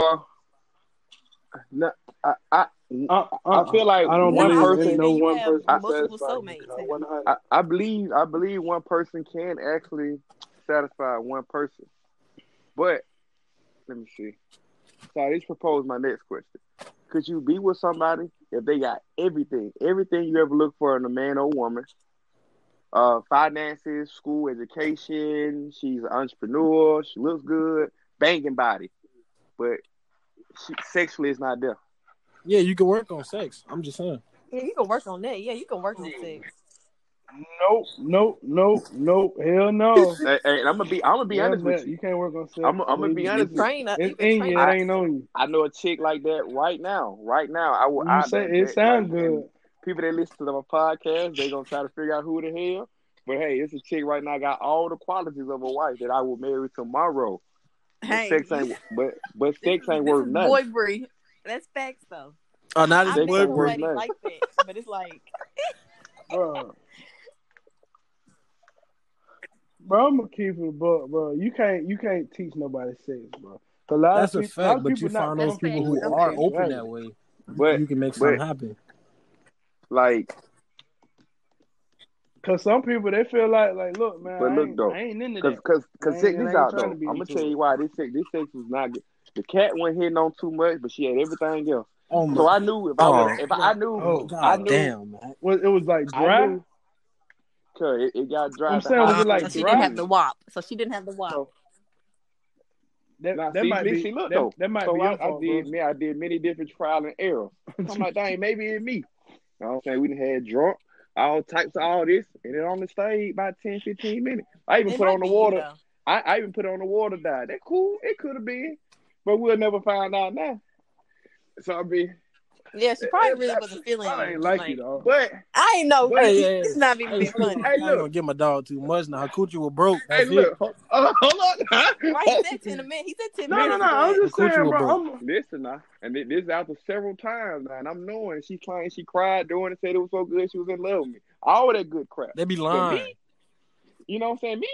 uh, 1.54 1.58
no, 1.72 1.92
I, 2.24 2.34
I 2.52 2.66
Uh, 3.10 3.26
I 3.46 3.72
feel 3.72 3.86
like 3.86 4.08
I 4.08 4.18
don't 4.18 4.34
one 4.34 4.48
believe 4.50 4.62
person- 4.62 4.98
no 4.98 5.12
one 5.12 5.40
person 5.40 5.64
multiple 5.68 6.18
satisfies 6.18 6.58
soulmates. 6.58 6.78
you. 6.78 6.86
One 6.88 7.02
hundred. 7.04 7.24
I, 7.28 7.36
I 7.52 7.62
believe 7.62 8.12
I 8.12 8.26
believe 8.26 8.64
one 8.64 8.82
person 8.82 9.24
can 9.24 9.58
actually 9.60 10.20
satisfy 10.70 11.18
one 11.18 11.44
person. 11.50 11.86
But 12.76 13.02
let 13.88 13.98
me 13.98 14.06
see. 14.16 14.36
So 15.14 15.22
I 15.22 15.34
just 15.34 15.48
propose 15.48 15.86
my 15.86 15.98
next 15.98 16.24
question. 16.24 16.60
Could 17.10 17.28
you 17.28 17.42
be 17.42 17.58
with 17.58 17.78
somebody 17.78 18.30
if 18.52 18.66
they 18.66 18.80
got 18.80 19.02
everything, 19.18 19.72
everything 19.82 20.26
you 20.26 20.40
ever 20.40 20.56
look 20.56 20.76
for 20.78 20.96
in 20.96 21.06
a 21.06 21.10
man 21.10 21.38
or 21.38 21.50
woman? 21.50 21.86
Uh, 22.92 23.22
finances, 23.30 24.12
school, 24.12 24.50
education. 24.50 25.72
She's 25.80 26.02
an 26.02 26.10
entrepreneur. 26.10 27.04
She 27.04 27.20
looks 27.20 27.44
good, 27.44 27.92
banging 28.20 28.56
body, 28.56 28.90
but 29.58 29.78
she, 30.66 30.74
sexually 30.86 31.30
is 31.30 31.40
not 31.40 31.60
there. 31.60 31.78
Yeah, 32.46 32.60
you 32.60 32.76
can 32.76 32.88
work 32.88 33.12
on 33.12 33.24
sex. 33.24 33.64
I'm 33.70 33.84
just 33.84 33.98
saying. 33.98 34.22
Yeah, 34.52 34.64
you 34.64 34.74
can 34.76 34.88
work 34.88 35.06
on 35.06 35.22
that. 35.22 35.40
Yeah, 35.40 35.54
you 35.54 35.66
can 35.66 35.82
work 35.82 36.00
on 36.00 36.12
sex. 36.20 36.52
Nope, 37.70 37.86
nope, 38.00 38.40
nope, 38.44 38.84
nope. 38.94 39.38
Hell 39.44 39.72
no. 39.72 40.16
Hey, 40.16 40.40
hey, 40.44 40.60
I'm 40.62 40.78
gonna 40.78 40.86
be, 40.90 41.04
I'm 41.04 41.14
gonna 41.18 41.26
be 41.26 41.36
Yeah, 41.38 41.46
honest 41.46 41.64
man, 41.64 41.74
with 41.76 41.86
you. 41.86 41.92
You 41.94 41.98
can't 42.00 42.18
work 42.18 42.34
on 42.36 42.48
sex. 42.48 42.60
I'm- 42.64 42.82
I'm 42.82 43.00
gonna 43.00 43.14
be 43.14 43.28
honest 43.28 43.52
with 43.52 43.58
you. 43.58 43.64
Train. 43.64 43.88
It's 43.88 44.16
in 44.20 44.46
you. 44.46 44.60
up. 44.60 44.70
It 44.70 44.72
ain't 44.82 44.92
on 44.92 45.14
you. 45.14 45.28
I 45.36 45.46
know 45.46 45.64
a 45.66 45.70
chick 45.70 46.00
like 46.00 46.24
that 46.24 46.44
right 46.52 46.80
now. 46.82 47.18
Right 47.22 47.50
now, 47.50 47.74
I 47.74 47.88
would. 47.88 48.06
You 48.08 48.12
I, 48.12 48.22
say 48.22 48.48
that- 48.48 48.56
it 48.56 48.70
sounds 48.74 49.12
like, 49.12 49.22
good. 49.22 49.44
People 49.86 50.02
that 50.02 50.14
listen 50.14 50.38
to 50.46 50.52
my 50.52 50.62
podcast, 50.72 51.38
they 51.38 51.50
gonna 51.50 51.64
try 51.66 51.84
to 51.84 51.90
figure 51.90 52.16
out 52.16 52.24
who 52.24 52.42
the 52.42 52.48
hell. 52.76 52.90
But 53.28 53.38
hey, 53.38 53.60
it's 53.60 53.74
a 53.74 53.80
chick 53.80 54.04
right 54.04 54.24
now 54.24 54.38
got 54.40 54.60
all 54.62 54.90
the 54.90 54.98
qualities 54.98 55.42
of 55.48 55.62
a 55.62 55.72
wife 55.72 56.00
that 56.00 56.10
I 56.10 56.22
will 56.22 56.38
marry 56.38 56.70
tomorrow. 56.76 57.40
But 58.02 58.10
Hey, 58.10 58.30
sex 58.30 58.52
ain't. 58.52 58.76
But 58.96 59.16
but 59.36 59.56
sex 59.64 59.88
ain't 59.90 60.06
worth 60.06 60.28
nothing. 60.28 60.50
Boy 60.50 60.64
Bri. 60.72 61.06
That's 61.46 61.68
facts 61.74 62.06
though. 62.10 62.34
Oh, 62.76 62.86
not 62.86 63.06
I 63.08 63.10
as 63.10 63.16
Sex 63.16 63.20
met 63.20 63.28
boy 63.28 63.40
ain't 63.42 63.50
worth 63.52 63.58
Bri. 63.58 63.72
somebody 63.74 63.82
nothing. 63.82 63.96
like 63.96 64.12
that, 64.24 64.66
but 64.68 64.78
it's 64.78 64.88
like 64.88 65.22
bro. 66.30 66.76
Bro, 69.90 70.06
I'm 70.08 70.18
gonna 70.18 70.30
keep 70.30 70.56
it 70.60 70.68
a 70.68 70.72
buck, 70.72 71.10
bro. 71.10 71.32
You 71.34 71.52
can't 71.52 71.90
you 71.90 71.98
can't 71.98 72.32
teach 72.32 72.54
nobody 72.56 72.92
sex, 73.06 73.20
bro. 73.42 73.60
A 73.90 73.96
lot 73.96 74.20
That's 74.20 74.36
of 74.36 74.44
a 74.44 74.48
people, 74.48 74.64
a 74.64 74.68
lot 74.68 74.70
fact, 74.70 74.78
of 74.78 74.84
but 74.84 75.02
you 75.02 75.10
find 75.10 75.40
those 75.40 75.58
people 75.58 75.84
who 75.86 76.00
That's 76.00 76.14
are 76.14 76.30
facts. 76.30 76.40
open 76.40 76.70
that 76.70 76.88
way. 76.88 77.10
But 77.48 77.80
you 77.80 77.88
can 77.88 77.98
make 78.00 78.14
but 78.14 78.20
something 78.20 78.40
happen. 78.40 78.76
like 79.90 80.36
Cause 82.46 82.62
some 82.62 82.84
people 82.84 83.10
they 83.12 83.24
feel 83.26 83.50
like 83.50 83.74
like 83.74 83.98
look 83.98 84.22
man, 84.24 84.40
But 84.40 84.52
I, 84.52 84.56
look, 84.56 84.68
ain't, 84.68 84.78
though, 84.78 84.92
I 84.94 84.98
ain't 85.00 85.24
into 85.24 85.42
Cause, 85.42 85.54
that. 85.56 85.64
cause, 85.64 85.84
cause 86.02 86.14
ain't- 86.14 86.24
check 86.24 86.38
this 86.46 86.56
out 86.56 86.72
though. 86.76 86.90
to 86.90 86.96
be 86.96 87.08
I'm 87.08 87.14
gonna 87.16 87.26
tell 87.26 87.44
you 87.44 87.58
why 87.58 87.76
this 87.76 87.90
sex, 87.96 88.12
this 88.14 88.24
sex 88.32 88.48
was 88.54 88.66
not 88.70 88.92
good. 88.94 89.04
The 89.36 89.44
cat 89.44 89.72
wasn't 89.76 90.04
hitting 90.04 90.18
on 90.18 90.32
too 90.40 90.52
much, 90.52 90.82
but 90.82 90.92
she 90.92 91.06
had 91.06 91.18
everything 91.18 91.70
else. 91.72 91.88
Oh 92.12 92.28
my 92.28 92.36
So 92.38 92.48
I 92.48 92.60
knew 92.60 92.90
if 92.92 92.96
I 93.00 93.10
was, 93.10 93.38
Oh. 93.40 93.44
if 93.44 93.52
I, 93.52 93.70
I 93.72 93.74
knew, 93.74 93.96
Oh, 94.02 94.24
I 94.24 94.28
God 94.28 94.60
knew, 94.62 94.70
damn, 94.70 95.12
man. 95.12 95.36
It 95.42 95.68
was 95.68 95.86
like 95.86 96.08
I 96.14 96.46
knew, 96.48 96.64
cause 97.80 98.02
it, 98.02 98.12
it 98.20 98.30
got 98.30 98.56
dry. 98.58 98.76
I'm 98.76 98.82
saying, 98.82 99.02
was 99.02 99.20
it 99.20 99.28
like 99.28 99.42
so 99.44 99.50
she 99.50 99.62
dry? 99.62 99.72
didn't 99.72 99.84
have 99.84 99.96
the 99.96 100.06
wop. 100.06 100.38
So 100.50 100.62
she 100.62 100.76
didn't 100.76 100.94
have 100.94 101.06
the 101.06 101.14
wop. 101.14 101.32
So, 101.34 101.50
That, 103.22 103.36
now, 103.36 103.52
that 103.52 103.64
see, 103.64 103.70
might 103.70 103.84
me, 103.86 103.92
be 103.92 104.02
see, 104.02 104.12
look 104.12 104.30
that, 104.30 104.36
though. 104.36 104.54
that 104.58 104.70
might 104.72 104.86
so 104.86 104.94
be 104.94 105.02
I, 105.02 105.12
your 105.12 105.22
I 105.22 105.32
did, 105.40 105.64
bro. 105.64 105.72
me, 105.72 105.82
I 105.82 105.94
did 105.94 106.18
many 106.18 106.40
different 106.40 106.72
trial 106.72 107.06
and 107.06 107.16
errors. 107.20 107.50
I'm 107.90 108.00
like, 108.00 108.14
dang, 108.16 108.40
maybe 108.40 108.68
it's 108.68 108.84
me. 108.84 108.96
You 108.98 109.04
know 109.60 109.68
what 109.68 109.76
I'm 109.76 109.82
saying? 109.86 110.02
We 110.02 110.08
done 110.10 110.18
had 110.18 110.46
drunk, 110.46 110.78
all 111.18 111.44
types 111.44 111.76
of 111.76 111.82
all 111.84 112.06
this, 112.06 112.26
and 112.44 112.56
it 112.56 112.60
only 112.60 112.88
stayed 112.88 113.32
about 113.32 113.56
10, 113.62 113.82
15 113.82 114.24
minutes. 114.24 114.48
I 114.68 114.80
even 114.80 114.94
It 114.94 114.98
put 114.98 115.08
on 115.08 115.20
the 115.20 115.26
be 115.26 115.30
you, 115.30 115.34
water. 115.34 115.68
I, 116.08 116.20
I 116.22 116.38
even 116.40 116.54
put 116.54 116.66
on 116.66 116.80
the 116.80 116.86
water 116.86 117.18
dive. 117.18 117.50
That 117.50 117.60
cool. 117.66 117.98
It 118.04 118.18
could 118.18 118.36
have 118.36 118.46
been, 118.46 118.78
but 119.26 119.38
we'll 119.38 119.58
never 119.58 119.82
find 119.82 120.16
out 120.16 120.34
now. 120.34 120.62
So 121.62 121.78
I 121.78 121.84
mean, 121.84 122.16
Yeah, 122.74 122.94
she 123.00 123.08
probably 123.08 123.34
really 123.40 123.56
wasn't 123.60 123.84
feeling 123.84 124.08
I 124.10 124.32
ain't 124.32 124.42
like 124.42 124.70
you 124.70 124.76
though. 124.78 125.02
but 125.04 125.32
I 125.54 125.76
ain't 125.78 125.88
know. 125.88 126.10
But- 126.10 126.20
Hey, 126.24 126.42
hey, 126.42 126.60
It's 126.62 126.76
not 126.76 126.98
I 126.98 127.02
even 127.02 127.14
ain't, 127.14 127.20
being 127.20 127.32
funny. 127.32 127.64
I 127.66 127.74
ain't 127.74 127.82
look. 127.82 127.98
gonna 127.98 128.10
give 128.10 128.26
my 128.26 128.34
dog 128.34 128.66
too 128.66 128.80
much 128.82 129.08
now. 129.08 129.20
Her 129.22 129.28
coochie 129.28 129.56
was 129.56 129.72
broke. 129.74 130.02
hey, 130.10 130.20
That's 130.20 130.30
look, 130.30 130.52
it. 130.52 130.58
hold, 130.60 130.76
uh, 130.92 131.14
hold 131.20 131.34
on. 131.34 131.68
Right, 132.02 132.24
he 132.26 132.44
said 132.44 132.62
ten 132.62 132.78
minutes. 132.88 133.04
He 133.08 133.16
said 133.20 133.30
ten 133.36 133.50
No, 133.50 133.58
no, 133.58 133.64
minutes. 133.64 133.80
no. 133.80 133.86
I'm 133.98 134.16
just 134.16 134.36
saying, 134.36 134.70
bro. 134.70 134.90
I'm, 135.20 135.26
Listen 135.26 135.62
now, 135.64 135.82
and 136.02 136.14
thi- 136.14 136.24
this 136.24 136.48
after 136.50 136.76
several 136.86 137.16
times 137.16 137.66
now, 137.68 137.76
and 137.78 137.88
I'm 137.88 138.06
knowing 138.06 138.42
she 138.42 138.58
claimed 138.58 138.94
she 138.94 139.04
cried 139.04 139.48
during 139.48 139.74
it, 139.74 139.80
said 139.82 139.96
it 139.96 140.00
was 140.00 140.12
so 140.12 140.26
good 140.26 140.52
she 140.52 140.60
was 140.60 140.70
in 140.70 140.82
love 140.82 141.00
with 141.02 141.10
me. 141.10 141.20
All 141.42 141.72
that 141.74 141.90
good 141.90 142.08
crap. 142.10 142.32
They 142.36 142.46
be 142.46 142.56
But 142.56 142.64
lying. 142.64 142.96
me, 142.96 143.16
you 144.08 144.20
know 144.20 144.28
what 144.28 144.32
I'm 144.34 144.38
saying? 144.40 144.60
Me, 144.60 144.68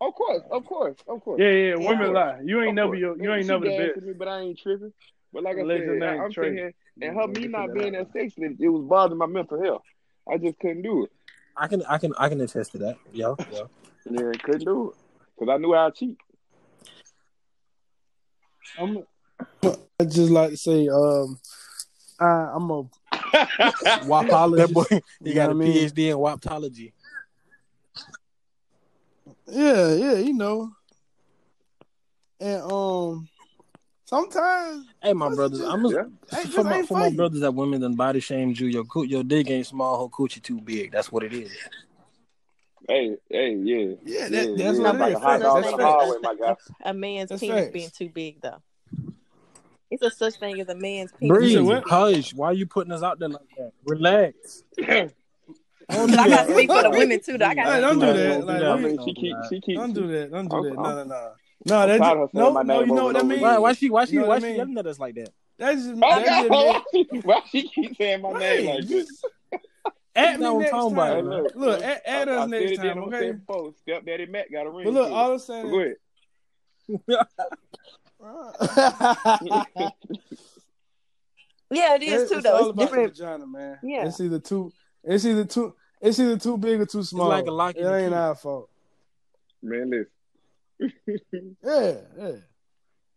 of 0.00 0.14
course, 0.14 0.42
of 0.50 0.64
course, 0.64 0.96
of 1.06 1.20
course. 1.22 1.40
yeah, 1.40 1.50
yeah. 1.50 1.74
Yeah. 1.78 1.88
Women 1.88 2.12
lie. 2.14 2.40
You 2.44 2.60
ain't 2.60 2.70
Of 2.70 2.74
never 2.76 2.88
course. 2.88 2.98
your, 3.00 3.22
you 3.22 3.32
ain't 3.32 3.44
She 3.44 3.48
never 3.48 3.64
the 3.64 3.70
gassing 3.70 3.94
best. 3.94 4.06
me, 4.06 4.12
but 4.14 4.28
I 4.28 4.40
ain't 4.40 4.58
tripping. 4.58 4.92
But 5.32 5.42
like 5.44 5.56
Unless 5.58 5.80
I 5.80 5.84
your 5.84 6.00
said, 6.00 6.08
I, 6.08 6.24
I'm 6.24 6.32
Trey. 6.32 6.74
Sitting 7.00 7.08
and 7.08 7.20
her 7.20 7.40
me 7.40 7.48
not 7.48 7.74
being 7.74 7.96
out. 7.96 8.12
that 8.12 8.12
sexual, 8.12 8.44
it 8.58 8.68
was 8.68 8.84
bothering 8.88 9.18
my 9.18 9.26
mental 9.26 9.62
health. 9.62 9.82
I 10.30 10.38
just 10.38 10.58
couldn't 10.58 10.82
do 10.82 11.04
it. 11.04 11.10
I 11.56 11.66
can, 11.66 11.82
I 11.84 11.98
can, 11.98 12.14
I 12.18 12.28
can 12.28 12.40
attest 12.40 12.72
to 12.72 12.78
that. 12.78 12.96
Yeah, 13.12 13.34
yeah. 13.52 13.62
Yeah, 14.10 14.32
couldn't 14.42 14.64
do 14.64 14.90
it 14.90 14.96
because 15.38 15.52
I 15.52 15.58
knew 15.58 15.74
I'd 15.74 15.94
cheat. 15.94 16.16
I'm, 18.78 19.04
I 19.62 20.04
just 20.04 20.30
like 20.30 20.50
to 20.50 20.56
say, 20.56 20.88
um, 20.88 21.38
I, 22.18 22.52
I'm 22.54 22.70
a 22.70 22.82
That 24.56 24.70
boy, 24.72 24.84
he 24.90 25.30
You 25.30 25.34
got 25.34 25.50
a 25.50 25.54
know 25.54 25.60
mean? 25.60 25.88
PhD 25.88 26.10
in 26.10 26.16
waptology. 26.16 26.92
Yeah, 29.46 29.94
yeah, 29.94 30.14
you 30.14 30.32
know. 30.32 30.72
And 32.40 32.62
um, 32.62 33.28
sometimes 34.10 34.86
Hey, 35.02 35.12
my 35.12 35.32
brothers, 35.34 35.60
I'm 35.60 35.86
a, 35.86 35.90
Yeah. 35.90 36.04
Hey, 36.32 36.44
for 36.46 36.64
my 36.64 36.82
for 36.82 36.98
my 36.98 37.10
brothers 37.10 37.40
that 37.40 37.52
women 37.54 37.80
done 37.80 37.94
body 37.94 38.18
shamed 38.20 38.58
you. 38.58 38.66
Your 38.66 38.84
coo- 38.84 39.04
your 39.04 39.22
dick 39.22 39.48
ain't 39.50 39.66
small, 39.66 40.02
her 40.04 40.10
coochie 40.10 40.42
too 40.42 40.60
big. 40.60 40.90
That's 40.90 41.12
what 41.12 41.22
it 41.22 41.32
is. 41.32 41.50
Hey, 42.88 43.16
hey, 43.28 43.54
yeah. 43.54 43.94
yeah, 44.04 44.28
that, 44.28 44.30
Yeah, 44.32 44.64
that's 44.64 44.78
yeah, 44.78 44.84
what 44.84 44.98
like 44.98 45.12
it 45.12 45.16
a 45.16 45.18
hot 45.20 45.40
dog 45.40 45.64
in 45.64 45.76
the 45.76 45.84
hallway, 45.86 46.16
my 46.22 46.34
guy. 46.34 46.56
a 46.82 46.92
man's 46.92 47.28
That's 47.30 47.40
penis 47.40 47.60
facts. 47.66 47.72
being 47.72 47.90
too 47.90 48.08
big 48.08 48.40
though. 48.42 48.60
It's 49.92 50.02
a 50.02 50.10
such 50.10 50.34
thing 50.34 50.60
as 50.60 50.68
a 50.68 50.74
man's 50.74 51.12
penis. 51.12 51.52
You 51.52 51.64
Breathe, 51.64 51.66
said 51.68 51.82
hush. 51.86 52.34
Why 52.34 52.52
you 52.52 52.66
putting 52.66 52.92
us 52.92 53.02
out 53.02 53.18
there 53.20 53.28
like 53.28 53.48
that? 53.58 53.72
Relax. 53.84 54.64
Don't 54.78 55.12
But 55.88 56.06
do 56.10 56.18
I 56.18 56.28
gotta 56.28 56.52
speak 56.52 56.70
for 56.70 56.82
the 56.82 56.90
women 56.90 57.20
too. 57.24 57.38
Though. 57.38 57.46
I 57.46 57.54
gotta 57.54 57.80
don't 57.80 57.98
do 57.98 58.06
that. 58.06 58.12
the 58.12 58.28
Don't 58.28 58.40
do 58.40 58.46
that. 58.46 58.70
I 58.70 58.76
mean, 58.76 58.98
she 59.04 59.14
keep, 59.14 59.36
she 59.48 59.60
keep. 59.60 59.76
Don't 59.76 59.92
do 59.92 60.06
that. 60.08 60.30
Don't 60.30 60.48
do 60.48 60.62
that. 60.62 60.76
No, 60.76 60.94
no, 60.94 61.04
no. 61.04 61.32
No, 61.66 61.78
I'm 61.78 61.88
that 61.88 61.98
tired 61.98 62.18
of 62.18 62.28
just, 62.28 62.34
her 62.34 62.40
no, 62.40 62.50
my 62.52 62.62
no. 62.62 62.78
name 62.80 62.88
You 62.88 62.94
know 62.94 63.04
what 63.04 63.16
I 63.16 63.22
mean? 63.22 63.40
Why, 63.40 63.58
why 63.58 63.72
she 63.74 63.90
why 63.90 64.04
she 64.06 64.12
You 64.14 64.20
know 64.20 64.26
why 64.28 64.34
what 64.36 64.44
I 64.44 64.50
she 64.50 64.56
yelling 64.56 64.78
at 64.78 64.86
us 64.86 64.98
like 64.98 65.14
that? 65.16 65.30
That's 65.58 65.82
just, 65.82 65.90
Oh, 66.02 66.18
that 66.18 66.26
just 66.26 66.50
mean, 66.50 66.50
God. 66.50 67.22
Why 67.24 67.40
she 67.50 67.68
keep 67.68 67.96
saying 67.98 68.22
my 68.22 68.32
name 68.32 68.40
Right, 68.40 68.64
like 68.78 68.86
this? 68.88 69.08
just 69.08 69.26
add 70.16 70.40
That's 70.40 70.40
me 70.40 70.58
next 70.58 70.70
talking 70.70 70.92
about, 70.94 71.08
Hey, 71.08 71.20
time. 71.20 71.28
look, 71.30 71.52
Look, 71.54 71.82
add, 71.82 72.00
add 72.06 72.28
I, 72.30 72.32
us 72.32 72.42
I 72.42 72.46
next 72.46 72.72
it 72.72 72.76
time, 72.76 72.86
I'm 72.90 72.94
gonna 73.04 73.16
okay? 73.16 73.28
it 73.28 73.46
before. 73.46 73.72
Stepdaddy 73.86 74.26
Mac 74.30 74.50
got 74.50 74.66
a 74.66 74.70
ring. 74.70 74.84
But 74.84 74.94
look, 74.94 75.08
to 75.08 75.14
all 75.14 75.30
it. 75.30 75.32
I'm 75.34 75.38
saying 75.38 75.70
Go 75.70 75.80
ahead. 75.80 75.96
Yeah, 81.72 81.94
it 81.94 82.02
is 82.02 82.22
It- 82.22 82.28
too 82.28 82.34
it's 82.36 82.44
though. 82.44 82.52
all 82.54 82.60
It's 82.60 82.68
about 82.70 82.78
different. 82.78 83.14
the 83.16 83.22
vagina, 83.24 83.46
man. 83.46 83.78
Yeah. 83.82 84.06
It's 84.06 84.20
either 84.20 84.40
too. 84.40 84.72
It's 85.04 85.24
either 85.24 85.44
too. 85.44 85.74
It's 86.00 86.18
either 86.18 86.38
too 86.38 86.56
big 86.58 86.80
or 86.80 86.86
too 86.86 87.02
small. 87.02 87.28
like 87.28 87.46
a 87.46 87.50
lock 87.50 87.76
it 87.76 87.84
ain't 87.86 88.10
key. 88.12 88.14
our 88.16 88.34
fault. 88.34 88.70
Man, 89.62 89.90
listen. 89.90 90.06
Yeah, 91.64 91.94
yeah. 92.18 92.32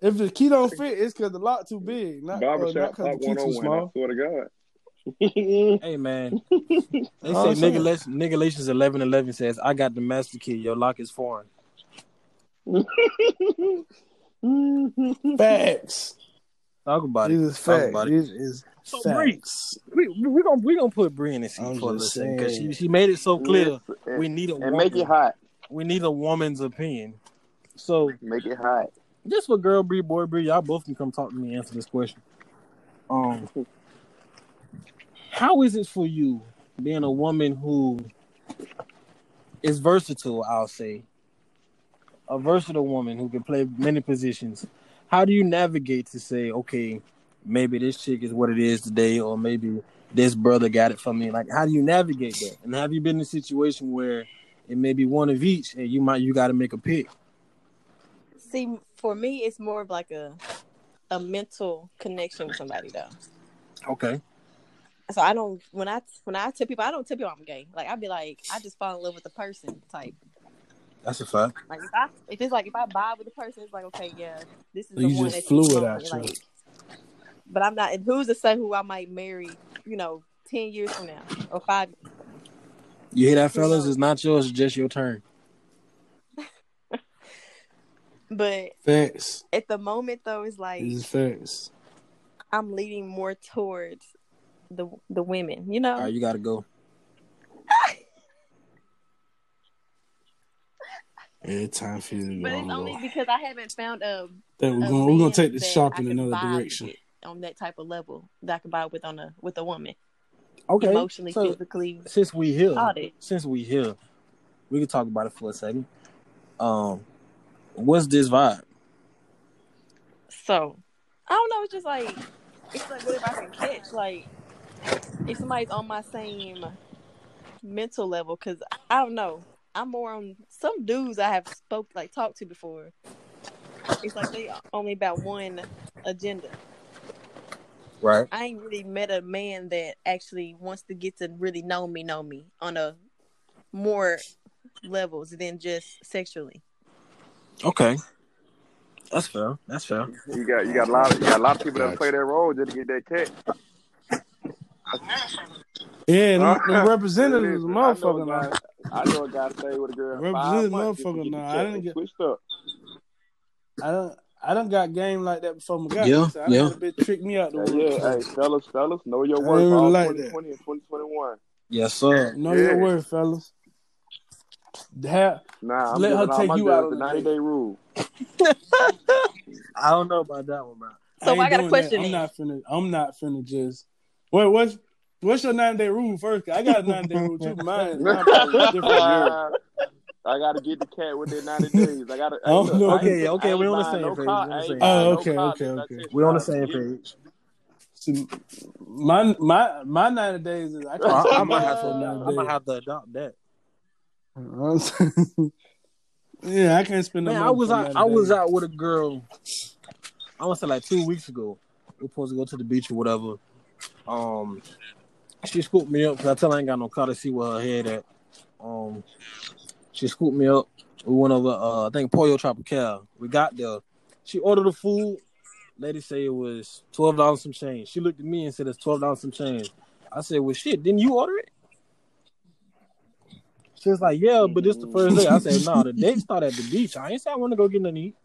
If 0.02 0.18
the 0.18 0.30
key 0.30 0.50
don't 0.50 0.70
fit, 0.76 1.00
it's 1.00 1.14
because 1.14 1.32
the 1.32 1.40
lock 1.40 1.68
too 1.68 1.80
big, 1.80 2.24
not 2.24 2.38
uh, 2.38 2.40
not 2.40 2.58
Barbershop 2.58 2.92
because 2.92 3.06
the 3.06 3.12
Talk 3.12 3.20
key 3.22 3.28
too 3.36 3.58
101. 3.58 3.58
I 3.58 3.62
small. 3.62 3.92
swear 3.94 4.08
to 4.08 4.16
God. 4.16 4.48
Hey 5.84 5.98
man, 5.98 6.42
they 6.50 6.58
say 6.60 7.10
I'm 7.24 7.56
saying. 7.56 7.74
nigga, 7.74 7.84
Les- 7.84 8.06
nigga 8.08 8.30
Galatians 8.32 8.68
eleven 8.70 9.02
eleven 9.02 9.34
says, 9.34 9.60
"I 9.60 9.74
got 9.74 9.94
the 9.96 10.02
master 10.02 10.38
key. 10.40 10.56
Your 10.56 10.76
lock 10.78 11.00
is 11.02 11.12
foreign." 11.12 11.48
Facts. 15.38 16.16
Talk 16.86 17.04
about 17.04 17.30
These 17.30 17.40
it. 17.42 17.44
is 17.46 17.64
Talk 17.64 17.90
about 17.90 18.08
it. 18.08 18.12
These 18.12 18.30
is 18.30 18.66
So 18.84 19.02
Bri, 19.14 19.34
facts. 19.34 19.78
we 19.94 20.08
we 20.10 20.44
gonna 20.44 20.62
we 20.64 20.76
gonna 20.78 20.90
put 20.90 21.16
Bri 21.16 21.36
in 21.36 21.42
the 21.42 21.50
seat 21.50 21.62
for 21.62 21.92
a 21.92 21.94
little 21.94 21.98
because 22.36 22.56
she 22.58 22.74
she 22.74 22.88
made 22.88 23.10
it 23.10 23.20
so 23.20 23.40
clear. 23.40 23.68
Yes, 23.88 23.98
and, 24.06 24.20
We 24.20 24.28
need 24.28 24.50
a 24.50 24.56
and 24.56 24.64
woman. 24.66 24.78
make 24.78 24.96
it 24.96 25.06
hot. 25.08 25.36
We 25.70 25.84
need 25.86 26.04
a 26.04 26.12
woman's 26.12 26.60
opinion. 26.60 27.16
So 27.76 28.12
Make 28.22 28.46
it 28.46 28.58
hot. 28.58 28.92
just 29.28 29.48
for 29.48 29.58
girl 29.58 29.84
Bri, 29.84 30.02
boy 30.02 30.26
Bri, 30.26 30.46
y'all 30.46 30.62
both 30.62 30.86
can 30.86 30.96
come 30.96 31.12
talk 31.12 31.30
to 31.30 31.36
me 31.36 31.50
and 31.50 31.58
answer 31.58 31.74
this 31.74 31.86
question. 31.86 32.22
Um, 33.10 33.50
how 35.32 35.62
is 35.64 35.76
it 35.76 35.88
for 35.88 36.06
you 36.08 36.42
being 36.82 37.04
a 37.04 37.12
woman 37.12 37.56
who 37.56 38.00
is 39.62 39.80
versatile? 39.80 40.44
I'll 40.44 40.68
say 40.68 41.04
a 42.30 42.40
versatile 42.40 42.88
woman 42.88 43.18
who 43.18 43.30
can 43.30 43.44
play 43.44 43.68
many 43.78 44.02
positions. 44.02 44.66
How 45.08 45.26
do 45.26 45.34
you 45.34 45.44
navigate 45.44 46.08
to 46.08 46.20
say, 46.20 46.52
okay, 46.52 47.02
maybe 47.46 47.78
this 47.78 47.98
chick 47.98 48.24
is 48.24 48.34
what 48.34 48.50
it 48.50 48.60
is 48.60 48.82
today, 48.82 49.20
or 49.20 49.38
maybe 49.38 49.84
this 50.14 50.34
brother 50.34 50.70
got 50.70 50.92
it 50.92 51.00
for 51.00 51.14
me? 51.14 51.30
Like, 51.32 51.48
how 51.52 51.66
do 51.66 51.72
you 51.72 51.84
navigate 51.84 52.36
that? 52.36 52.58
And 52.64 52.74
have 52.74 52.94
you 52.94 53.02
been 53.02 53.18
in 53.18 53.22
a 53.22 53.26
situation 53.26 53.92
where 53.92 54.26
it 54.68 54.78
may 54.78 54.94
be 54.94 55.06
one 55.06 55.30
of 55.30 55.44
each, 55.44 55.76
and 55.76 55.88
you 55.88 56.02
might 56.02 56.22
you 56.22 56.34
got 56.34 56.48
to 56.48 56.54
make 56.54 56.74
a 56.74 56.78
pick? 56.78 57.08
See, 58.54 58.78
for 58.98 59.16
me, 59.16 59.38
it's 59.38 59.60
more 59.60 59.82
of 59.82 59.90
like 59.90 60.12
a 60.12 60.32
a 61.10 61.20
mental 61.20 61.90
connection 62.00 62.46
with 62.46 62.56
somebody 62.56 62.92
though. 62.92 63.10
Okay. 63.90 64.22
So 65.10 65.22
I 65.22 65.34
don't 65.34 65.60
when 65.72 65.88
I 65.88 66.02
when 66.26 66.36
I 66.36 66.52
tell 66.52 66.68
people 66.68 66.86
I 66.86 66.92
don't 66.92 67.08
tell 67.08 67.18
people 67.18 67.34
I'm 67.36 67.44
gay. 67.46 67.66
Like 67.76 67.88
I'd 67.88 68.00
be 68.00 68.10
like 68.10 68.42
I 68.54 68.60
just 68.60 68.78
fall 68.78 68.96
in 68.96 69.02
love 69.02 69.16
with 69.16 69.24
the 69.24 69.32
person 69.32 69.82
type. 69.92 70.14
That's 71.04 71.20
a 71.20 71.26
fact. 71.26 71.58
Like 71.68 71.80
if 71.80 71.90
I 71.96 72.08
if 72.28 72.42
it's 72.42 72.52
like 72.52 72.68
if 72.68 72.76
I 72.76 72.86
vibe 72.86 73.18
with 73.18 73.26
the 73.26 73.32
person, 73.32 73.64
it's 73.64 73.74
like 73.74 73.86
okay, 73.86 74.14
yeah, 74.16 74.42
this 74.72 74.92
is 74.92 75.02
You 75.02 75.08
the 75.08 75.16
one 75.16 75.24
just 75.32 75.38
that 75.38 75.46
flew 75.46 75.76
it 75.76 75.84
out. 75.84 76.04
Like, 76.12 76.38
but 77.50 77.64
I'm 77.64 77.74
not. 77.74 77.92
And 77.92 78.06
who's 78.06 78.28
to 78.28 78.36
say 78.36 78.56
who 78.56 78.76
I 78.76 78.84
might 78.84 79.10
marry? 79.10 79.50
You 79.84 79.98
know, 79.98 80.22
ten 80.48 80.72
years 80.72 80.92
from 80.92 81.08
now 81.08 81.24
or 81.50 81.60
five. 81.60 81.90
You 83.16 83.30
hear 83.30 83.36
that, 83.38 83.52
fellas? 83.52 83.88
It's 83.88 83.98
not 83.98 84.24
yours. 84.24 84.46
It's 84.46 84.56
just 84.56 84.78
your 84.78 84.90
turn. 84.90 85.24
But 88.30 88.72
Facts. 88.86 89.44
at 89.54 89.68
the 89.68 89.78
moment 89.78 90.22
though, 90.24 90.44
it's 90.44 90.58
like 90.58 90.82
These 90.82 91.00
is 91.00 91.06
facts. 91.06 91.72
I'm 92.52 92.74
leaning 92.74 93.08
more 93.08 93.34
towards 93.36 94.06
the 94.72 94.88
the 95.10 95.24
women. 95.24 95.72
You 95.72 95.80
know, 95.80 95.96
All 95.96 96.02
right, 96.02 96.14
you 96.14 96.20
got 96.22 96.34
to 96.34 96.40
go. 96.40 96.66
Every 101.46 101.68
time 101.68 102.00
for 102.00 102.16
you 102.16 102.38
to 102.38 102.42
but 102.42 102.52
go. 102.52 102.60
it's 102.60 102.70
only 102.70 102.98
because 103.02 103.28
I 103.28 103.40
haven't 103.40 103.72
found 103.74 104.02
a 104.02 104.30
That 104.60 104.74
we're 104.74 104.86
a 104.86 104.90
going. 104.90 105.06
We're 105.06 105.18
gonna 105.20 105.34
take 105.34 105.52
this 105.52 105.64
that 105.64 105.70
sharp 105.74 105.96
I 105.98 106.02
in 106.02 106.08
another 106.08 106.38
direction. 106.38 106.92
on 107.24 107.42
that 107.42 107.58
type 107.58 107.76
of 107.78 107.88
level 107.88 108.30
that 108.44 108.56
I 108.56 108.60
can 108.60 108.72
buy 108.72 108.86
with 108.86 109.04
on 109.04 109.20
a 109.20 109.34
with 109.42 109.58
a 109.58 109.64
woman, 109.64 109.96
Okay. 110.70 110.88
emotionally, 110.90 111.34
so 111.34 111.52
physically, 111.52 112.02
since 112.06 112.34
we 112.34 112.54
here, 112.54 112.76
since 113.20 113.46
we 113.46 113.64
here, 113.64 113.96
we 114.70 114.80
can 114.80 114.88
talk 114.88 115.08
about 115.08 115.28
it 115.28 115.34
for 115.34 115.50
a 115.50 115.54
second. 115.54 115.86
Um, 116.60 117.02
what's 117.76 118.08
this 118.08 118.30
vibe? 118.30 118.62
So 120.30 120.78
I 121.28 121.34
don't 121.34 121.50
know. 121.50 121.64
It's 121.64 121.74
just 121.74 121.86
like 121.86 122.16
it's 122.74 122.90
like 122.90 123.04
whatever 123.04 123.30
I 123.30 123.34
can 123.34 123.52
catch. 123.52 123.92
Like 123.92 124.28
if 125.28 125.38
somebody's 125.38 125.70
on 125.70 125.88
my 125.88 126.02
same 126.02 126.66
mental 127.62 128.08
level, 128.08 128.36
because 128.36 128.62
I 128.90 128.98
don't 128.98 129.16
know. 129.16 129.44
I'm 129.76 129.90
more 129.90 130.14
on 130.14 130.36
some 130.50 130.86
dudes 130.86 131.18
I 131.18 131.30
have 131.30 131.48
spoke 131.48 131.90
like 131.96 132.12
talked 132.12 132.38
to 132.38 132.46
before. 132.46 132.92
It's 134.04 134.16
like 134.16 134.32
they 134.32 134.52
only 134.72 134.92
about 134.92 135.24
one 135.24 135.62
agenda. 136.06 136.50
Right. 138.02 138.28
I 138.32 138.44
ain't 138.46 138.62
really 138.62 138.84
met 138.84 139.10
a 139.10 139.22
man 139.22 139.70
that 139.70 139.96
actually 140.06 140.56
wants 140.60 140.84
to 140.84 140.94
get 140.94 141.18
to 141.20 141.30
really 141.40 141.62
know 141.62 141.88
me, 141.88 142.04
know 142.04 142.22
me 142.22 142.46
on 142.62 142.76
a 142.76 142.96
more 143.72 144.20
levels 144.84 145.32
than 145.32 145.58
just 145.58 146.06
sexually. 146.06 146.62
Okay. 147.64 147.98
That's 149.12 149.28
fair. 149.28 149.58
That's 149.68 149.86
fair. 149.86 150.08
You 150.34 150.46
got 150.46 150.66
you 150.66 150.74
got 150.74 150.90
a 150.90 150.92
lot 150.92 151.12
of 151.14 151.20
you 151.20 151.26
got 151.28 151.40
a 151.40 151.44
lot 151.44 151.56
of 151.58 151.64
people 151.64 151.80
that 151.88 151.98
play 151.98 152.12
that 152.12 152.18
role 152.18 152.54
just 152.54 152.72
to 152.72 152.84
get 152.84 152.88
that 152.88 153.06
catch. 153.06 153.30
Yeah, 156.08 156.38
them, 156.38 156.42
Huh? 156.42 156.60
them 156.68 156.88
representatives, 156.88 157.64
Listen, 157.64 157.78
I 157.78 157.82
know 157.82 157.94
motherfucker. 157.96 158.24
a 158.24 158.26
Now. 158.26 158.42
guy- 158.50 158.58
I 158.92 159.04
know 159.06 159.24
a 159.24 159.30
guy 159.32 159.50
stay 159.50 159.78
with 159.80 159.92
a 159.92 159.94
girl 159.96 160.16
five 160.16 160.22
Representative 160.34 160.72
months 160.72 160.98
just 161.02 161.04
to 161.08 161.14
motherfucker 161.14 161.24
get 161.24 161.32
now. 161.32 161.48
I 161.60 161.64
didn't 161.64 161.82
get- 161.84 161.94
switched 161.94 162.22
up. 162.22 162.42
I 163.82 163.92
don't. 163.92 164.16
I 164.46 164.54
done 164.54 164.70
got 164.70 164.92
game 164.94 165.22
like 165.24 165.42
that 165.44 165.56
before. 165.56 165.80
My 165.80 165.88
guy, 165.88 166.06
Yeah, 166.06 166.28
so 166.28 166.42
I 166.42 166.48
yeah. 166.48 166.68
a 166.70 166.76
bit 166.76 166.98
trick 166.98 167.22
me 167.22 167.38
out 167.38 167.54
the 167.54 167.64
Hey, 167.72 167.98
yeah, 167.98 168.12
hey, 168.16 168.22
fellas, 168.22 168.66
fellas, 168.68 169.00
know 169.06 169.24
your 169.24 169.38
I 169.38 169.48
worth 169.48 169.62
ain't 169.62 169.70
for 169.72 169.78
all 169.78 169.90
like 169.90 170.08
that. 170.10 170.16
2020 170.18 170.50
and 170.50 170.60
2021. 170.60 171.38
Yes, 171.70 171.94
sir. 171.94 172.34
Know 172.34 172.52
your 172.52 172.72
Yeah. 172.76 172.84
worth, 172.84 173.08
fellas. 173.08 173.54
Have, 175.08 175.42
Nah, 175.62 175.96
I'm 175.96 176.02
Let 176.02 176.18
her 176.18 176.28
take 176.28 176.56
you 176.58 176.66
girls 176.66 176.86
out 176.86 176.90
the 176.98 177.04
on 177.04 177.14
90 177.14 177.22
day 177.22 177.40
rule. 177.40 177.80
I 179.76 179.90
don't 179.92 180.08
know 180.08 180.20
about 180.22 180.46
that 180.48 180.66
one, 180.66 180.78
bro. 180.78 180.90
So 181.24 181.32
ain't 181.32 181.42
I 181.42 181.50
got 181.50 181.60
a 181.62 181.70
question 181.70 182.02
That. 182.02 182.06
I'm 182.06 182.12
not 182.12 182.36
finna. 182.36 182.62
I'm 182.70 182.92
not 182.92 183.16
finna 183.20 183.44
just. 183.44 183.86
Wait, 184.32 184.48
what's 184.48 184.78
what's 185.22 185.44
your 185.44 185.54
nine 185.54 185.78
day 185.78 185.88
rule 185.88 186.18
first? 186.18 186.50
I 186.50 186.62
got 186.64 186.84
a 186.84 186.88
nine 186.88 187.08
day 187.08 187.16
rule 187.16 187.40
too. 187.40 187.56
Mine, 187.56 188.04
mine 188.04 188.26
probably 188.26 188.54
different. 188.72 188.86
Yeah. 188.86 189.50
I 190.26 190.38
gotta 190.38 190.62
get 190.62 190.80
the 190.80 190.86
cat 190.86 191.18
within 191.18 191.44
90 191.44 191.70
days. 191.70 192.10
I 192.10 192.18
gotta. 192.18 192.38
Oh, 192.46 192.62
hey, 192.62 192.72
look, 192.72 192.80
no. 192.80 192.90
I 192.90 192.96
Okay, 192.96 193.28
okay, 193.28 193.48
I 193.50 193.52
ain't 193.52 193.60
we 193.60 193.68
on 193.68 193.78
the 193.78 193.92
same 193.92 194.02
no 194.02 194.16
page, 194.16 194.26
car- 194.26 194.48
we 194.48 194.52
on 194.52 194.58
the 194.58 194.64
same 194.64 194.70
page. 194.70 194.80
Oh, 194.82 195.12
okay, 195.18 195.36
car 195.36 195.52
okay, 195.54 195.66
okay. 195.66 195.96
test 195.98 196.14
We 196.14 196.24
on 196.24 196.34
the 196.34 196.40
same 196.40 196.68
page. 196.68 197.16
See, 197.96 198.28
my 198.86 199.36
my 199.40 199.84
my 199.86 200.10
ninety 200.10 200.44
days 200.44 200.74
is 200.74 200.86
I 200.86 200.96
I, 200.96 200.98
can't 200.98 201.12
I 201.12 201.24
spend 201.24 201.48
might 201.50 201.62
my 201.62 201.62
have 201.62 201.82
to. 201.82 201.88
I 201.88 201.92
ninety 201.94 202.36
might 202.36 202.44
days. 202.44 202.52
have 202.52 202.66
to 202.66 202.72
adopt 202.72 203.14
that. 203.14 203.34
yeah, 206.44 206.78
I 206.78 206.84
can't 206.84 207.06
spend. 207.06 207.26
no 207.26 207.34
Man, 207.34 207.44
I 207.44 207.52
was 207.52 207.70
out. 207.70 207.96
I 207.96 208.04
was 208.04 208.32
out 208.32 208.52
with 208.52 208.64
a 208.64 208.68
girl. 208.68 209.24
I 210.40 210.46
want 210.46 210.60
to 210.60 210.66
say 210.66 210.68
like 210.68 210.84
two 210.84 211.06
weeks 211.06 211.30
ago. 211.30 211.58
We 212.00 212.06
were 212.06 212.10
supposed 212.10 212.32
to 212.32 212.38
go 212.38 212.46
to 212.46 212.58
the 212.58 212.64
beach 212.64 212.90
or 212.90 212.96
whatever. 212.96 213.36
Um, 214.08 214.62
she 215.46 215.62
scooped 215.62 215.90
me 215.90 216.06
up 216.06 216.18
because 216.18 216.32
I 216.32 216.36
tell 216.36 216.52
her 216.52 216.58
I 216.58 216.60
ain't 216.60 216.68
got 216.68 216.80
no 216.80 216.90
car 216.90 217.06
to 217.06 217.16
see 217.16 217.30
where 217.30 217.52
her 217.52 217.62
head 217.62 217.88
at. 217.88 218.06
Um, 218.60 219.04
she 219.92 220.08
scooped 220.08 220.36
me 220.36 220.48
up. 220.48 220.68
We 221.06 221.16
went 221.16 221.34
over. 221.34 221.50
Uh, 221.50 221.88
I 221.88 221.90
think 221.92 222.12
Pollo 222.12 222.38
Tropical. 222.38 223.08
We 223.20 223.28
got 223.28 223.56
there. 223.56 223.80
She 224.24 224.40
ordered 224.40 224.66
the 224.66 224.72
food. 224.72 225.20
Lady 225.78 226.02
say 226.02 226.26
it 226.26 226.34
was 226.34 226.84
twelve 226.92 227.18
dollars 227.18 227.42
some 227.42 227.52
change. 227.52 227.90
She 227.90 228.00
looked 228.00 228.20
at 228.20 228.26
me 228.26 228.46
and 228.46 228.56
said 228.56 228.68
it's 228.68 228.78
twelve 228.78 229.02
dollars 229.02 229.22
some 229.22 229.32
change. 229.32 229.72
I 230.12 230.22
said, 230.22 230.40
"Well, 230.40 230.54
shit, 230.54 230.82
didn't 230.82 231.00
you 231.00 231.16
order 231.16 231.38
it?" 231.38 231.50
She 233.84 233.90
was 233.90 234.00
like, 234.00 234.20
"Yeah, 234.22 234.48
but 234.50 234.64
this 234.64 234.78
the 234.78 234.88
first 234.88 235.18
day." 235.18 235.28
I 235.28 235.40
said, 235.40 235.62
"No, 235.62 235.84
the 235.84 235.92
date 235.92 236.20
start 236.20 236.44
at 236.44 236.56
the 236.56 236.64
beach. 236.64 236.96
I 236.96 237.12
ain't 237.12 237.22
say 237.22 237.32
I 237.32 237.36
want 237.36 237.52
to 237.52 237.58
go 237.58 237.68
get 237.68 237.82
nothing 237.82 237.96
to 237.96 238.02
eat." 238.02 238.16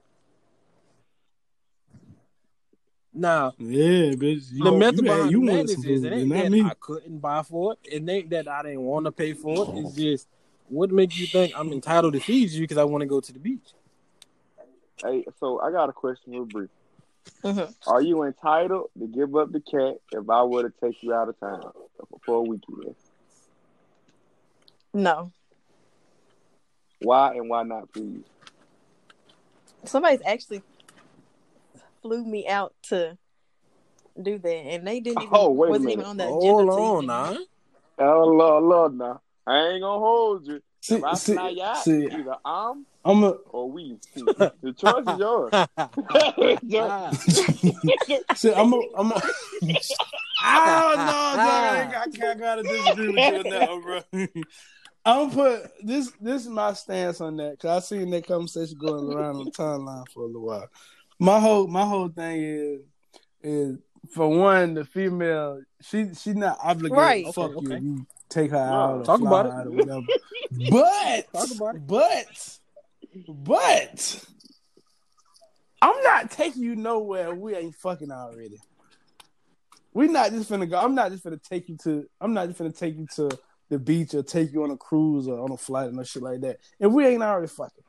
Now, 3.13 3.55
Yeah, 3.59 4.15
bitch. 4.15 4.53
You, 4.53 4.65
the 4.65 4.73
method 4.73 4.99
you, 4.99 5.03
behind 5.03 5.25
the 5.25 5.31
you 5.31 5.41
madness 5.41 5.75
some 5.75 5.91
is 5.91 6.05
it 6.05 6.13
ain't 6.13 6.33
that 6.33 6.53
me. 6.53 6.63
I 6.63 6.75
couldn't 6.79 7.19
buy 7.19 7.43
for 7.43 7.73
it. 7.73 7.79
It 7.83 8.09
ain't 8.09 8.31
that 8.31 8.47
I 8.47 8.63
didn't 8.63 8.83
want 8.83 9.07
to 9.07 9.13
pay 9.13 9.33
for 9.33 9.65
it. 9.65 9.71
It's 9.75 9.97
just 9.97 10.29
what 10.69 10.93
makes 10.93 11.19
you 11.19 11.27
think 11.27 11.53
I'm 11.57 11.73
entitled 11.73 12.13
to 12.13 12.21
feed 12.21 12.51
you 12.51 12.61
because 12.61 12.79
I 12.79 12.85
want 12.85 13.03
to 13.03 13.07
go 13.07 13.21
to 13.21 13.33
the 13.33 13.41
beach. 13.41 13.73
Hey, 15.03 15.25
so 15.41 15.61
I 15.61 15.73
got 15.73 15.89
a 15.89 15.93
question 15.93 16.35
for 16.35 16.45
Bri. 16.45 16.69
Mhm. 17.43 17.75
Are 17.87 18.01
you 18.03 18.23
entitled 18.23 18.91
to 18.99 19.07
give 19.09 19.35
up 19.35 19.51
the 19.51 19.61
cat 19.61 19.97
if 20.13 20.31
I 20.31 20.43
were 20.45 20.69
to 20.69 20.75
take 20.81 21.03
you 21.03 21.13
out 21.15 21.29
of 21.29 21.41
town 21.41 21.73
for 22.25 22.37
a 22.37 22.43
weekend? 22.43 22.95
No, 24.95 25.33
Why 27.01 27.35
and 27.35 27.49
why 27.49 27.63
not, 27.63 27.93
please? 27.93 28.25
somebody's 29.85 30.21
actually 30.27 30.63
flew 32.03 32.25
me 32.25 32.47
out 32.49 32.75
to 32.83 33.17
do 34.21 34.39
that, 34.39 34.49
and 34.49 34.87
they 34.87 35.01
didn't 35.01 35.23
even. 35.23 35.35
Oh, 35.35 35.51
wait 35.51 35.69
a 35.69 35.71
wasn't 35.71 35.87
minute. 35.87 36.01
even 36.01 36.11
on 36.11 36.17
the 36.17 36.25
agenda. 36.25 36.39
Hold 36.49 36.71
on 36.71 37.05
even- 37.05 37.07
now. 37.07 37.37
Oh, 38.01 38.25
Lord, 38.27 38.65
Lord, 38.65 38.95
now. 38.95 39.21
I 39.47 39.69
ain't 39.69 39.81
gonna 39.83 39.99
hold 39.99 40.47
you. 40.47 40.61
See, 40.81 40.97
If 40.97 41.05
I 41.05 41.15
see, 41.15 41.35
fly 41.35 41.49
you 41.51 41.63
out, 41.63 41.77
see, 41.79 42.05
either 42.07 42.37
I'm 42.45 42.87
I'm 43.05 43.23
a 43.25 43.31
or 43.31 43.71
we. 43.71 43.97
The 44.15 44.75
choice 44.77 45.07
is 45.07 45.19
yours. 45.19 45.53
see, 48.37 48.53
I'm 48.55 48.73
a 48.73 48.81
I'm 48.97 49.13
a. 49.13 49.21
Oh 50.41 50.95
no, 50.97 51.05
dog, 51.05 51.39
I, 51.39 51.83
ain't- 51.83 51.97
I 51.97 52.07
can't 52.17 52.39
gotta 52.39 52.63
disagree 52.63 53.09
with 53.09 53.17
you 53.17 53.39
on 53.39 53.43
that, 53.51 53.69
bro. 53.83 54.01
I'm 55.05 55.31
put 55.31 55.71
this. 55.83 56.11
This 56.21 56.43
is 56.43 56.49
my 56.49 56.73
stance 56.75 57.21
on 57.21 57.37
that 57.39 57.53
because 57.53 57.83
I 57.85 57.87
seen 57.87 58.11
that 58.11 58.27
conversation 58.27 58.77
going 58.79 59.11
around 59.11 59.37
on 59.37 59.45
the 59.47 59.51
timeline 59.53 60.09
for 60.11 60.25
a 60.25 60.27
little 60.27 60.43
while. 60.43 60.69
My 61.19 61.41
whole 61.41 61.67
my 61.67 61.85
whole 61.87 62.09
thing 62.09 62.43
is 62.43 62.81
is 63.43 63.79
for 64.13 64.29
one, 64.29 64.75
the 64.75 64.85
female 64.85 65.63
she 65.83 66.13
she 66.15 66.33
not 66.35 66.59
obligated 66.63 66.97
Right. 66.99 67.27
to 67.27 67.33
fuck 67.33 67.51
Okay, 67.53 67.61
you 67.61 67.69
okay. 67.73 67.81
you 67.81 68.07
take 68.29 68.51
her 68.51 68.57
No. 68.57 68.63
out 68.73 69.01
or 69.01 69.05
Talk 69.05 69.21
about 69.21 69.47
it. 69.47 69.53
or 69.53 69.71
whatever. 69.73 70.07
But 70.71 71.33
Talk 71.33 71.51
about 71.57 71.75
it. 71.77 71.87
but 71.87 72.59
but 73.29 74.25
I'm 75.81 76.03
not 76.03 76.31
taking 76.31 76.63
you 76.63 76.77
nowhere 76.77 77.35
we 77.35 77.55
ain't 77.55 77.75
fucking 77.77 78.11
already. 78.11 78.59
We 79.95 80.07
not 80.09 80.31
just 80.31 80.51
finna 80.51 80.69
go. 80.69 80.79
I'm 80.79 80.95
not 80.95 81.11
just 81.11 81.25
finna 81.25 81.43
take 81.43 81.69
you 81.69 81.77
to. 81.85 82.07
I'm 82.21 82.35
not 82.35 82.49
just 82.49 82.61
finna 82.61 82.77
take 82.77 82.97
you 82.97 83.07
to 83.17 83.31
the 83.69 83.79
beach 83.79 84.15
or 84.15 84.23
take 84.23 84.53
you 84.53 84.63
on 84.65 84.71
a 84.71 84.77
cruise 84.77 85.29
or 85.29 85.39
on 85.41 85.53
a 85.53 85.57
flight 85.57 85.89
or 85.89 85.93
no 85.93 86.03
shit 86.03 86.23
like 86.23 86.41
that. 86.41 86.59
If 86.79 86.91
we 86.91 87.07
ain't 87.07 87.23
already 87.23 87.49
fucking, 87.49 87.85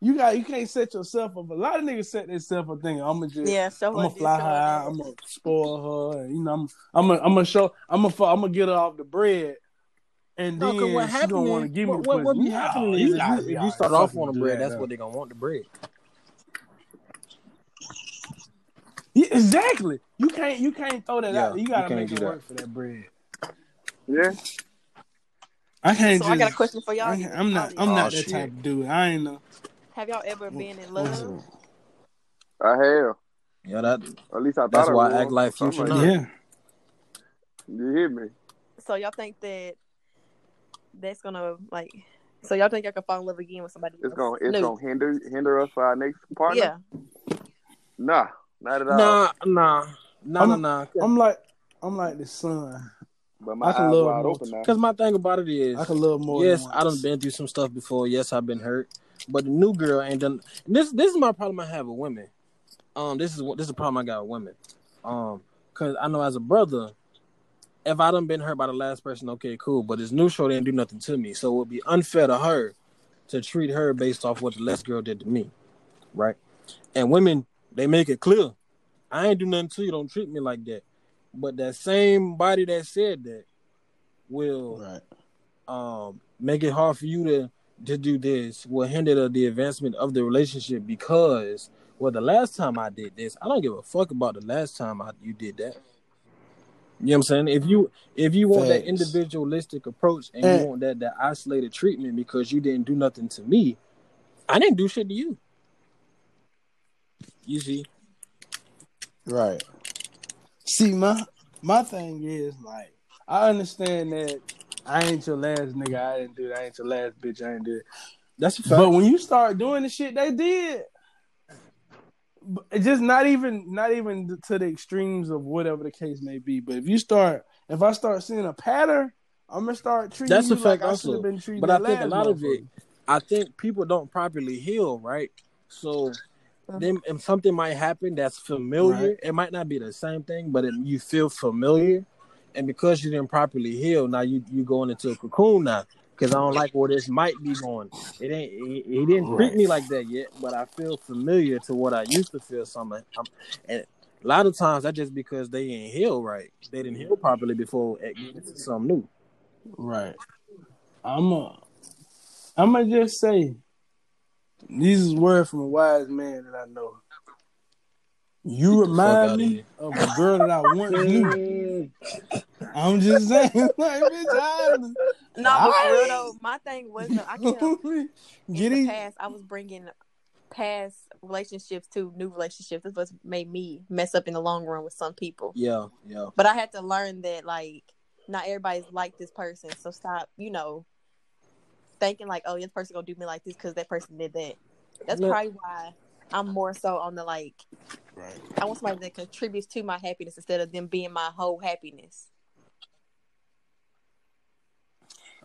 you 0.00 0.16
got 0.16 0.36
you 0.36 0.44
can't 0.44 0.68
set 0.68 0.94
yourself 0.94 1.36
up. 1.36 1.50
A 1.50 1.54
lot 1.54 1.78
of 1.78 1.84
niggas 1.84 2.06
set 2.06 2.26
themselves 2.28 2.70
up 2.70 2.80
thinking 2.80 3.02
I'm 3.02 3.20
gonna 3.20 3.28
just 3.28 3.50
Yeah, 3.50 3.68
so 3.68 3.88
I'm 3.88 3.94
gonna 3.96 4.10
fly 4.10 4.36
stuff 4.36 4.48
her 4.48 4.54
out. 4.56 4.86
I'm 4.88 4.98
gonna 4.98 5.12
spoil 5.24 6.12
her. 6.12 6.22
And, 6.22 6.36
you 6.36 6.42
know, 6.42 6.52
I'm 6.54 6.68
I'm 6.94 7.08
gonna 7.08 7.20
I'm 7.20 7.34
gonna 7.34 7.44
show. 7.44 7.74
I'm 7.88 8.02
gonna 8.02 8.24
I'm 8.24 8.40
gonna 8.40 8.52
get 8.52 8.68
her 8.68 8.74
off 8.74 8.96
the 8.96 9.04
bread. 9.04 9.56
And 10.38 10.58
No, 10.58 10.72
then 10.72 10.94
what 10.94 11.04
she 11.04 11.10
happening 11.10 11.30
gonna 11.30 11.50
want 11.50 11.64
to 11.64 11.68
is, 11.68 11.74
give 11.74 11.88
me 11.88 11.96
what, 11.96 12.02
the 12.02 12.08
what, 12.08 12.24
what 12.24 12.34
be 12.38 12.48
No, 12.48 12.56
happening 12.56 12.94
is 12.94 13.10
if 13.12 13.16
gotta 13.18 13.42
you, 13.42 13.56
if 13.58 13.62
you 13.62 13.70
start 13.72 13.92
off 13.92 14.16
on 14.16 14.26
the 14.32 14.32
bread, 14.40 14.58
that's 14.58 14.74
what 14.76 14.88
they're 14.88 14.96
gonna 14.98 15.16
want 15.16 15.28
the 15.28 15.34
bread. 15.34 15.62
Yeah, 19.12 19.26
exactly. 19.32 20.00
You 20.18 20.28
can't 20.28 20.60
you 20.60 20.72
can't 20.72 21.04
throw 21.04 21.20
that 21.20 21.34
Yeah, 21.34 21.48
out. 21.48 21.54
You 21.56 21.62
you 21.62 21.68
gotta 21.68 21.88
can't 21.88 22.10
make 22.10 22.12
it 22.12 22.24
work 22.24 22.46
for 22.46 22.54
that 22.54 22.72
bread. 22.72 23.04
Yeah. 24.10 24.32
I 25.82 25.94
can't 25.94 26.22
So 26.22 26.28
just. 26.28 26.30
I 26.30 26.36
got 26.36 26.52
a 26.52 26.54
question 26.54 26.80
for 26.82 26.92
y'all. 26.94 27.08
I, 27.08 27.14
am 27.14 27.52
not. 27.52 27.72
I'm 27.76 27.90
Oh, 27.90 27.94
not 27.94 28.10
that 28.10 28.24
shit. 28.24 28.32
type 28.32 28.48
of 28.48 28.62
dude. 28.62 28.86
I 28.86 29.10
ain't 29.10 29.22
know. 29.22 29.40
Have 29.94 30.08
y'all 30.08 30.22
ever 30.24 30.50
been 30.50 30.78
in 30.78 30.92
love? 30.92 31.42
I 32.60 32.70
have. 32.76 33.16
Yeah, 33.64 33.80
that 33.82 34.00
at 34.34 34.42
least 34.42 34.58
I 34.58 34.62
thought 34.62 34.72
That's 34.72 34.88
I 34.88 34.92
why 34.92 35.10
I 35.10 35.22
act 35.22 35.30
like 35.30 35.54
Future 35.54 35.86
like 35.86 36.04
Yeah. 36.04 36.26
You 37.68 37.90
hear 37.94 38.08
me? 38.08 38.28
So 38.78 38.94
y'all 38.96 39.10
think 39.14 39.38
that 39.40 39.74
that's 40.98 41.20
gonna 41.22 41.56
like? 41.70 41.90
So 42.42 42.54
y'all 42.54 42.68
think 42.68 42.84
y'all 42.84 42.92
can 42.92 43.02
fall 43.02 43.20
in 43.20 43.26
love 43.26 43.38
again 43.38 43.62
with 43.62 43.72
somebody? 43.72 43.96
It's 43.96 44.04
else? 44.06 44.14
gonna 44.14 44.36
it's 44.40 44.52
No. 44.52 44.60
gonna 44.76 44.80
hinder 44.80 45.20
hinder 45.30 45.60
us 45.60 45.70
for 45.72 45.84
our 45.84 45.94
next 45.96 46.18
partner. 46.36 46.80
Yeah. 46.88 46.98
Nah, 47.98 48.26
not 48.60 48.80
at 48.80 48.88
all. 48.88 48.96
Nah, 48.96 49.32
nah, 49.44 49.86
nah, 50.24 50.40
I'm- 50.40 50.48
nah, 50.48 50.56
nah. 50.56 50.86
I'm 51.04 51.16
like. 51.16 51.38
I'm 51.82 51.96
like 51.96 52.18
the 52.18 52.26
sun. 52.26 52.90
But 53.40 53.56
my 53.56 53.68
I 53.68 53.72
can 53.72 53.86
eyes 53.86 53.92
love 53.92 54.06
wide 54.06 54.22
more. 54.22 54.30
open 54.32 54.50
now. 54.50 54.60
Because 54.60 54.78
my 54.78 54.92
thing 54.92 55.14
about 55.14 55.38
it 55.38 55.48
is, 55.48 55.78
I 55.78 55.84
can 55.84 55.98
love 55.98 56.20
more. 56.20 56.44
yes, 56.44 56.62
than 56.64 56.72
I 56.72 56.84
done 56.84 57.00
been 57.02 57.20
through 57.20 57.30
some 57.30 57.48
stuff 57.48 57.72
before. 57.72 58.06
Yes, 58.06 58.32
I've 58.32 58.46
been 58.46 58.60
hurt, 58.60 58.88
but 59.28 59.44
the 59.44 59.50
new 59.50 59.72
girl 59.72 60.02
ain't 60.02 60.20
done. 60.20 60.40
and 60.66 60.76
This 60.76 60.90
this 60.92 61.10
is 61.10 61.18
my 61.18 61.32
problem 61.32 61.60
I 61.60 61.66
have 61.66 61.86
with 61.86 61.96
women. 61.98 62.28
Um, 62.94 63.16
this 63.18 63.34
is 63.34 63.42
what 63.42 63.56
this 63.56 63.64
is 63.66 63.70
a 63.70 63.74
problem 63.74 63.96
I 63.96 64.04
got 64.04 64.22
with 64.22 64.30
women. 64.30 64.54
Um, 65.04 65.42
because 65.72 65.96
I 66.00 66.08
know 66.08 66.20
as 66.20 66.36
a 66.36 66.40
brother, 66.40 66.90
if 67.86 67.98
I 67.98 68.10
done 68.10 68.26
been 68.26 68.40
hurt 68.40 68.56
by 68.56 68.66
the 68.66 68.74
last 68.74 69.02
person, 69.02 69.30
okay, 69.30 69.56
cool. 69.56 69.82
But 69.82 69.98
this 69.98 70.12
new 70.12 70.28
show 70.28 70.48
didn't 70.48 70.64
do 70.64 70.72
nothing 70.72 70.98
to 71.00 71.16
me, 71.16 71.32
so 71.32 71.52
it 71.52 71.56
would 71.56 71.70
be 71.70 71.80
unfair 71.86 72.26
to 72.26 72.38
her 72.38 72.74
to 73.28 73.40
treat 73.40 73.70
her 73.70 73.94
based 73.94 74.24
off 74.24 74.42
what 74.42 74.54
the 74.54 74.62
last 74.62 74.84
girl 74.84 75.00
did 75.00 75.20
to 75.20 75.28
me, 75.28 75.50
right? 76.14 76.36
And 76.94 77.10
women, 77.10 77.46
they 77.72 77.86
make 77.86 78.08
it 78.08 78.20
clear, 78.20 78.50
I 79.10 79.28
ain't 79.28 79.38
do 79.38 79.46
nothing 79.46 79.68
to 79.68 79.84
you. 79.84 79.92
Don't 79.92 80.10
treat 80.10 80.28
me 80.28 80.40
like 80.40 80.64
that. 80.64 80.82
But 81.32 81.56
that 81.58 81.74
same 81.76 82.36
body 82.36 82.64
that 82.66 82.86
said 82.86 83.24
that 83.24 83.44
will 84.28 84.78
Right. 84.78 85.00
um, 85.68 86.20
make 86.38 86.62
it 86.64 86.70
hard 86.72 86.98
for 86.98 87.06
you 87.06 87.24
to 87.24 87.50
to 87.86 87.96
do 87.96 88.18
this 88.18 88.66
will 88.66 88.86
hinder 88.86 89.26
the, 89.28 89.46
advancement 89.46 89.94
of 89.94 90.12
the 90.12 90.22
relationship 90.22 90.86
because 90.86 91.70
well 91.98 92.12
the 92.12 92.20
last 92.20 92.54
time 92.54 92.78
I 92.78 92.90
did 92.90 93.16
this 93.16 93.36
I 93.40 93.48
don't 93.48 93.62
give 93.62 93.72
a 93.72 93.82
fuck 93.82 94.10
about 94.10 94.34
the 94.34 94.44
last 94.44 94.76
time 94.76 95.00
I, 95.00 95.12
you 95.22 95.32
did 95.32 95.56
that. 95.58 95.76
You 97.00 97.06
know 97.06 97.12
what 97.12 97.14
I'm 97.16 97.22
saying? 97.22 97.48
If 97.48 97.64
you 97.64 97.90
if 98.14 98.34
you 98.34 98.48
want 98.48 98.68
that 98.68 98.84
individualistic 98.84 99.86
approach 99.86 100.30
and 100.34 100.44
And- 100.44 100.60
you 100.60 100.66
want 100.66 100.80
that 100.82 100.98
that 100.98 101.14
isolated 101.20 101.72
treatment 101.72 102.16
because 102.16 102.52
you 102.52 102.60
didn't 102.60 102.84
do 102.86 102.94
nothing 102.94 103.28
to 103.30 103.42
me 103.42 103.76
I 104.48 104.58
didn't 104.58 104.76
do 104.76 104.88
shit 104.88 105.08
to 105.08 105.14
you. 105.14 105.38
You 107.46 107.60
see? 107.60 107.84
Right. 109.24 109.62
See, 110.70 110.92
my 110.92 111.20
my 111.62 111.82
thing 111.82 112.22
is 112.22 112.54
like 112.62 112.94
I 113.26 113.48
understand 113.48 114.12
that 114.12 114.40
I 114.86 115.02
ain't 115.04 115.26
your 115.26 115.36
last 115.36 115.74
nigga. 115.74 116.00
I 116.00 116.18
didn't 116.20 116.36
do 116.36 116.48
that. 116.48 116.58
I 116.58 116.64
ain't 116.66 116.78
your 116.78 116.86
last 116.86 117.20
bitch. 117.20 117.42
I 117.42 117.54
ain't 117.54 117.64
do 117.64 117.74
it. 117.74 117.82
That's 118.38 118.60
a 118.60 118.62
fact. 118.62 118.76
But 118.76 118.90
when 118.90 119.04
you 119.04 119.18
start 119.18 119.58
doing 119.58 119.82
the 119.82 119.88
shit 119.88 120.14
they 120.14 120.30
did, 120.30 120.82
just 122.80 123.02
not 123.02 123.26
even 123.26 123.74
not 123.74 123.92
even 123.92 124.38
to 124.46 124.60
the 124.60 124.66
extremes 124.66 125.28
of 125.28 125.42
whatever 125.42 125.82
the 125.82 125.90
case 125.90 126.22
may 126.22 126.38
be. 126.38 126.60
But 126.60 126.76
if 126.76 126.88
you 126.88 126.98
start, 126.98 127.44
if 127.68 127.82
I 127.82 127.90
start 127.90 128.22
seeing 128.22 128.46
a 128.46 128.52
pattern, 128.52 129.10
I'm 129.48 129.64
gonna 129.64 129.76
start 129.76 130.12
treating 130.12 130.36
That's 130.36 130.50
you 130.50 130.54
a 130.54 130.58
fact 130.58 130.82
like 130.82 130.82
I 130.82 130.90
also. 130.90 131.08
should 131.08 131.14
have 131.14 131.22
been 131.22 131.40
treated. 131.40 131.62
But 131.62 131.70
I 131.70 131.78
think 131.84 132.00
a 132.00 132.06
lot 132.06 132.28
of 132.28 132.44
it, 132.44 132.62
I 133.08 133.18
think 133.18 133.56
people 133.56 133.84
don't 133.86 134.08
properly 134.08 134.60
heal, 134.60 135.00
right? 135.00 135.30
So 135.68 136.12
Mm-hmm. 136.70 136.78
then 136.78 136.98
if 137.06 137.22
something 137.22 137.54
might 137.54 137.74
happen 137.74 138.14
that's 138.14 138.38
familiar. 138.38 139.10
Right. 139.10 139.18
It 139.22 139.34
might 139.34 139.52
not 139.52 139.68
be 139.68 139.78
the 139.78 139.92
same 139.92 140.22
thing, 140.22 140.50
but 140.50 140.64
it, 140.64 140.74
you 140.82 140.98
feel 140.98 141.28
familiar, 141.28 142.04
and 142.54 142.66
because 142.66 143.02
you 143.02 143.10
didn't 143.10 143.28
properly 143.28 143.76
heal, 143.76 144.06
now 144.08 144.20
you 144.20 144.44
you 144.50 144.62
going 144.64 144.90
into 144.90 145.10
a 145.10 145.16
cocoon 145.16 145.64
now. 145.64 145.84
Because 146.14 146.34
I 146.34 146.38
don't 146.38 146.52
like 146.52 146.72
where 146.72 146.90
this 146.90 147.08
might 147.08 147.32
be 147.42 147.54
going. 147.54 147.88
It 148.20 148.30
ain't. 148.30 148.52
He, 148.52 148.82
he 148.86 149.06
didn't 149.06 149.34
treat 149.34 149.54
me 149.54 149.66
like 149.66 149.88
that 149.88 150.06
yet, 150.06 150.26
but 150.38 150.52
I 150.52 150.66
feel 150.66 150.98
familiar 150.98 151.58
to 151.60 151.74
what 151.74 151.94
I 151.94 152.02
used 152.02 152.32
to 152.32 152.40
feel. 152.40 152.66
Something, 152.66 153.02
I'm, 153.18 153.24
and 153.66 153.86
a 154.22 154.26
lot 154.26 154.44
of 154.44 154.54
times 154.54 154.82
that's 154.84 154.96
just 154.96 155.14
because 155.14 155.48
they 155.48 155.66
didn't 155.66 155.92
heal 155.92 156.22
right. 156.22 156.52
They 156.70 156.82
didn't 156.82 156.98
heal 156.98 157.16
properly 157.16 157.54
before 157.54 157.98
it 158.02 158.16
get 158.16 158.36
into 158.36 158.58
something 158.58 158.86
new. 158.86 159.08
Right. 159.78 160.14
I'm 161.02 161.32
a, 161.32 161.58
I'm 162.54 162.72
gonna 162.72 162.84
just 162.84 163.18
say, 163.18 163.54
these 164.78 165.00
is 165.00 165.14
words 165.14 165.50
from 165.50 165.60
a 165.60 165.66
wise 165.66 166.08
man 166.08 166.44
that 166.44 166.54
I 166.54 166.64
know. 166.66 166.96
You 168.42 168.80
Get 168.80 168.90
the 168.90 168.96
fuck 168.96 169.20
remind 169.20 169.36
me 169.36 169.48
here. 169.48 169.64
of 169.78 169.96
a 169.96 170.16
girl 170.16 170.38
that 170.38 170.50
I 170.50 170.60
once 170.74 170.92
knew. 170.92 171.90
I'm 172.74 173.00
just 173.00 173.28
saying, 173.28 173.50
like, 173.76 174.02
bitch, 174.02 174.24
I, 174.32 174.76
No, 175.36 175.42
but 175.44 175.72
for 175.74 175.92
real 175.92 176.08
though, 176.08 176.36
my 176.40 176.58
thing 176.58 176.92
was 176.92 177.08
though, 177.08 177.24
I 177.28 177.36
kept 177.36 177.60
get 178.52 178.72
in 178.72 178.84
the 178.84 178.86
past, 178.86 179.16
I 179.20 179.26
was 179.28 179.42
bringing 179.42 179.88
past 180.50 180.96
relationships 181.22 181.86
to 181.88 182.12
new 182.16 182.28
relationships. 182.28 182.82
This 182.82 182.94
was 182.94 183.12
made 183.22 183.50
me 183.50 183.82
mess 183.90 184.14
up 184.14 184.26
in 184.26 184.34
the 184.34 184.40
long 184.40 184.64
run 184.64 184.84
with 184.84 184.94
some 184.94 185.14
people. 185.14 185.52
Yeah, 185.54 185.86
yeah. 186.06 186.26
But 186.34 186.46
I 186.46 186.54
had 186.54 186.72
to 186.72 186.80
learn 186.80 187.22
that 187.22 187.44
like 187.44 187.84
not 188.26 188.44
everybody's 188.46 188.84
like 188.90 189.18
this 189.18 189.30
person. 189.30 189.70
So 189.78 189.90
stop, 189.90 190.28
you 190.36 190.50
know, 190.50 190.86
thinking 192.00 192.26
like, 192.26 192.42
oh, 192.46 192.56
this 192.58 192.68
person 192.68 192.94
gonna 192.94 193.06
do 193.06 193.14
me 193.18 193.26
like 193.26 193.44
this 193.44 193.54
because 193.54 193.74
that 193.74 193.88
person 193.88 194.16
did 194.18 194.32
that. 194.32 194.54
That's 195.06 195.20
Yeah. 195.20 195.28
probably 195.28 195.50
why 195.50 195.94
I'm 196.32 196.48
more 196.48 196.74
so 196.74 196.98
on 196.98 197.14
the 197.14 197.24
like. 197.24 197.54
Right. 198.16 198.34
I 198.60 198.64
want 198.64 198.78
somebody 198.78 199.00
that 199.00 199.14
contributes 199.14 199.66
to 199.68 199.82
my 199.82 199.98
happiness 199.98 200.36
instead 200.36 200.60
of 200.60 200.72
them 200.72 200.86
being 200.86 201.12
my 201.12 201.30
whole 201.36 201.58
happiness. 201.58 202.26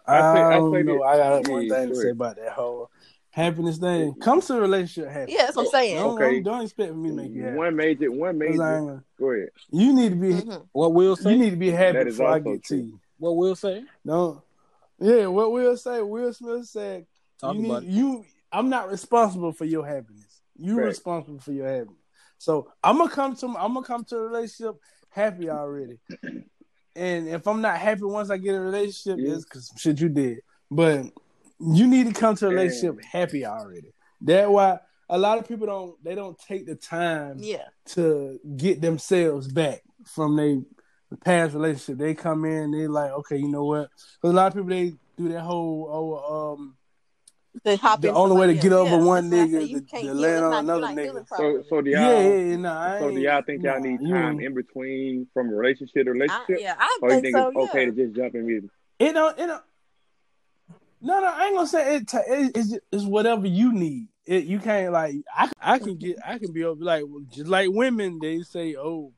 I, 0.08 0.18
I 0.18 0.34
say- 0.34 0.42
I 0.42 0.50
don't 0.52 0.74
say 0.74 0.84
know. 0.84 0.94
this- 0.94 1.04
I 1.04 1.18
got 1.18 1.48
one 1.50 1.70
thing 1.70 1.90
to 1.90 1.96
say 1.96 2.10
about 2.10 2.36
that 2.36 2.52
whole 2.52 2.92
happiness 3.32 3.78
thing. 3.78 4.14
Come 4.16 4.42
to 4.42 4.58
a 4.58 4.62
relationship 4.62 5.12
happy. 5.12 5.32
Yeah, 5.32 5.46
that's 5.46 5.56
what 5.56 5.66
I'm 5.66 5.72
saying. 5.72 5.96
Don't, 5.98 6.14
Okay. 6.22 6.34
don't, 6.36 6.44
don't 6.44 6.62
expect 6.64 6.94
me 6.94 7.10
to 7.10 7.16
make 7.16 7.32
you 7.32 7.44
happy. 7.44 7.58
One 7.58 7.76
major, 7.76 8.12
one 8.12 8.38
major. 8.38 8.78
ain't 8.78 9.04
Go 9.20 9.32
ahead. 9.32 9.50
You 9.72 9.94
need 9.94 10.10
to 10.10 10.16
be. 10.16 10.34
Mhm. 10.34 10.68
What 10.74 10.94
Will 10.94 11.16
say. 11.16 11.32
You 11.32 11.38
need 11.40 11.50
to 11.52 11.56
be 11.56 11.72
happy 11.72 12.04
before 12.04 12.28
I 12.28 12.32
also 12.34 12.44
get 12.44 12.64
to 12.66 12.68
true. 12.68 12.78
you. 12.78 13.00
What 13.18 13.36
Will 13.38 13.56
say? 13.56 13.84
No. 14.04 14.44
Yeah, 15.00 15.28
what 15.28 15.52
Will 15.52 15.76
say? 15.78 16.02
Will 16.02 16.32
Smith 16.34 16.66
said, 16.68 17.06
Talk 17.40 17.56
you, 17.56 17.66
about 17.66 17.84
need, 17.84 17.92
you 17.94 18.26
I'm 18.52 18.70
not 18.70 18.90
responsible 18.90 19.52
for 19.52 19.66
your 19.66 19.86
happiness. 19.86 20.42
You're 20.58 20.78
Right. 20.78 20.86
responsible 20.88 21.40
for 21.40 21.52
your 21.52 21.68
happiness. 21.68 22.00
So 22.38 22.72
I'm 22.84 22.98
gonna 22.98 23.10
come 23.10 23.36
to 23.38 23.48
I'm 23.48 23.74
gonna 23.74 23.84
come 23.84 24.04
to 24.06 24.16
a 24.18 24.22
relationship 24.22 24.76
happy 25.10 25.50
already. 25.50 26.00
And 26.96 27.28
if 27.28 27.46
I'm 27.48 27.62
not 27.62 27.78
happy 27.78 28.04
once 28.04 28.30
I 28.30 28.38
get 28.38 28.56
a 28.56 28.60
relationship, 28.60 29.20
Yeah. 29.20 29.34
it's 29.36 29.44
because 29.44 29.72
shit 29.78 30.00
you 30.00 30.08
did. 30.10 30.40
But 30.72 31.08
you 31.60 31.88
need 31.88 32.08
to 32.08 32.14
come 32.14 32.36
to 32.38 32.48
a 32.48 32.50
relationship 32.50 33.04
happy 33.04 33.46
already. 33.46 33.94
That 34.22 34.50
why 34.50 34.80
a 35.10 35.18
lot 35.18 35.38
of 35.38 35.48
people 35.48 35.68
don't 35.68 36.02
they 36.04 36.16
don't 36.16 36.38
take 36.40 36.66
the 36.66 36.76
time 36.76 37.38
Yeah. 37.40 37.68
to 37.88 38.40
get 38.56 38.82
themselves 38.82 39.48
back 39.52 39.82
from 40.06 40.36
their 40.38 40.62
past 41.16 41.54
relationship. 41.54 41.98
They 41.98 42.14
come 42.14 42.46
in, 42.46 42.72
they 42.72 42.88
like, 42.88 43.12
okay, 43.12 43.38
you 43.38 43.48
know 43.48 43.64
what? 43.66 43.90
Because 44.22 44.32
a 44.32 44.36
lot 44.36 44.48
of 44.48 44.54
people 44.54 44.70
they 44.70 44.94
do 45.18 45.30
that 45.30 45.42
whole 45.42 45.88
oh 45.92 46.54
um 46.54 46.76
To 47.64 47.78
hop 47.78 48.02
The 48.02 48.12
only 48.14 48.36
way 48.36 48.48
to 48.48 48.54
get 48.54 48.74
over 48.74 48.98
Yeah, 48.98 49.04
one 49.04 49.30
that's 49.30 49.52
why 49.52 49.58
I 49.58 49.62
nigga 49.62 49.74
is 49.76 49.82
to- 49.90 50.02
to 50.02 50.14
land 50.14 50.46
on 50.46 50.54
another 50.54 50.88
nigga. 50.88 51.14
So, 51.20 51.24
properly. 51.24 51.64
so 51.70 51.82
do 51.82 51.90
y'all, 51.92 52.02
yeah, 52.02 52.30
yeah, 52.38 52.56
nah, 52.58 52.82
I 52.96 53.00
so 53.00 53.12
do 53.12 53.20
y'all 53.20 53.42
think 53.46 53.64
y'all 53.64 53.80
nah, 53.80 53.86
need 53.88 54.00
time 54.02 54.32
ain't- 54.34 54.44
in 54.44 54.54
between 54.54 55.28
from 55.34 55.50
relationship 55.50 56.04
to 56.06 56.10
I, 56.10 56.14
relationship? 56.14 56.58
yeah, 56.60 56.76
I 56.78 57.00
or 57.02 57.10
you 57.10 57.22
think 57.22 57.26
think 57.26 57.36
so. 57.38 57.48
it's 57.48 57.58
okay 57.70 57.86
to 57.86 57.92
just 57.92 58.16
jump 58.16 58.36
immediately? 58.36 58.70
It 59.00 59.14
don't. 59.14 59.40
It 59.40 59.48
don't. 59.48 59.64
No, 61.02 61.20
no, 61.20 61.28
I 61.28 61.46
ain't 61.46 61.56
gonna 61.56 61.68
say 61.68 61.96
it. 61.98 62.08
ta- 62.08 62.24
it 62.28 62.52
it's, 62.56 62.78
it's 62.92 63.04
whatever 63.06 63.46
you 63.46 63.72
need. 63.74 64.08
It, 64.26 64.46
you 64.46 64.60
can't 64.60 64.92
like. 64.92 65.16
I, 65.36 65.50
I 65.62 65.80
can 65.80 65.96
get. 65.98 66.18
I 66.26 66.40
can 66.40 66.52
be 66.52 66.64
over 66.64 66.84
like 66.84 67.04
just 67.30 67.48
like 67.48 67.70
women. 67.72 68.18
They 68.22 68.42
say, 68.42 68.76
"Oh, 68.76 69.14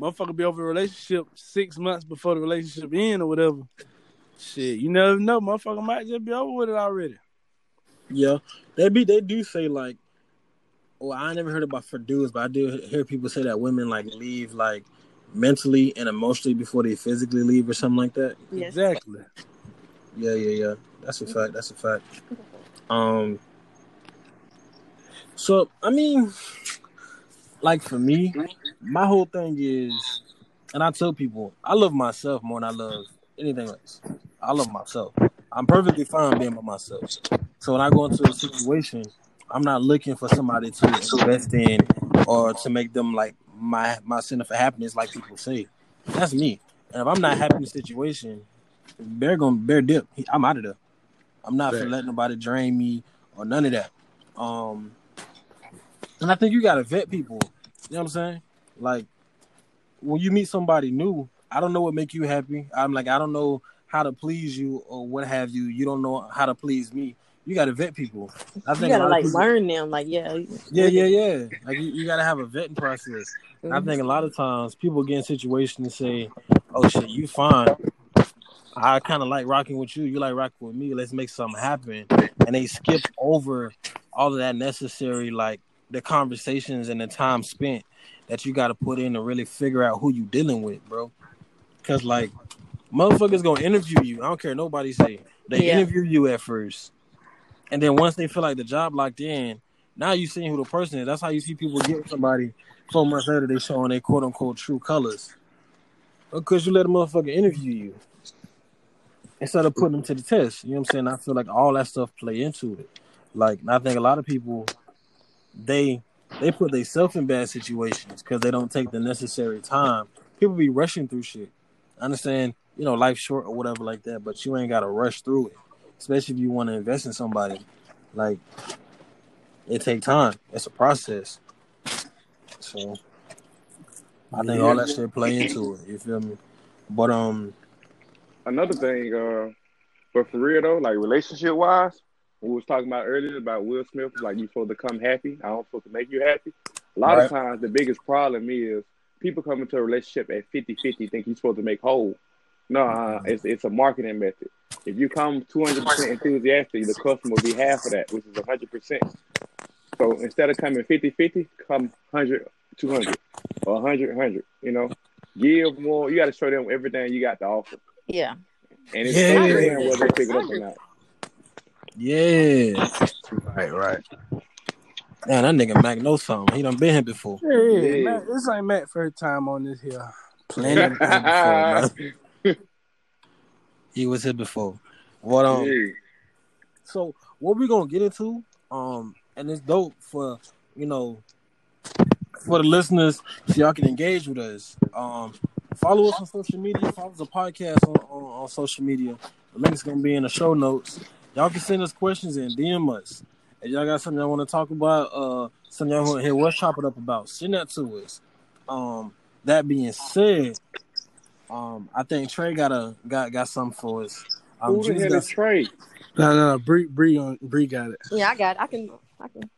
motherfucker, 0.00 0.36
be 0.36 0.44
over 0.44 0.62
a 0.62 0.66
relationship 0.66 1.26
six 1.34 1.78
months 1.78 2.04
before 2.04 2.34
the 2.34 2.40
relationship 2.40 2.90
end 2.94 3.22
or 3.22 3.26
whatever." 3.26 3.62
Shit, 4.38 4.78
you 4.78 4.90
never 4.90 5.18
know. 5.18 5.40
Motherfucker 5.40 5.82
might 5.82 6.06
just 6.06 6.24
be 6.24 6.32
over 6.32 6.52
with 6.52 6.68
it 6.68 6.74
already. 6.74 7.16
Yeah, 8.10 8.38
they 8.74 8.88
be 8.88 9.04
they 9.04 9.20
do 9.20 9.42
say 9.42 9.68
like, 9.68 9.96
well, 10.98 11.18
I 11.18 11.32
never 11.34 11.50
heard 11.50 11.62
about 11.62 11.84
for 11.84 11.98
dudes, 11.98 12.32
but 12.32 12.42
I 12.42 12.48
do 12.48 12.78
hear 12.88 13.04
people 13.04 13.28
say 13.28 13.42
that 13.42 13.58
women 13.58 13.88
like 13.88 14.06
leave 14.06 14.54
like 14.54 14.84
mentally 15.34 15.96
and 15.96 16.08
emotionally 16.08 16.54
before 16.54 16.82
they 16.82 16.94
physically 16.94 17.42
leave 17.42 17.68
or 17.68 17.74
something 17.74 17.96
like 17.96 18.14
that. 18.14 18.36
Yes. 18.52 18.68
Exactly. 18.68 19.20
Yeah, 20.16 20.34
yeah, 20.34 20.66
yeah. 20.66 20.74
That's 21.02 21.20
a 21.20 21.26
fact. 21.26 21.52
That's 21.52 21.70
a 21.70 21.74
fact. 21.74 22.04
Um. 22.88 23.38
So 25.34 25.68
I 25.82 25.90
mean, 25.90 26.32
like 27.60 27.82
for 27.82 27.98
me, 27.98 28.32
my 28.86 29.06
whole 29.06 29.24
thing 29.24 29.56
is, 29.58 30.22
and 30.72 30.82
I 30.82 30.90
tell 30.90 31.12
people, 31.12 31.52
I 31.62 31.74
love 31.74 31.92
myself 31.92 32.42
more 32.42 32.60
than 32.60 32.68
I 32.68 32.72
love 32.72 33.06
anything 33.38 33.68
else. 33.68 34.00
I 34.40 34.52
love 34.52 34.70
myself. 34.70 35.12
I'm 35.50 35.66
perfectly 35.66 36.04
fine 36.04 36.38
being 36.38 36.54
by 36.54 36.62
myself. 36.62 37.10
So 37.58 37.72
when 37.72 37.80
I 37.80 37.90
go 37.90 38.04
into 38.04 38.22
a 38.24 38.32
situation, 38.32 39.04
I'm 39.50 39.62
not 39.62 39.82
looking 39.82 40.14
for 40.16 40.28
somebody 40.28 40.70
to 40.70 40.86
invest 40.86 41.52
in 41.54 41.80
or 42.26 42.54
to 42.54 42.70
make 42.70 42.92
them 42.92 43.14
like 43.14 43.34
my 43.58 43.98
my 44.04 44.20
center 44.20 44.44
for 44.44 44.54
happiness, 44.54 44.94
like 44.94 45.10
people 45.10 45.36
say. 45.36 45.66
That's 46.06 46.34
me. 46.34 46.60
And 46.92 47.02
if 47.02 47.08
I'm 47.08 47.20
not 47.20 47.38
happy 47.38 47.56
in 47.56 47.62
the 47.62 47.66
situation, 47.66 48.42
they're 48.98 49.36
gonna 49.36 49.56
bear 49.56 49.82
dip. 49.82 50.06
I'm 50.28 50.44
out 50.44 50.58
of 50.58 50.62
there. 50.62 50.76
I'm 51.44 51.56
not 51.56 51.72
Fair. 51.72 51.80
gonna 51.80 51.90
let 51.90 52.04
nobody 52.04 52.36
drain 52.36 52.76
me 52.76 53.02
or 53.36 53.44
none 53.44 53.64
of 53.64 53.72
that. 53.72 53.90
Um, 54.36 54.94
and 56.20 56.30
I 56.30 56.34
think 56.34 56.52
you 56.52 56.62
gotta 56.62 56.82
vet 56.82 57.10
people. 57.10 57.38
You 57.88 57.96
know 57.96 57.98
what 57.98 58.02
I'm 58.02 58.08
saying? 58.08 58.42
Like 58.78 59.06
when 60.00 60.20
you 60.20 60.30
meet 60.30 60.48
somebody 60.48 60.90
new, 60.90 61.28
I 61.50 61.60
don't 61.60 61.72
know 61.72 61.82
what 61.82 61.94
make 61.94 62.14
you 62.14 62.24
happy. 62.24 62.68
I'm 62.76 62.92
like 62.92 63.08
I 63.08 63.18
don't 63.18 63.32
know 63.32 63.62
how 63.86 64.02
to 64.02 64.12
please 64.12 64.58
you 64.58 64.82
or 64.88 65.06
what 65.06 65.26
have 65.26 65.50
you. 65.50 65.64
You 65.64 65.84
don't 65.84 66.02
know 66.02 66.28
how 66.32 66.46
to 66.46 66.54
please 66.54 66.92
me. 66.92 67.16
You 67.46 67.54
gotta 67.54 67.72
vet 67.72 67.94
people. 67.94 68.30
I 68.66 68.74
think 68.74 68.92
you 68.92 68.98
gotta 68.98 69.08
like 69.08 69.24
people- 69.24 69.40
learn 69.40 69.66
them. 69.68 69.88
Like, 69.88 70.08
yeah. 70.08 70.36
Yeah, 70.70 70.86
yeah, 70.86 71.04
yeah. 71.04 71.46
Like 71.64 71.78
you, 71.78 71.84
you 71.84 72.04
gotta 72.04 72.24
have 72.24 72.40
a 72.40 72.46
vetting 72.46 72.76
process. 72.76 73.32
And 73.62 73.72
I 73.72 73.80
think 73.80 74.02
a 74.02 74.04
lot 74.04 74.24
of 74.24 74.34
times 74.34 74.74
people 74.74 75.02
get 75.04 75.18
in 75.18 75.22
situations 75.22 75.78
and 75.86 75.92
say, 75.92 76.30
"Oh 76.74 76.88
shit, 76.88 77.08
you 77.08 77.28
fine. 77.28 77.76
I 78.76 78.98
kind 79.00 79.22
of 79.22 79.28
like 79.28 79.46
rocking 79.46 79.78
with 79.78 79.96
you. 79.96 80.04
You 80.04 80.18
like 80.18 80.34
rocking 80.34 80.66
with 80.66 80.76
me. 80.76 80.92
Let's 80.92 81.12
make 81.12 81.28
something 81.28 81.58
happen." 81.58 82.06
And 82.44 82.54
they 82.54 82.66
skip 82.66 83.02
over 83.16 83.72
all 84.12 84.32
of 84.32 84.38
that 84.38 84.56
necessary, 84.56 85.30
like 85.30 85.60
the 85.90 86.00
conversations 86.00 86.88
and 86.88 87.00
the 87.00 87.06
time 87.06 87.44
spent 87.44 87.84
that 88.26 88.44
you 88.44 88.52
got 88.52 88.68
to 88.68 88.74
put 88.74 88.98
in 88.98 89.14
to 89.14 89.20
really 89.20 89.44
figure 89.44 89.82
out 89.82 89.98
who 90.00 90.12
you 90.12 90.24
dealing 90.24 90.62
with, 90.62 90.84
bro. 90.88 91.10
Because 91.78 92.04
like 92.04 92.30
motherfuckers 92.92 93.42
gonna 93.42 93.62
interview 93.62 94.02
you. 94.02 94.22
I 94.22 94.28
don't 94.28 94.40
care 94.40 94.54
nobody 94.54 94.92
say. 94.92 95.20
They 95.48 95.66
Yeah. 95.66 95.78
interview 95.78 96.02
you 96.02 96.26
at 96.28 96.40
first, 96.40 96.92
and 97.70 97.80
then 97.82 97.94
once 97.96 98.16
they 98.16 98.26
feel 98.26 98.42
like 98.42 98.56
the 98.56 98.64
job 98.64 98.94
locked 98.94 99.20
in, 99.20 99.60
now 99.96 100.12
you 100.12 100.26
seeing 100.26 100.50
who 100.50 100.56
the 100.56 100.68
person 100.68 100.98
is. 100.98 101.06
That's 101.06 101.22
how 101.22 101.28
you 101.28 101.40
see 101.40 101.54
people 101.54 101.80
get 101.80 102.08
somebody 102.08 102.52
four 102.92 103.06
months 103.06 103.28
later. 103.28 103.46
They 103.46 103.58
showing 103.58 103.90
their 103.90 104.00
quote 104.00 104.24
unquote 104.24 104.56
true 104.56 104.78
colors 104.78 105.34
because 106.32 106.66
you 106.66 106.72
let 106.72 106.86
a 106.86 106.88
motherfucker 106.88 107.32
interview 107.32 107.72
you 107.72 107.94
instead 109.40 109.64
of 109.64 109.74
putting 109.74 109.92
them 109.92 110.02
to 110.02 110.14
the 110.14 110.22
test. 110.22 110.64
You 110.64 110.70
know 110.70 110.80
what 110.80 110.88
I'm 110.88 110.92
saying? 110.92 111.08
I 111.08 111.16
feel 111.16 111.34
like 111.34 111.48
all 111.48 111.72
that 111.74 111.86
stuff 111.86 112.10
play 112.18 112.42
into 112.42 112.74
it. 112.74 112.90
Like 113.34 113.60
I 113.68 113.78
think 113.78 113.96
a 113.96 114.00
lot 114.00 114.18
of 114.18 114.24
people 114.24 114.66
they 115.54 116.02
they 116.40 116.50
put 116.50 116.72
themselves 116.72 117.16
in 117.16 117.26
bad 117.26 117.48
situations 117.48 118.22
because 118.22 118.40
they 118.40 118.50
don't 118.50 118.70
take 118.70 118.90
the 118.90 119.00
necessary 119.00 119.60
time. 119.60 120.06
People 120.38 120.54
be 120.54 120.68
rushing 120.68 121.08
through 121.08 121.22
shit. 121.22 121.50
I 122.00 122.04
understand, 122.04 122.54
you 122.76 122.84
know, 122.84 122.94
life's 122.94 123.20
short 123.20 123.46
or 123.46 123.54
whatever 123.54 123.82
like 123.84 124.02
that, 124.04 124.20
but 124.20 124.44
you 124.44 124.56
ain't 124.56 124.68
gotta 124.68 124.86
rush 124.86 125.22
through 125.22 125.48
it. 125.48 125.56
Especially 125.98 126.34
if 126.34 126.40
you 126.40 126.50
want 126.50 126.68
to 126.68 126.74
invest 126.74 127.06
in 127.06 127.12
somebody. 127.12 127.58
Like 128.14 128.38
it 129.68 129.80
take 129.80 130.02
time. 130.02 130.34
It's 130.52 130.66
a 130.66 130.70
process. 130.70 131.40
So 132.60 132.96
I 134.32 134.42
think 134.42 134.62
all 134.62 134.76
that 134.76 134.88
shit 134.88 135.12
play 135.12 135.38
into 135.38 135.74
it. 135.74 135.88
You 135.88 135.98
feel 135.98 136.20
me? 136.20 136.36
But 136.90 137.10
um, 137.10 137.54
another 138.44 138.74
thing, 138.74 139.14
uh, 139.14 139.50
but 140.14 140.30
for 140.30 140.38
real 140.38 140.62
though, 140.62 140.78
like 140.78 140.96
relationship 140.96 141.54
wise, 141.54 142.00
we 142.46 142.54
was 142.54 142.64
talking 142.64 142.86
about 142.86 143.06
earlier 143.06 143.36
about 143.36 143.64
Will 143.64 143.84
Smith, 143.90 144.12
like 144.20 144.38
you 144.38 144.46
supposed 144.46 144.70
to 144.70 144.76
come 144.76 145.00
happy. 145.00 145.38
I 145.42 145.48
don't 145.48 145.66
supposed 145.66 145.84
to 145.84 145.90
make 145.92 146.10
you 146.10 146.22
happy. 146.22 146.52
A 146.96 147.00
lot 147.00 147.16
Right. 147.18 147.24
of 147.24 147.30
times, 147.30 147.60
the 147.60 147.68
biggest 147.68 148.00
problem 148.06 148.48
is 148.50 148.84
people 149.20 149.42
come 149.42 149.60
into 149.62 149.76
a 149.76 149.82
relationship 149.82 150.30
at 150.30 150.50
50-50, 150.52 151.10
think 151.10 151.26
you're 151.26 151.36
supposed 151.36 151.56
to 151.56 151.62
make 151.62 151.80
whole. 151.80 152.14
No, 152.68 152.82
uh, 152.86 153.20
it's 153.24 153.44
it's 153.44 153.64
a 153.64 153.70
marketing 153.70 154.18
method. 154.18 154.48
If 154.84 154.96
you 154.98 155.08
come 155.08 155.42
200% 155.42 156.10
enthusiastic, 156.10 156.86
the 156.86 156.94
customer 156.94 157.34
will 157.36 157.42
be 157.42 157.52
half 157.54 157.84
of 157.84 157.92
that, 157.92 158.12
which 158.12 158.24
is 158.26 158.34
100%. 158.34 159.00
So 159.98 160.12
instead 160.20 160.50
of 160.50 160.56
coming 160.56 160.82
50-50, 160.84 161.48
come 161.66 161.92
100, 162.10 162.48
200, 162.76 163.16
or 163.66 163.74
100, 163.74 164.16
100, 164.16 164.44
you 164.62 164.72
know? 164.72 164.90
Give 165.38 165.78
more. 165.78 166.10
You 166.10 166.16
got 166.16 166.26
to 166.26 166.32
show 166.32 166.50
them 166.50 166.68
everything 166.70 167.12
you 167.12 167.20
got 167.20 167.38
to 167.40 167.44
offer. 167.46 167.76
Yeah. 168.06 168.34
And 168.94 169.08
it's 169.08 169.16
Yeah. 169.16 169.40
up 169.40 169.46
to 169.46 169.88
whether 169.88 169.96
they 170.06 170.08
pick 170.24 170.28
it 170.30 170.36
up 170.36 170.50
or 170.50 170.58
not. 170.58 170.76
Yeah. 171.96 172.88
Right, 173.56 173.72
right. 173.72 174.04
Man, 175.26 175.56
that 175.58 175.68
nigga 175.68 175.82
Mac 175.82 175.98
knows 175.98 176.22
something. 176.22 176.54
He 176.54 176.62
done 176.62 176.76
been 176.76 176.92
here 176.92 177.02
before. 177.02 177.40
Yeah, 177.42 177.58
yeah. 177.58 177.80
Yeah. 177.80 178.04
Mac, 178.04 178.26
this 178.26 178.48
ain't 178.48 178.66
Mac 178.66 178.88
first 178.88 179.16
time 179.16 179.48
on 179.48 179.64
this 179.64 179.80
here. 179.80 180.12
Plenty 180.48 180.80
of 180.82 180.98
times 180.98 181.90
before. 181.90 182.56
He 183.92 184.06
was 184.06 184.22
here 184.22 184.34
before. 184.34 184.78
What 185.22 185.46
um 185.46 185.64
Yeah. 185.64 185.92
so 186.84 187.14
what 187.38 187.56
we 187.56 187.66
gonna 187.66 187.88
get 187.88 188.02
into, 188.02 188.44
um, 188.70 189.14
and 189.36 189.50
it's 189.50 189.60
dope 189.60 189.94
for 189.98 190.38
you 190.76 190.86
know 190.86 191.22
for 192.42 192.58
the 192.58 192.64
listeners 192.64 193.22
so 193.48 193.54
y'all 193.54 193.72
can 193.72 193.88
engage 193.88 194.28
with 194.28 194.38
us. 194.38 194.76
Um 194.94 195.32
follow 195.76 196.08
us 196.08 196.20
on 196.20 196.26
social 196.26 196.60
media, 196.60 196.92
follow 196.92 197.14
the 197.16 197.26
podcast 197.26 197.88
on, 197.88 197.96
on, 198.10 198.42
on 198.42 198.48
social 198.48 198.84
media. 198.84 199.16
The 199.54 199.60
link's 199.60 199.82
gonna 199.82 200.02
be 200.02 200.14
in 200.14 200.22
the 200.22 200.28
show 200.28 200.54
notes. 200.54 201.00
Y'all 201.36 201.50
can 201.50 201.60
send 201.60 201.82
us 201.82 201.92
questions 201.92 202.38
and 202.38 202.56
DM 202.56 202.90
us. 202.96 203.22
If 203.60 203.70
y'all 203.70 203.84
got 203.84 204.00
something 204.00 204.18
y'all 204.18 204.30
want 204.30 204.48
to 204.48 204.50
talk 204.50 204.70
about, 204.70 205.10
uh 205.12 205.48
something 205.68 205.94
y'all 205.94 206.06
want 206.06 206.20
to 206.20 206.22
hear 206.22 206.34
what's 206.34 206.56
chop 206.56 206.78
it 206.78 206.84
up 206.86 206.96
about, 206.96 207.28
send 207.28 207.52
that 207.52 207.68
to 207.70 208.02
us. 208.02 208.22
Um 208.66 209.14
that 209.44 209.68
being 209.68 209.92
said, 209.92 210.58
um 211.50 211.90
I 211.94 212.04
think 212.04 212.30
Trey 212.30 212.54
got 212.54 212.72
a 212.72 212.94
got 213.06 213.32
got 213.32 213.48
something 213.48 213.76
for 213.76 214.04
us. 214.04 214.24
Um, 214.62 214.76
Who 214.76 214.84
the 214.84 214.94
Juice 214.94 215.02
hell 215.02 215.10
got 215.10 215.16
is 215.18 215.28
Trey? 215.28 215.68
No, 216.16 216.34
no, 216.34 216.52
no. 216.52 216.58
Bri, 216.58 216.86
Bri, 216.86 217.18
on, 217.18 217.38
Bri 217.42 217.66
got 217.66 217.90
it. 217.90 218.00
Yeah, 218.10 218.30
I 218.30 218.34
got 218.34 218.56
it. 218.56 218.62
I 218.62 218.66
can 218.66 218.90
I 219.20 219.28
can 219.28 219.50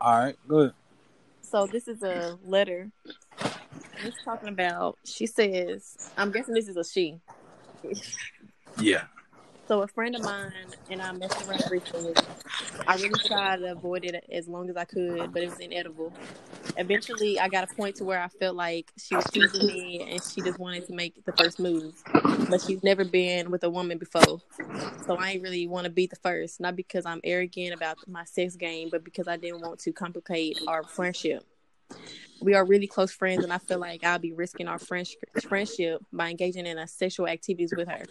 All 0.00 0.18
right, 0.18 0.36
good. 0.48 0.72
So 1.42 1.68
this 1.68 1.86
is 1.86 2.02
a 2.02 2.36
letter. 2.44 2.90
It's 3.38 4.24
talking 4.24 4.48
about. 4.48 4.98
She 5.04 5.26
says, 5.26 6.10
"I'm 6.16 6.32
guessing 6.32 6.54
this 6.54 6.66
is 6.66 6.76
a 6.76 6.84
she." 6.84 7.20
Yeah. 8.76 9.04
So 9.70 9.82
a 9.82 9.86
friend 9.86 10.16
of 10.16 10.24
mine 10.24 10.50
and 10.90 11.00
I 11.00 11.12
messed 11.12 11.48
around 11.48 11.62
recently. 11.70 12.12
I 12.88 12.96
really 12.96 13.20
tried 13.24 13.58
to 13.58 13.70
avoid 13.70 14.04
it 14.04 14.24
as 14.32 14.48
long 14.48 14.68
as 14.68 14.76
I 14.76 14.84
could, 14.84 15.32
but 15.32 15.44
it 15.44 15.48
was 15.48 15.60
inedible. 15.60 16.12
Eventually, 16.76 17.38
I 17.38 17.48
got 17.48 17.70
a 17.70 17.74
point 17.76 17.94
to 17.98 18.04
where 18.04 18.20
I 18.20 18.26
felt 18.26 18.56
like 18.56 18.90
she 18.98 19.14
was 19.14 19.26
teasing 19.26 19.68
me, 19.68 20.08
and 20.10 20.20
she 20.24 20.40
just 20.40 20.58
wanted 20.58 20.88
to 20.88 20.92
make 20.92 21.24
the 21.24 21.30
first 21.30 21.60
move. 21.60 21.94
But 22.48 22.62
she's 22.62 22.82
never 22.82 23.04
been 23.04 23.52
with 23.52 23.62
a 23.62 23.70
woman 23.70 23.98
before, 23.98 24.40
so 25.06 25.16
I 25.16 25.30
ain't 25.30 25.42
really 25.44 25.68
want 25.68 25.84
to 25.84 25.90
be 25.90 26.08
the 26.08 26.16
first. 26.16 26.58
Not 26.58 26.74
because 26.74 27.06
I'm 27.06 27.20
arrogant 27.22 27.72
about 27.72 27.98
my 28.08 28.24
sex 28.24 28.56
game, 28.56 28.88
but 28.90 29.04
because 29.04 29.28
I 29.28 29.36
didn't 29.36 29.60
want 29.60 29.78
to 29.82 29.92
complicate 29.92 30.58
our 30.66 30.82
friendship. 30.82 31.44
We 32.42 32.54
are 32.54 32.64
really 32.64 32.88
close 32.88 33.12
friends, 33.12 33.44
and 33.44 33.52
I 33.52 33.58
feel 33.58 33.78
like 33.78 34.02
I'll 34.02 34.18
be 34.18 34.32
risking 34.32 34.66
our 34.66 34.80
friendship 34.80 36.02
by 36.12 36.30
engaging 36.30 36.66
in 36.66 36.76
a 36.76 36.88
sexual 36.88 37.28
activities 37.28 37.72
with 37.76 37.86
her. 37.86 38.06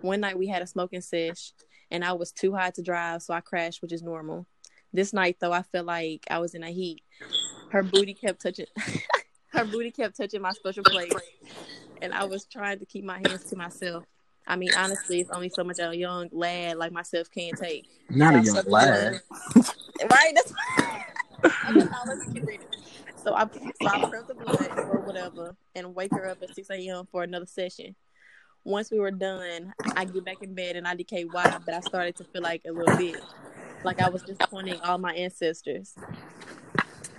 One 0.00 0.20
night 0.20 0.38
we 0.38 0.46
had 0.46 0.62
a 0.62 0.66
smoking 0.66 1.00
sesh, 1.00 1.52
and 1.90 2.04
I 2.04 2.12
was 2.12 2.32
too 2.32 2.54
high 2.54 2.70
to 2.70 2.82
drive, 2.82 3.22
so 3.22 3.34
I 3.34 3.40
crashed, 3.40 3.82
which 3.82 3.92
is 3.92 4.02
normal. 4.02 4.46
This 4.92 5.12
night, 5.12 5.36
though, 5.40 5.52
I 5.52 5.62
felt 5.62 5.86
like 5.86 6.24
I 6.30 6.38
was 6.38 6.54
in 6.54 6.62
a 6.62 6.70
heat. 6.70 7.02
Her 7.70 7.82
booty 7.82 8.14
kept 8.14 8.40
touching. 8.42 8.66
her 9.48 9.64
booty 9.64 9.90
kept 9.90 10.16
touching 10.16 10.42
my 10.42 10.52
special 10.52 10.84
place, 10.84 11.12
and 12.00 12.12
I 12.12 12.24
was 12.24 12.46
trying 12.46 12.78
to 12.78 12.86
keep 12.86 13.04
my 13.04 13.18
hands 13.18 13.44
to 13.50 13.56
myself. 13.56 14.04
I 14.46 14.54
mean, 14.56 14.70
honestly, 14.76 15.20
it's 15.20 15.30
only 15.30 15.48
so 15.48 15.64
much 15.64 15.78
a 15.80 15.92
young 15.96 16.28
lad 16.30 16.76
like 16.76 16.92
myself 16.92 17.30
can 17.30 17.54
take. 17.54 17.88
Not 18.10 18.36
a 18.36 18.44
So 18.44 18.54
young 18.54 18.64
lad. 18.66 19.20
right? 20.08 20.32
That's 20.34 20.52
okay, 21.42 21.72
now 21.74 22.02
let 22.06 22.18
me 22.18 22.24
keep 22.32 22.46
reading. 22.46 22.66
So 23.16 23.34
I 23.34 23.48
so 23.82 23.88
I 23.88 24.06
pressed 24.08 24.28
the 24.28 24.34
button 24.34 24.78
or 24.88 25.00
whatever 25.00 25.56
and 25.74 25.94
wake 25.96 26.12
her 26.12 26.28
up 26.28 26.38
at 26.42 26.54
six 26.54 26.70
a.m. 26.70 27.06
for 27.10 27.24
another 27.24 27.46
session. 27.46 27.96
Once 28.66 28.90
we 28.90 28.98
were 28.98 29.12
done, 29.12 29.72
I 29.94 30.04
get 30.04 30.24
back 30.24 30.42
in 30.42 30.52
bed 30.52 30.74
and 30.74 30.88
I 30.88 30.96
decay 30.96 31.22
why, 31.22 31.56
but 31.64 31.72
I 31.72 31.78
started 31.78 32.16
to 32.16 32.24
feel 32.24 32.42
like 32.42 32.62
a 32.66 32.72
little 32.72 32.96
bit 32.96 33.16
like 33.84 34.02
I 34.02 34.08
was 34.08 34.24
disappointing 34.24 34.80
all 34.80 34.98
my 34.98 35.14
ancestors. 35.14 35.94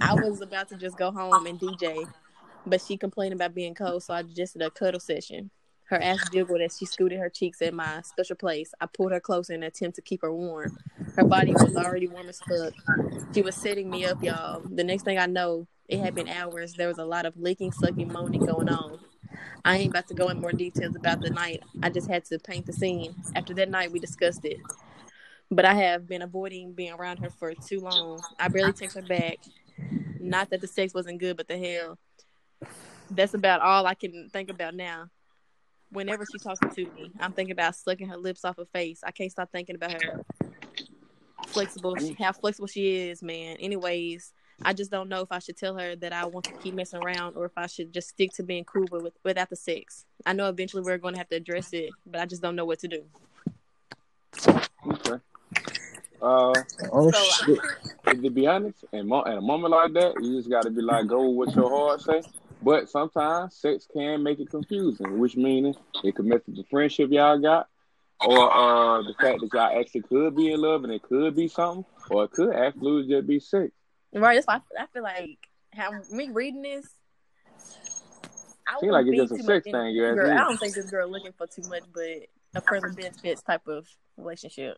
I 0.01 0.13
was 0.13 0.41
about 0.41 0.67
to 0.69 0.75
just 0.75 0.97
go 0.97 1.09
home 1.09 1.45
and 1.45 1.57
DJ, 1.57 2.05
but 2.65 2.81
she 2.81 2.97
complained 2.97 3.33
about 3.33 3.55
being 3.55 3.75
cold, 3.75 4.03
so 4.03 4.13
I 4.13 4.23
suggested 4.23 4.61
a 4.61 4.69
cuddle 4.69 4.99
session. 4.99 5.49
Her 5.85 5.95
ass 6.03 6.19
jiggled 6.33 6.59
as 6.59 6.77
she 6.77 6.85
scooted 6.85 7.17
her 7.19 7.29
cheeks 7.29 7.61
at 7.61 7.73
my 7.73 8.01
special 8.01 8.35
place. 8.35 8.73
I 8.81 8.87
pulled 8.87 9.13
her 9.13 9.21
closer 9.21 9.53
in 9.53 9.63
an 9.63 9.67
attempt 9.67 9.95
to 9.95 10.01
keep 10.01 10.23
her 10.23 10.33
warm. 10.33 10.77
Her 11.15 11.23
body 11.23 11.53
was 11.53 11.77
already 11.77 12.09
warm 12.09 12.27
as 12.27 12.41
fuck. 12.41 12.73
She 13.33 13.41
was 13.41 13.55
setting 13.55 13.89
me 13.89 14.03
up, 14.03 14.21
y'all. 14.21 14.63
The 14.69 14.83
next 14.83 15.03
thing 15.03 15.17
I 15.17 15.27
know, 15.27 15.65
it 15.87 16.01
had 16.01 16.13
been 16.13 16.27
hours. 16.27 16.73
There 16.73 16.89
was 16.89 16.97
a 16.97 17.05
lot 17.05 17.25
of 17.25 17.37
licking, 17.37 17.71
sucking, 17.71 18.11
moaning 18.11 18.45
going 18.45 18.67
on. 18.67 18.99
I 19.65 19.77
ain't 19.77 19.91
about 19.91 20.07
to 20.07 20.13
go 20.13 20.29
in 20.29 20.39
more 20.39 20.51
details 20.51 20.95
about 20.95 21.21
the 21.21 21.29
night. 21.29 21.61
I 21.83 21.89
just 21.89 22.09
had 22.09 22.25
to 22.25 22.39
paint 22.39 22.65
the 22.65 22.73
scene. 22.73 23.15
After 23.35 23.53
that 23.55 23.69
night, 23.69 23.91
we 23.91 23.99
discussed 23.99 24.45
it. 24.45 24.59
But 25.49 25.65
I 25.65 25.73
have 25.73 26.07
been 26.07 26.21
avoiding 26.21 26.73
being 26.73 26.93
around 26.93 27.17
her 27.19 27.29
for 27.29 27.53
too 27.53 27.79
long. 27.79 28.21
I 28.39 28.47
barely 28.47 28.73
text 28.73 28.95
her 28.95 29.01
back. 29.01 29.37
Not 30.19 30.49
that 30.49 30.61
the 30.61 30.67
sex 30.67 30.93
wasn't 30.93 31.19
good, 31.19 31.37
but 31.37 31.47
the 31.47 31.57
hell. 31.57 31.97
That's 33.09 33.33
about 33.33 33.61
all 33.61 33.85
I 33.85 33.93
can 33.93 34.29
think 34.29 34.49
about 34.49 34.75
now. 34.75 35.07
Whenever 35.89 36.25
she 36.29 36.37
talks 36.37 36.59
to 36.59 36.81
me, 36.81 37.11
I'm 37.19 37.31
thinking 37.31 37.53
about 37.53 37.75
sucking 37.75 38.09
her 38.09 38.17
lips 38.17 38.43
off 38.43 38.57
her 38.57 38.65
face. 38.65 39.01
I 39.05 39.11
can't 39.11 39.31
stop 39.31 39.49
thinking 39.51 39.75
about 39.75 40.03
her. 40.03 40.25
Flexible, 41.47 41.95
how 42.19 42.33
flexible 42.33 42.67
she 42.67 43.09
is, 43.09 43.23
man. 43.23 43.55
Anyways, 43.57 44.33
I 44.63 44.73
just 44.73 44.89
don't 44.91 45.07
know 45.09 45.21
if 45.21 45.31
I 45.31 45.39
should 45.39 45.57
tell 45.57 45.77
her 45.77 45.95
that 45.97 46.13
I 46.13 46.25
want 46.25 46.45
to 46.45 46.53
keep 46.53 46.73
messing 46.73 47.01
around 47.03 47.35
or 47.37 47.45
if 47.45 47.51
I 47.57 47.67
should 47.67 47.93
just 47.93 48.09
stick 48.09 48.31
to 48.33 48.43
being 48.43 48.63
cool 48.65 48.85
with 48.91 49.13
without 49.23 49.49
the 49.49 49.55
sex. 49.55 50.05
I 50.25 50.33
know 50.33 50.49
eventually 50.49 50.81
we're 50.83 50.97
going 50.97 51.13
to 51.13 51.19
have 51.19 51.29
to 51.29 51.35
address 51.35 51.73
it, 51.73 51.91
but 52.05 52.19
I 52.21 52.25
just 52.25 52.41
don't 52.41 52.55
know 52.55 52.65
what 52.65 52.79
to 52.79 52.87
do. 52.87 53.03
Okay. 54.87 55.19
Uh, 56.21 56.53
Oh 56.91 57.11
So- 57.11 57.45
shit. 57.45 57.59
to 58.23 58.29
be 58.31 58.47
honest, 58.47 58.83
in, 58.91 59.07
mo- 59.07 59.23
in 59.23 59.33
a 59.37 59.41
moment 59.41 59.71
like 59.71 59.93
that, 59.93 60.15
you 60.21 60.35
just 60.37 60.49
got 60.49 60.63
to 60.63 60.71
be 60.71 60.81
like, 60.81 61.07
go 61.07 61.29
with 61.29 61.47
what 61.49 61.55
your 61.55 61.69
heart 61.69 62.01
say. 62.01 62.21
But 62.63 62.89
sometimes 62.89 63.55
sex 63.55 63.87
can 63.93 64.23
make 64.23 64.39
it 64.39 64.49
confusing, 64.49 65.19
which 65.19 65.37
means 65.37 65.75
it 66.03 66.15
could 66.15 66.25
mess 66.25 66.41
with 66.47 66.55
the 66.55 66.63
friendship 66.71 67.11
y'all 67.11 67.37
got, 67.37 67.67
or 68.25 68.51
uh, 68.51 69.03
the 69.03 69.13
fact 69.21 69.41
that 69.41 69.49
y'all 69.53 69.79
actually 69.79 70.01
could 70.01 70.35
be 70.35 70.51
in 70.51 70.59
love 70.59 70.83
and 70.83 70.91
it 70.91 71.03
could 71.03 71.35
be 71.35 71.47
something, 71.47 71.85
or 72.09 72.23
it 72.23 72.31
could 72.31 72.55
actually 72.55 73.07
just 73.07 73.27
be 73.27 73.39
sex. 73.39 73.71
Right? 74.19 74.35
That's 74.35 74.47
why 74.47 74.61
I, 74.77 74.83
I 74.83 74.87
feel 74.87 75.03
like 75.03 75.37
how 75.73 75.91
me 76.11 76.29
reading 76.29 76.61
this. 76.61 76.87
I 78.67 78.79
Seem 78.79 78.89
wouldn't 78.89 79.07
like 79.07 79.15
it's 79.15 79.31
just 79.31 79.41
a 79.41 79.43
sex 79.43 79.65
much 79.65 79.73
thing, 79.73 79.95
you 79.95 80.05
ask 80.05 80.15
girl, 80.15 80.29
me. 80.29 80.35
I 80.35 80.39
don't 80.39 80.57
think 80.57 80.73
this 80.73 80.89
girl 80.91 81.09
looking 81.09 81.31
for 81.31 81.47
too 81.47 81.61
much, 81.69 81.83
but 81.93 82.27
a 82.55 82.61
further 82.61 82.89
benefits 82.89 83.41
type 83.41 83.65
of 83.67 83.87
relationship. 84.17 84.77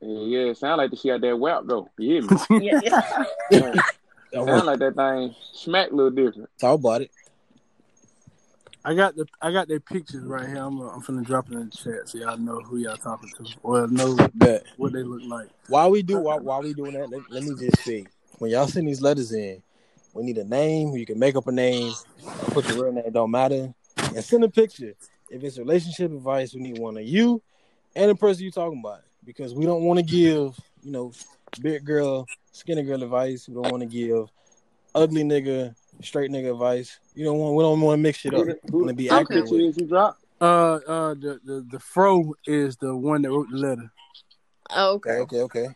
Yeah, 0.00 0.50
it 0.50 0.58
sound 0.58 0.78
like 0.78 0.90
she 1.00 1.08
got 1.08 1.20
that 1.22 1.38
whap 1.38 1.64
though. 1.66 1.88
You 1.98 2.22
hear 2.22 2.22
me? 2.22 2.36
Yeah, 2.66 2.80
yeah. 2.82 3.24
Yeah. 4.32 4.44
Sound 4.44 4.66
like 4.66 4.78
that 4.78 4.94
thing 4.94 5.34
smack 5.52 5.90
a 5.90 5.94
little 5.94 6.12
different. 6.12 6.48
Talk 6.60 6.78
about 6.78 7.02
it. 7.02 7.10
I 8.84 8.94
got 8.94 9.16
the 9.16 9.26
I 9.42 9.52
got 9.52 9.68
their 9.68 9.80
pictures 9.80 10.24
right 10.24 10.46
here. 10.46 10.58
I'm 10.58 10.80
I'm 10.80 11.02
finna 11.02 11.24
drop 11.24 11.50
it 11.50 11.54
in 11.54 11.68
the 11.68 11.70
chat 11.70 12.08
so 12.08 12.18
y'all 12.18 12.38
know 12.38 12.60
who 12.60 12.78
y'all 12.78 12.96
talking 12.96 13.30
to 13.36 13.46
or 13.62 13.88
know 13.88 14.16
Bet. 14.34 14.64
what 14.76 14.92
they 14.92 15.02
look 15.02 15.22
like. 15.26 15.48
While 15.68 15.90
we 15.90 16.02
do 16.02 16.18
while, 16.18 16.40
while 16.40 16.62
we 16.62 16.72
doing 16.72 16.94
that, 16.94 17.10
let, 17.10 17.30
let 17.30 17.42
me 17.42 17.54
just 17.58 17.82
say, 17.84 18.06
when 18.40 18.50
y'all 18.50 18.66
send 18.66 18.88
these 18.88 19.02
letters 19.02 19.32
in, 19.32 19.62
we 20.14 20.24
need 20.24 20.38
a 20.38 20.44
name. 20.44 20.96
You 20.96 21.04
can 21.04 21.18
make 21.18 21.36
up 21.36 21.46
a 21.46 21.52
name, 21.52 21.92
put 22.52 22.66
your 22.66 22.82
real 22.82 22.92
name, 22.92 23.12
don't 23.12 23.30
matter, 23.30 23.72
and 23.98 24.24
send 24.24 24.42
a 24.42 24.48
picture. 24.48 24.94
If 25.28 25.44
it's 25.44 25.58
relationship 25.58 26.10
advice, 26.10 26.54
we 26.54 26.62
need 26.62 26.78
one 26.78 26.96
of 26.96 27.04
you 27.04 27.42
and 27.94 28.10
the 28.10 28.14
person 28.14 28.42
you're 28.42 28.50
talking 28.50 28.80
about 28.80 29.02
because 29.24 29.54
we 29.54 29.66
don't 29.66 29.84
want 29.84 29.98
to 29.98 30.02
give, 30.02 30.58
you 30.82 30.90
know, 30.90 31.12
big 31.60 31.84
girl, 31.84 32.26
skinny 32.50 32.82
girl 32.82 33.02
advice. 33.02 33.46
We 33.46 33.54
don't 33.54 33.70
want 33.70 33.82
to 33.82 33.86
give 33.86 34.30
ugly 34.94 35.22
nigga, 35.22 35.74
straight 36.02 36.30
nigga 36.30 36.52
advice. 36.52 36.98
You 37.14 37.26
don't 37.26 37.38
want. 37.38 37.54
We 37.56 37.62
don't 37.62 37.80
want 37.82 37.98
to 37.98 38.02
mix 38.02 38.24
it 38.24 38.32
up. 38.32 38.46
We 38.46 38.78
want 38.78 38.88
to 38.88 38.94
be 38.94 39.10
accurate. 39.10 39.42
picture 39.42 39.54
with 39.66 39.76
it. 39.76 39.80
you 39.82 39.86
drop? 39.86 40.18
Uh 40.40 40.80
uh 40.86 41.14
the, 41.14 41.38
the 41.44 41.66
the 41.70 41.78
fro 41.78 42.32
is 42.46 42.78
the 42.78 42.96
one 42.96 43.20
that 43.20 43.30
wrote 43.30 43.50
the 43.50 43.58
letter. 43.58 43.92
Oh, 44.70 44.94
Okay, 44.94 45.10
okay. 45.10 45.40
okay, 45.40 45.66
okay. 45.66 45.74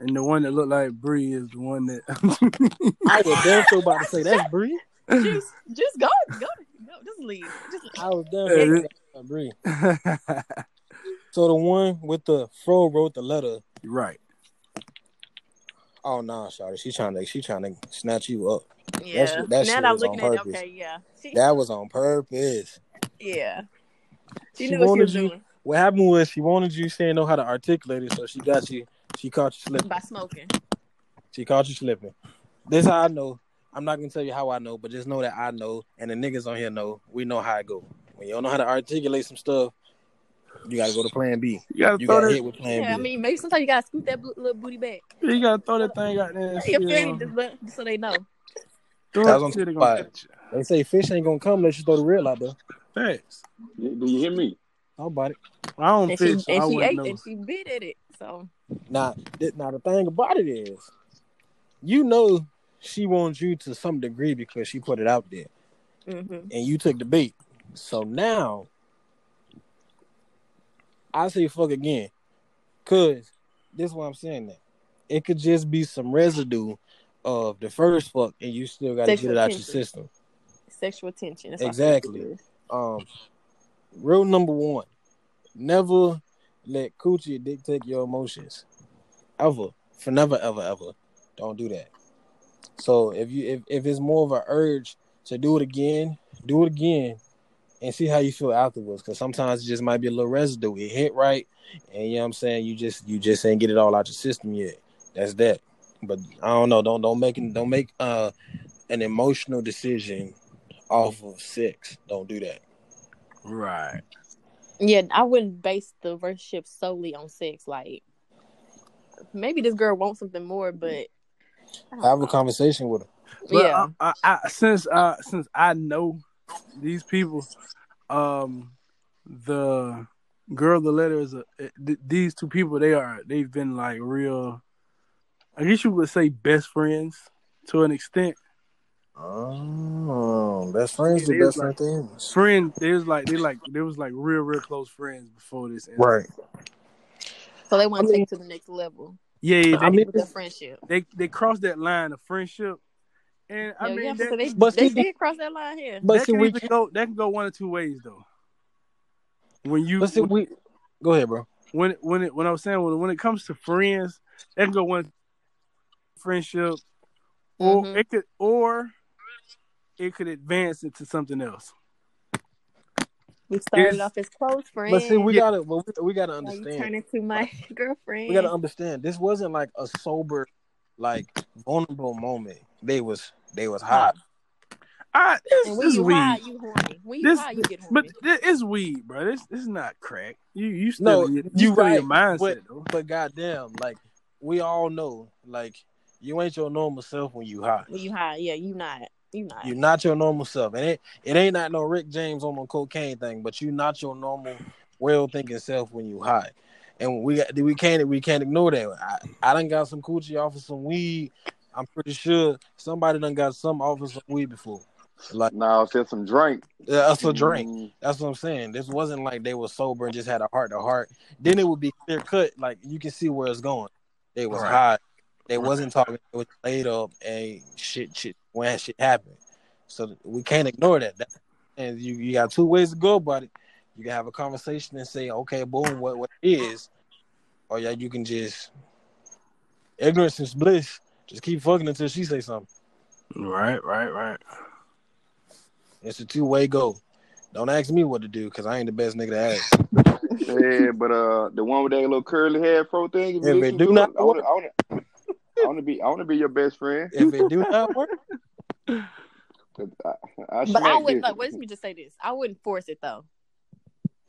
And 0.00 0.14
the 0.14 0.22
one 0.22 0.42
that 0.42 0.52
looked 0.52 0.68
like 0.68 0.92
Bri 0.92 1.32
is 1.32 1.50
the 1.50 1.58
one 1.60 1.86
that 1.86 2.02
I 3.08 3.22
was 3.24 3.44
damn 3.44 3.64
sure 3.68 3.80
about 3.80 3.98
to 4.00 4.04
say 4.06 4.22
that's 4.22 4.48
Bri. 4.50 4.78
Just, 5.10 5.48
just 5.72 5.98
go, 5.98 6.06
go, 6.32 6.38
go. 6.40 6.92
Just 7.04 7.18
leave. 7.20 7.46
Just 7.72 7.98
I 7.98 8.08
was 8.08 8.26
damn 8.30 8.46
sure 8.48 8.80
this- 8.82 8.88
agree. 9.14 9.50
So 11.30 11.48
the 11.48 11.54
one 11.54 11.98
with 12.02 12.24
the 12.26 12.46
fro 12.64 12.90
wrote 12.90 13.14
the 13.14 13.22
letter. 13.22 13.58
right. 13.84 14.20
Oh 16.04 16.20
nah, 16.20 16.48
Shawty, 16.48 16.78
she 16.78 16.92
trying 16.92 17.14
to 17.14 17.24
she 17.24 17.40
trying 17.42 17.62
to 17.62 17.74
snatch 17.90 18.28
you 18.28 18.50
up. 18.50 18.62
Yeah. 19.04 19.26
shit- 19.26 19.48
that 19.48 19.50
now 19.50 19.62
shit 19.64 19.74
that 19.74 19.84
I'm 19.86 19.92
was 19.94 20.02
on 20.02 20.10
looking 20.10 20.24
at 20.26 20.32
it, 20.32 20.36
purpose. 20.38 20.54
okay, 20.56 20.72
yeah. 20.74 20.98
She, 21.22 21.34
That 21.34 21.56
was 21.56 21.70
on 21.70 21.88
purpose. 21.88 22.80
yeah. 23.18 23.62
She, 24.56 24.66
She 24.66 24.70
knew 24.70 24.78
what 24.80 24.84
she 24.84 24.88
wanted 24.90 25.02
was 25.02 25.14
you- 25.14 25.28
doing 25.28 25.40
What 25.64 25.78
happened 25.78 26.06
was 26.08 26.28
she 26.28 26.40
wanted 26.40 26.74
you, 26.74 26.88
she 26.88 26.98
didn't 26.98 27.16
know 27.16 27.26
how 27.26 27.36
to 27.36 27.44
articulate 27.46 28.04
it, 28.04 28.12
so 28.12 28.26
she 28.26 28.40
got 28.40 28.68
you. 28.70 28.86
She 29.18 29.30
caught 29.30 29.52
you 29.54 29.60
slipping. 29.60 29.88
by 29.88 29.98
smoking. 29.98 30.46
She 31.32 31.44
caught 31.44 31.68
you 31.68 31.74
slipping. 31.74 32.14
This 32.68 32.86
how 32.86 33.02
I 33.02 33.08
know. 33.08 33.40
I'm 33.74 33.84
not 33.84 33.96
gonna 33.96 34.10
tell 34.10 34.22
you 34.22 34.32
how 34.32 34.48
I 34.50 34.60
know, 34.60 34.78
but 34.78 34.92
just 34.92 35.08
know 35.08 35.20
that 35.22 35.34
I 35.36 35.50
know, 35.50 35.82
and 35.98 36.08
the 36.10 36.14
niggas 36.14 36.46
on 36.46 36.56
here 36.56 36.70
know. 36.70 37.00
We 37.10 37.24
know 37.24 37.40
how 37.40 37.56
it 37.56 37.66
go. 37.66 37.84
When 38.14 38.28
you 38.28 38.34
don't 38.34 38.44
know 38.44 38.48
how 38.48 38.56
to 38.58 38.68
articulate 38.68 39.26
some 39.26 39.36
stuff, 39.36 39.74
you 40.68 40.76
gotta 40.76 40.92
go 40.94 41.02
to 41.02 41.08
Plan 41.08 41.40
B. 41.40 41.60
You 41.74 41.84
gotta 41.84 41.98
You 42.00 42.06
throw 42.06 42.20
got 42.20 42.26
that. 42.28 42.32
hit 42.32 42.44
with 42.44 42.54
Plan 42.56 42.82
Yeah, 42.82 42.94
I 42.94 42.96
B. 42.96 43.02
mean, 43.02 43.20
maybe 43.20 43.36
sometimes 43.36 43.60
you 43.60 43.66
gotta 43.66 43.86
scoot 43.86 44.06
that 44.06 44.22
bl- 44.22 44.30
little 44.36 44.54
booty 44.54 44.76
back. 44.78 45.00
You 45.20 45.40
gotta 45.42 45.62
throw 45.62 45.78
that 45.78 45.94
thing 45.96 46.18
out 46.20 46.32
there. 46.32 46.48
and 46.50 46.58
If 46.58 46.68
it, 46.68 46.80
you 46.80 47.08
um, 47.10 47.18
just, 47.66 47.76
so 47.76 47.82
they 47.84 47.96
know. 47.96 48.24
throw 49.12 49.24
That's 49.24 49.42
it, 49.42 49.44
on 49.44 49.52
see 49.52 49.60
it, 49.62 49.64
they 49.64 49.72
top 49.72 49.80
gonna 49.80 49.96
five. 49.96 50.04
catch 50.12 50.22
you. 50.22 50.28
They 50.52 50.62
say 50.62 50.82
fish 50.84 51.10
ain't 51.10 51.24
gonna 51.24 51.38
come 51.40 51.58
unless 51.58 51.78
you 51.78 51.84
throw 51.84 51.96
the 51.96 52.04
reel 52.04 52.28
out 52.28 52.38
there. 52.38 52.56
Thanks. 52.94 53.42
Do 53.76 54.06
you 54.06 54.18
hear 54.18 54.30
me? 54.30 54.56
How 54.96 55.06
about 55.06 55.32
it? 55.32 55.36
I 55.78 55.88
don't 55.88 56.10
And 56.10 56.18
fish, 56.18 56.38
she, 56.38 56.42
so 56.42 56.52
I 56.52 56.56
and 56.56 56.72
she 56.72 56.82
ate 56.82 56.96
know. 56.96 57.04
and 57.04 57.18
she 57.22 57.34
bit 57.34 57.68
at 57.68 57.82
it. 57.82 57.96
So 58.18 58.48
Now, 58.90 59.14
th- 59.38 59.54
now 59.54 59.70
the 59.70 59.78
thing 59.78 60.06
about 60.06 60.36
it 60.38 60.48
is, 60.48 60.90
you 61.82 62.04
know, 62.04 62.46
she 62.80 63.06
wants 63.06 63.40
you 63.40 63.56
to 63.56 63.74
some 63.74 64.00
degree 64.00 64.34
because 64.34 64.68
she 64.68 64.80
put 64.80 64.98
it 64.98 65.06
out 65.06 65.26
there, 65.30 65.46
hmm 66.06 66.20
and 66.50 66.64
you 66.66 66.78
took 66.78 66.98
the 66.98 67.04
bait. 67.04 67.34
So 67.74 68.02
now, 68.02 68.66
I 71.12 71.28
say 71.28 71.46
fuck 71.48 71.70
again, 71.70 72.08
cause 72.84 73.30
this 73.74 73.90
is 73.90 73.94
why 73.94 74.06
I'm 74.06 74.14
saying 74.14 74.46
that 74.48 74.58
it 75.08 75.24
could 75.24 75.38
just 75.38 75.70
be 75.70 75.84
some 75.84 76.12
residue 76.12 76.76
of 77.24 77.60
the 77.60 77.70
first 77.70 78.12
fuck, 78.12 78.34
and 78.40 78.52
you 78.52 78.66
still 78.66 78.94
got 78.94 79.06
to 79.06 79.16
get 79.16 79.30
it 79.30 79.38
out 79.38 79.50
your 79.50 79.60
system. 79.60 80.08
sexual 80.68 81.12
tension. 81.12 81.50
That's 81.50 81.62
what 81.62 81.68
I 81.68 81.70
Exactly. 81.70 82.12
think 82.20 82.30
it 82.30 82.32
is. 82.34 82.40
Um, 82.70 83.06
rule 84.00 84.24
number 84.24 84.52
one: 84.52 84.86
never 85.54 86.20
let 86.68 86.96
coochie 86.98 87.42
dictate 87.42 87.84
your 87.86 88.04
emotions. 88.04 88.64
Ever, 89.38 89.68
for 89.98 90.10
never, 90.10 90.38
ever, 90.38 90.62
ever, 90.62 90.92
don't 91.36 91.56
do 91.56 91.68
that. 91.68 91.88
So 92.76 93.10
if 93.10 93.30
you 93.30 93.48
if, 93.48 93.62
if 93.68 93.86
it's 93.86 94.00
more 94.00 94.24
of 94.24 94.32
an 94.32 94.42
urge 94.46 94.96
to 95.26 95.38
do 95.38 95.56
it 95.56 95.62
again, 95.62 96.18
do 96.46 96.64
it 96.64 96.68
again, 96.68 97.16
and 97.82 97.94
see 97.94 98.06
how 98.06 98.18
you 98.18 98.32
feel 98.32 98.52
afterwards. 98.52 99.02
Because 99.02 99.18
sometimes 99.18 99.62
it 99.62 99.68
just 99.68 99.82
might 99.82 100.00
be 100.00 100.08
a 100.08 100.10
little 100.10 100.30
residue. 100.30 100.76
It 100.76 100.90
hit 100.90 101.14
right, 101.14 101.46
and 101.92 102.04
you 102.04 102.16
know 102.16 102.20
what 102.20 102.26
I'm 102.26 102.32
saying. 102.34 102.64
You 102.64 102.74
just 102.74 103.08
you 103.08 103.18
just 103.18 103.44
ain't 103.44 103.60
get 103.60 103.70
it 103.70 103.78
all 103.78 103.94
out 103.94 104.08
your 104.08 104.14
system 104.14 104.54
yet. 104.54 104.76
That's 105.14 105.34
that. 105.34 105.60
But 106.02 106.20
I 106.42 106.48
don't 106.48 106.68
know. 106.68 106.82
Don't 106.82 107.00
don't 107.00 107.18
make 107.18 107.36
don't 107.52 107.70
make 107.70 107.88
uh 107.98 108.30
an 108.90 109.02
emotional 109.02 109.62
decision 109.62 110.34
off 110.88 111.22
of 111.22 111.40
sex. 111.40 111.98
Don't 112.08 112.28
do 112.28 112.40
that. 112.40 112.60
Right. 113.44 114.02
Yeah, 114.80 115.02
I 115.10 115.24
wouldn't 115.24 115.62
base 115.62 115.92
the 116.02 116.16
relationship 116.16 116.66
solely 116.66 117.14
on 117.14 117.28
sex. 117.28 117.66
Like 117.66 118.02
maybe 119.32 119.60
this 119.60 119.74
girl 119.74 119.96
wants 119.96 120.20
something 120.20 120.44
more, 120.44 120.72
but 120.72 121.06
I 121.92 121.96
don't 121.96 122.04
Have 122.04 122.22
a 122.22 122.26
conversation 122.26 122.88
with 122.88 123.02
her. 123.02 123.08
But 123.50 123.64
yeah. 123.64 123.86
I, 124.00 124.12
I, 124.22 124.38
I, 124.44 124.48
since 124.48 124.86
uh 124.86 125.16
since 125.20 125.48
I 125.54 125.74
know 125.74 126.20
these 126.80 127.02
people, 127.02 127.46
um, 128.08 128.72
the 129.26 130.06
girl, 130.54 130.80
the 130.80 130.92
letter 130.92 131.20
is 131.20 131.34
a, 131.34 131.44
th- 131.84 131.98
these 132.06 132.34
two 132.34 132.48
people. 132.48 132.78
They 132.78 132.94
are 132.94 133.20
they've 133.26 133.50
been 133.50 133.76
like 133.76 133.98
real. 134.00 134.62
I 135.56 135.64
guess 135.64 135.82
you 135.84 135.90
would 135.90 136.08
say 136.08 136.28
best 136.28 136.68
friends 136.68 137.18
to 137.68 137.82
an 137.82 137.90
extent. 137.90 138.36
Oh, 139.20 140.70
best 140.72 140.94
friends 140.96 141.22
Yeah, 141.22 141.32
do 141.34 141.44
best 141.44 141.56
was 141.56 141.56
friend 141.56 141.76
things. 141.76 142.32
Friend, 142.32 142.72
they 142.78 142.92
was 142.92 143.06
like 143.06 143.26
they 143.26 143.36
like 143.36 143.58
they 143.68 143.80
was 143.80 143.98
like 143.98 144.12
real 144.14 144.42
real 144.42 144.60
close 144.60 144.88
friends 144.88 145.28
before 145.30 145.68
this. 145.68 145.88
ended. 145.88 146.00
Right. 146.00 146.26
So 147.68 147.76
they 147.76 147.86
want 147.86 148.00
I 148.00 148.06
to 148.06 148.12
mean- 148.12 148.20
take 148.20 148.22
it 148.22 148.28
to 148.30 148.36
the 148.36 148.44
next 148.48 148.68
level 148.68 149.16
Yeah, 149.40 149.58
yeah, 149.58 149.76
I 149.78 149.90
they, 149.90 149.96
mean, 149.96 150.06
with 150.06 150.14
their 150.14 150.26
friendship. 150.26 150.78
they 150.86 151.04
they 151.16 151.28
crossed 151.28 151.62
that 151.62 151.78
line 151.78 152.12
of 152.12 152.20
friendship, 152.22 152.76
and 153.50 153.74
I 153.80 153.88
Yeah, 153.88 153.94
mean 153.94 154.04
yeah, 154.04 154.12
that, 154.14 154.28
so 154.30 154.36
they, 154.36 154.48
but 154.50 154.74
they 154.76 154.88
see- 154.88 155.02
did 155.02 155.14
cross 155.16 155.36
that 155.38 155.52
line 155.52 155.78
here. 155.78 156.00
But 156.02 156.18
that 156.20 156.26
see, 156.26 156.32
can 156.32 156.40
we 156.40 156.52
can't. 156.52 156.70
go 156.70 156.88
that 156.92 157.06
can 157.06 157.14
go 157.14 157.28
one 157.28 157.46
or 157.46 157.50
two 157.50 157.68
ways 157.68 158.00
though. 158.04 158.24
When 159.64 159.84
you 159.84 160.00
But 160.00 160.10
see, 160.10 160.20
we. 160.20 160.46
Go 161.02 161.12
ahead, 161.14 161.28
bro. 161.28 161.46
when 161.72 161.96
when 162.00 162.22
it 162.22 162.34
when 162.34 162.46
I 162.46 162.50
was 162.52 162.62
saying 162.62 162.80
when 162.80 162.98
when 162.98 163.10
it 163.10 163.18
comes 163.18 163.44
to 163.46 163.54
friends, 163.54 164.20
that 164.56 164.64
can 164.64 164.72
go 164.72 164.84
one 164.84 165.12
friendship, 166.16 166.74
or 167.58 167.84
Mhm. 167.84 167.96
it 167.96 168.08
could 168.10 168.24
or 168.38 168.90
it 169.98 170.14
could 170.14 170.28
advance 170.28 170.82
into 170.82 171.04
something 171.04 171.40
else. 171.40 171.72
We 173.48 173.58
started 173.60 173.94
It's- 173.94 174.00
off 174.00 174.18
as 174.18 174.28
close 174.28 174.64
friends. 174.68 174.92
But 174.92 175.02
see, 175.02 175.16
we 175.16 175.34
Yeah. 175.34 175.40
gotta. 175.40 175.62
But 175.64 175.86
we, 175.98 176.06
we 176.08 176.12
gotta 176.14 176.40
now 176.42 176.50
you 176.50 176.58
understand. 176.58 176.82
turn 176.82 176.94
into 176.94 177.22
my 177.22 177.50
girlfriend. 177.74 178.28
We 178.28 178.34
gotta 178.34 178.52
understand. 178.52 179.02
This 179.02 179.18
wasn't 179.18 179.52
like 179.52 179.70
a 179.76 179.86
sober, 179.86 180.46
like 180.98 181.26
vulnerable 181.64 182.14
moment. 182.14 182.58
They 182.82 183.00
was 183.00 183.32
they 183.54 183.68
was 183.68 183.80
hot. 183.80 184.16
I 185.14 185.38
this, 185.50 185.66
and 185.68 185.78
when 185.78 185.86
this 185.86 185.96
you 185.96 186.02
weed, 186.02 186.14
high, 186.14 186.36
you 186.36 186.58
horny. 186.58 187.00
When 187.02 187.20
you 187.20 187.28
This- 187.30 187.40
high, 187.40 187.52
you 187.52 187.62
get 187.62 187.80
but 187.90 188.04
horny. 188.04 188.08
this, 188.22 188.40
it's 188.42 188.62
weed, 188.62 189.08
bro. 189.08 189.24
This 189.24 189.46
this 189.46 189.60
is 189.60 189.68
not 189.68 189.98
crack. 190.00 190.36
You 190.52 190.66
you 190.66 190.92
still 190.92 191.06
No, 191.06 191.26
in 191.26 191.34
your, 191.36 191.44
you, 191.44 191.50
you 191.54 191.72
still 191.72 191.86
in 191.86 191.92
your 191.94 192.02
right, 192.02 192.38
mindset 192.38 192.60
though. 192.68 192.84
But 192.92 193.06
goddamn, 193.06 193.70
like 193.80 193.96
we 194.40 194.60
all 194.60 194.90
know, 194.90 195.30
like 195.46 195.74
you 196.20 196.38
ain't 196.42 196.54
your 196.54 196.68
normal 196.68 197.00
self 197.00 197.34
when 197.34 197.46
you 197.46 197.62
hot. 197.62 197.88
when 197.88 198.02
you 198.02 198.12
high, 198.12 198.36
yeah, 198.36 198.52
you 198.54 198.74
not. 198.74 199.08
You 199.32 199.44
not. 199.44 199.64
You're 199.66 199.76
not 199.76 200.04
your 200.04 200.16
normal 200.16 200.44
self, 200.44 200.74
and 200.74 200.84
it 200.84 201.00
it 201.22 201.36
ain't 201.36 201.52
not 201.54 201.70
no 201.70 201.82
Rick 201.82 202.08
James 202.08 202.42
on 202.44 202.56
no 202.56 202.66
cocaine 202.66 203.18
thing, 203.18 203.42
but 203.42 203.60
you're 203.60 203.72
not 203.72 204.00
your 204.00 204.16
normal, 204.16 204.56
well 204.98 205.28
thinking 205.28 205.58
self 205.58 205.92
when 205.92 206.08
you 206.08 206.22
high. 206.22 206.50
And 206.98 207.22
we 207.22 207.36
got 207.36 207.52
we 207.54 207.74
can't 207.74 208.08
we 208.08 208.20
can't 208.20 208.42
ignore 208.42 208.70
that. 208.70 208.88
I, 209.42 209.50
I 209.50 209.54
done 209.54 209.68
got 209.68 209.88
some 209.88 210.00
coochie 210.02 210.40
off 210.42 210.56
of 210.56 210.62
some 210.62 210.82
weed. 210.82 211.30
I'm 211.74 211.86
pretty 211.86 212.12
sure 212.12 212.58
somebody 212.76 213.18
done 213.18 213.34
got 213.34 213.54
some 213.54 213.80
off 213.82 214.00
of 214.00 214.10
some 214.10 214.22
weed 214.28 214.46
before. 214.46 214.80
Like 215.32 215.52
no, 215.52 215.66
Now 215.66 215.84
said 215.84 216.08
some 216.08 216.24
drink. 216.24 216.64
uh, 216.82 216.84
that's 216.86 217.24
a 217.24 217.32
drink. 217.32 217.68
Mm, 217.68 217.92
That's 218.00 218.20
what 218.20 218.28
I'm 218.28 218.34
saying. 218.34 218.72
This 218.72 218.88
wasn't 218.88 219.24
like 219.24 219.42
they 219.42 219.54
were 219.54 219.68
sober 219.68 220.06
and 220.06 220.14
just 220.14 220.28
had 220.28 220.40
a 220.40 220.48
heart 220.52 220.70
to 220.70 220.80
heart. 220.80 221.10
Then 221.38 221.58
it 221.58 221.68
would 221.68 221.80
be 221.80 221.92
clear 222.06 222.20
cut. 222.20 222.52
Like 222.56 222.78
you 222.82 222.98
can 222.98 223.10
see 223.10 223.28
where 223.28 223.48
it's 223.48 223.60
going. 223.60 223.90
They 224.34 224.46
was 224.46 224.62
Right. 224.62 224.70
high. 224.70 224.98
They 225.48 225.58
wasn't 225.58 225.92
talking. 225.92 226.18
They 226.32 226.38
was 226.38 226.46
laid 226.62 226.86
up 226.86 227.10
and 227.26 227.60
shit, 227.76 228.16
shit 228.16 228.36
when 228.52 228.78
shit 228.78 228.96
happened. 228.98 229.36
So 229.86 230.14
we 230.22 230.42
can't 230.42 230.68
ignore 230.68 231.00
that. 231.00 231.16
that 231.16 231.28
and 231.78 231.98
you, 231.98 232.14
you 232.14 232.32
got 232.32 232.50
two 232.50 232.66
ways 232.66 232.90
to 232.90 232.96
go 232.96 233.14
about 233.14 233.44
it. 233.44 233.50
You 233.96 234.04
can 234.04 234.12
have 234.12 234.26
a 234.26 234.32
conversation 234.32 234.98
and 234.98 235.08
say, 235.08 235.30
okay, 235.30 235.64
boom, 235.64 236.00
what 236.00 236.18
what 236.18 236.30
it 236.42 236.60
is, 236.60 236.90
or 237.68 237.78
yeah, 237.78 237.90
you 237.90 238.10
can 238.10 238.24
just 238.24 238.70
ignorance 239.96 240.38
is 240.38 240.54
bliss. 240.54 241.00
Just 241.26 241.42
keep 241.42 241.62
fucking 241.62 241.88
until 241.88 242.08
she 242.08 242.24
say 242.24 242.40
something. 242.40 242.68
Right, 243.36 243.82
right, 243.84 244.08
right. 244.08 244.38
It's 246.02 246.20
a 246.20 246.24
two 246.24 246.44
way 246.44 246.66
go. 246.66 246.96
Don't 247.54 247.68
ask 247.68 247.90
me 247.90 248.04
what 248.04 248.22
to 248.22 248.28
do 248.28 248.44
because 248.44 248.66
I 248.66 248.78
ain't 248.78 248.86
the 248.86 248.92
best 248.92 249.16
nigga 249.16 249.30
to 249.30 249.38
ask. 249.38 249.74
yeah, 250.46 250.92
but 250.92 251.10
uh, 251.10 251.48
the 251.54 251.64
one 251.64 251.82
with 251.82 251.92
that 251.92 252.02
little 252.02 252.22
curly 252.22 252.60
hair 252.60 252.84
fro 252.84 253.08
thing. 253.08 253.36
If, 253.36 253.42
you 253.42 253.48
If 253.48 253.56
it 253.56 253.60
listen 253.60 253.78
do 253.78 253.86
to 253.86 253.92
not 253.92 254.10
I 254.18 254.22
wanna, 254.22 254.42
I 255.62 255.66
wanna, 255.66 255.82
be, 255.82 256.00
I 256.02 256.06
wanna 256.08 256.24
be 256.24 256.36
your 256.36 256.48
best 256.48 256.78
friend. 256.78 257.10
If 257.14 257.34
it 257.34 257.48
do 257.48 257.58
not 257.70 257.94
work, 257.94 258.10
'Cause 258.86 259.88
I, 260.04 260.10
I 260.48 260.64
but 260.64 260.82
I 260.82 260.96
wouldn't. 260.98 261.22
this. 261.22 261.30
Like, 261.30 261.36
let 261.38 261.52
me 261.54 261.66
just 261.66 261.82
say 261.82 261.92
this: 261.92 262.12
I 262.20 262.32
wouldn't 262.32 262.62
force 262.64 262.88
it 262.88 262.98
though. 263.00 263.24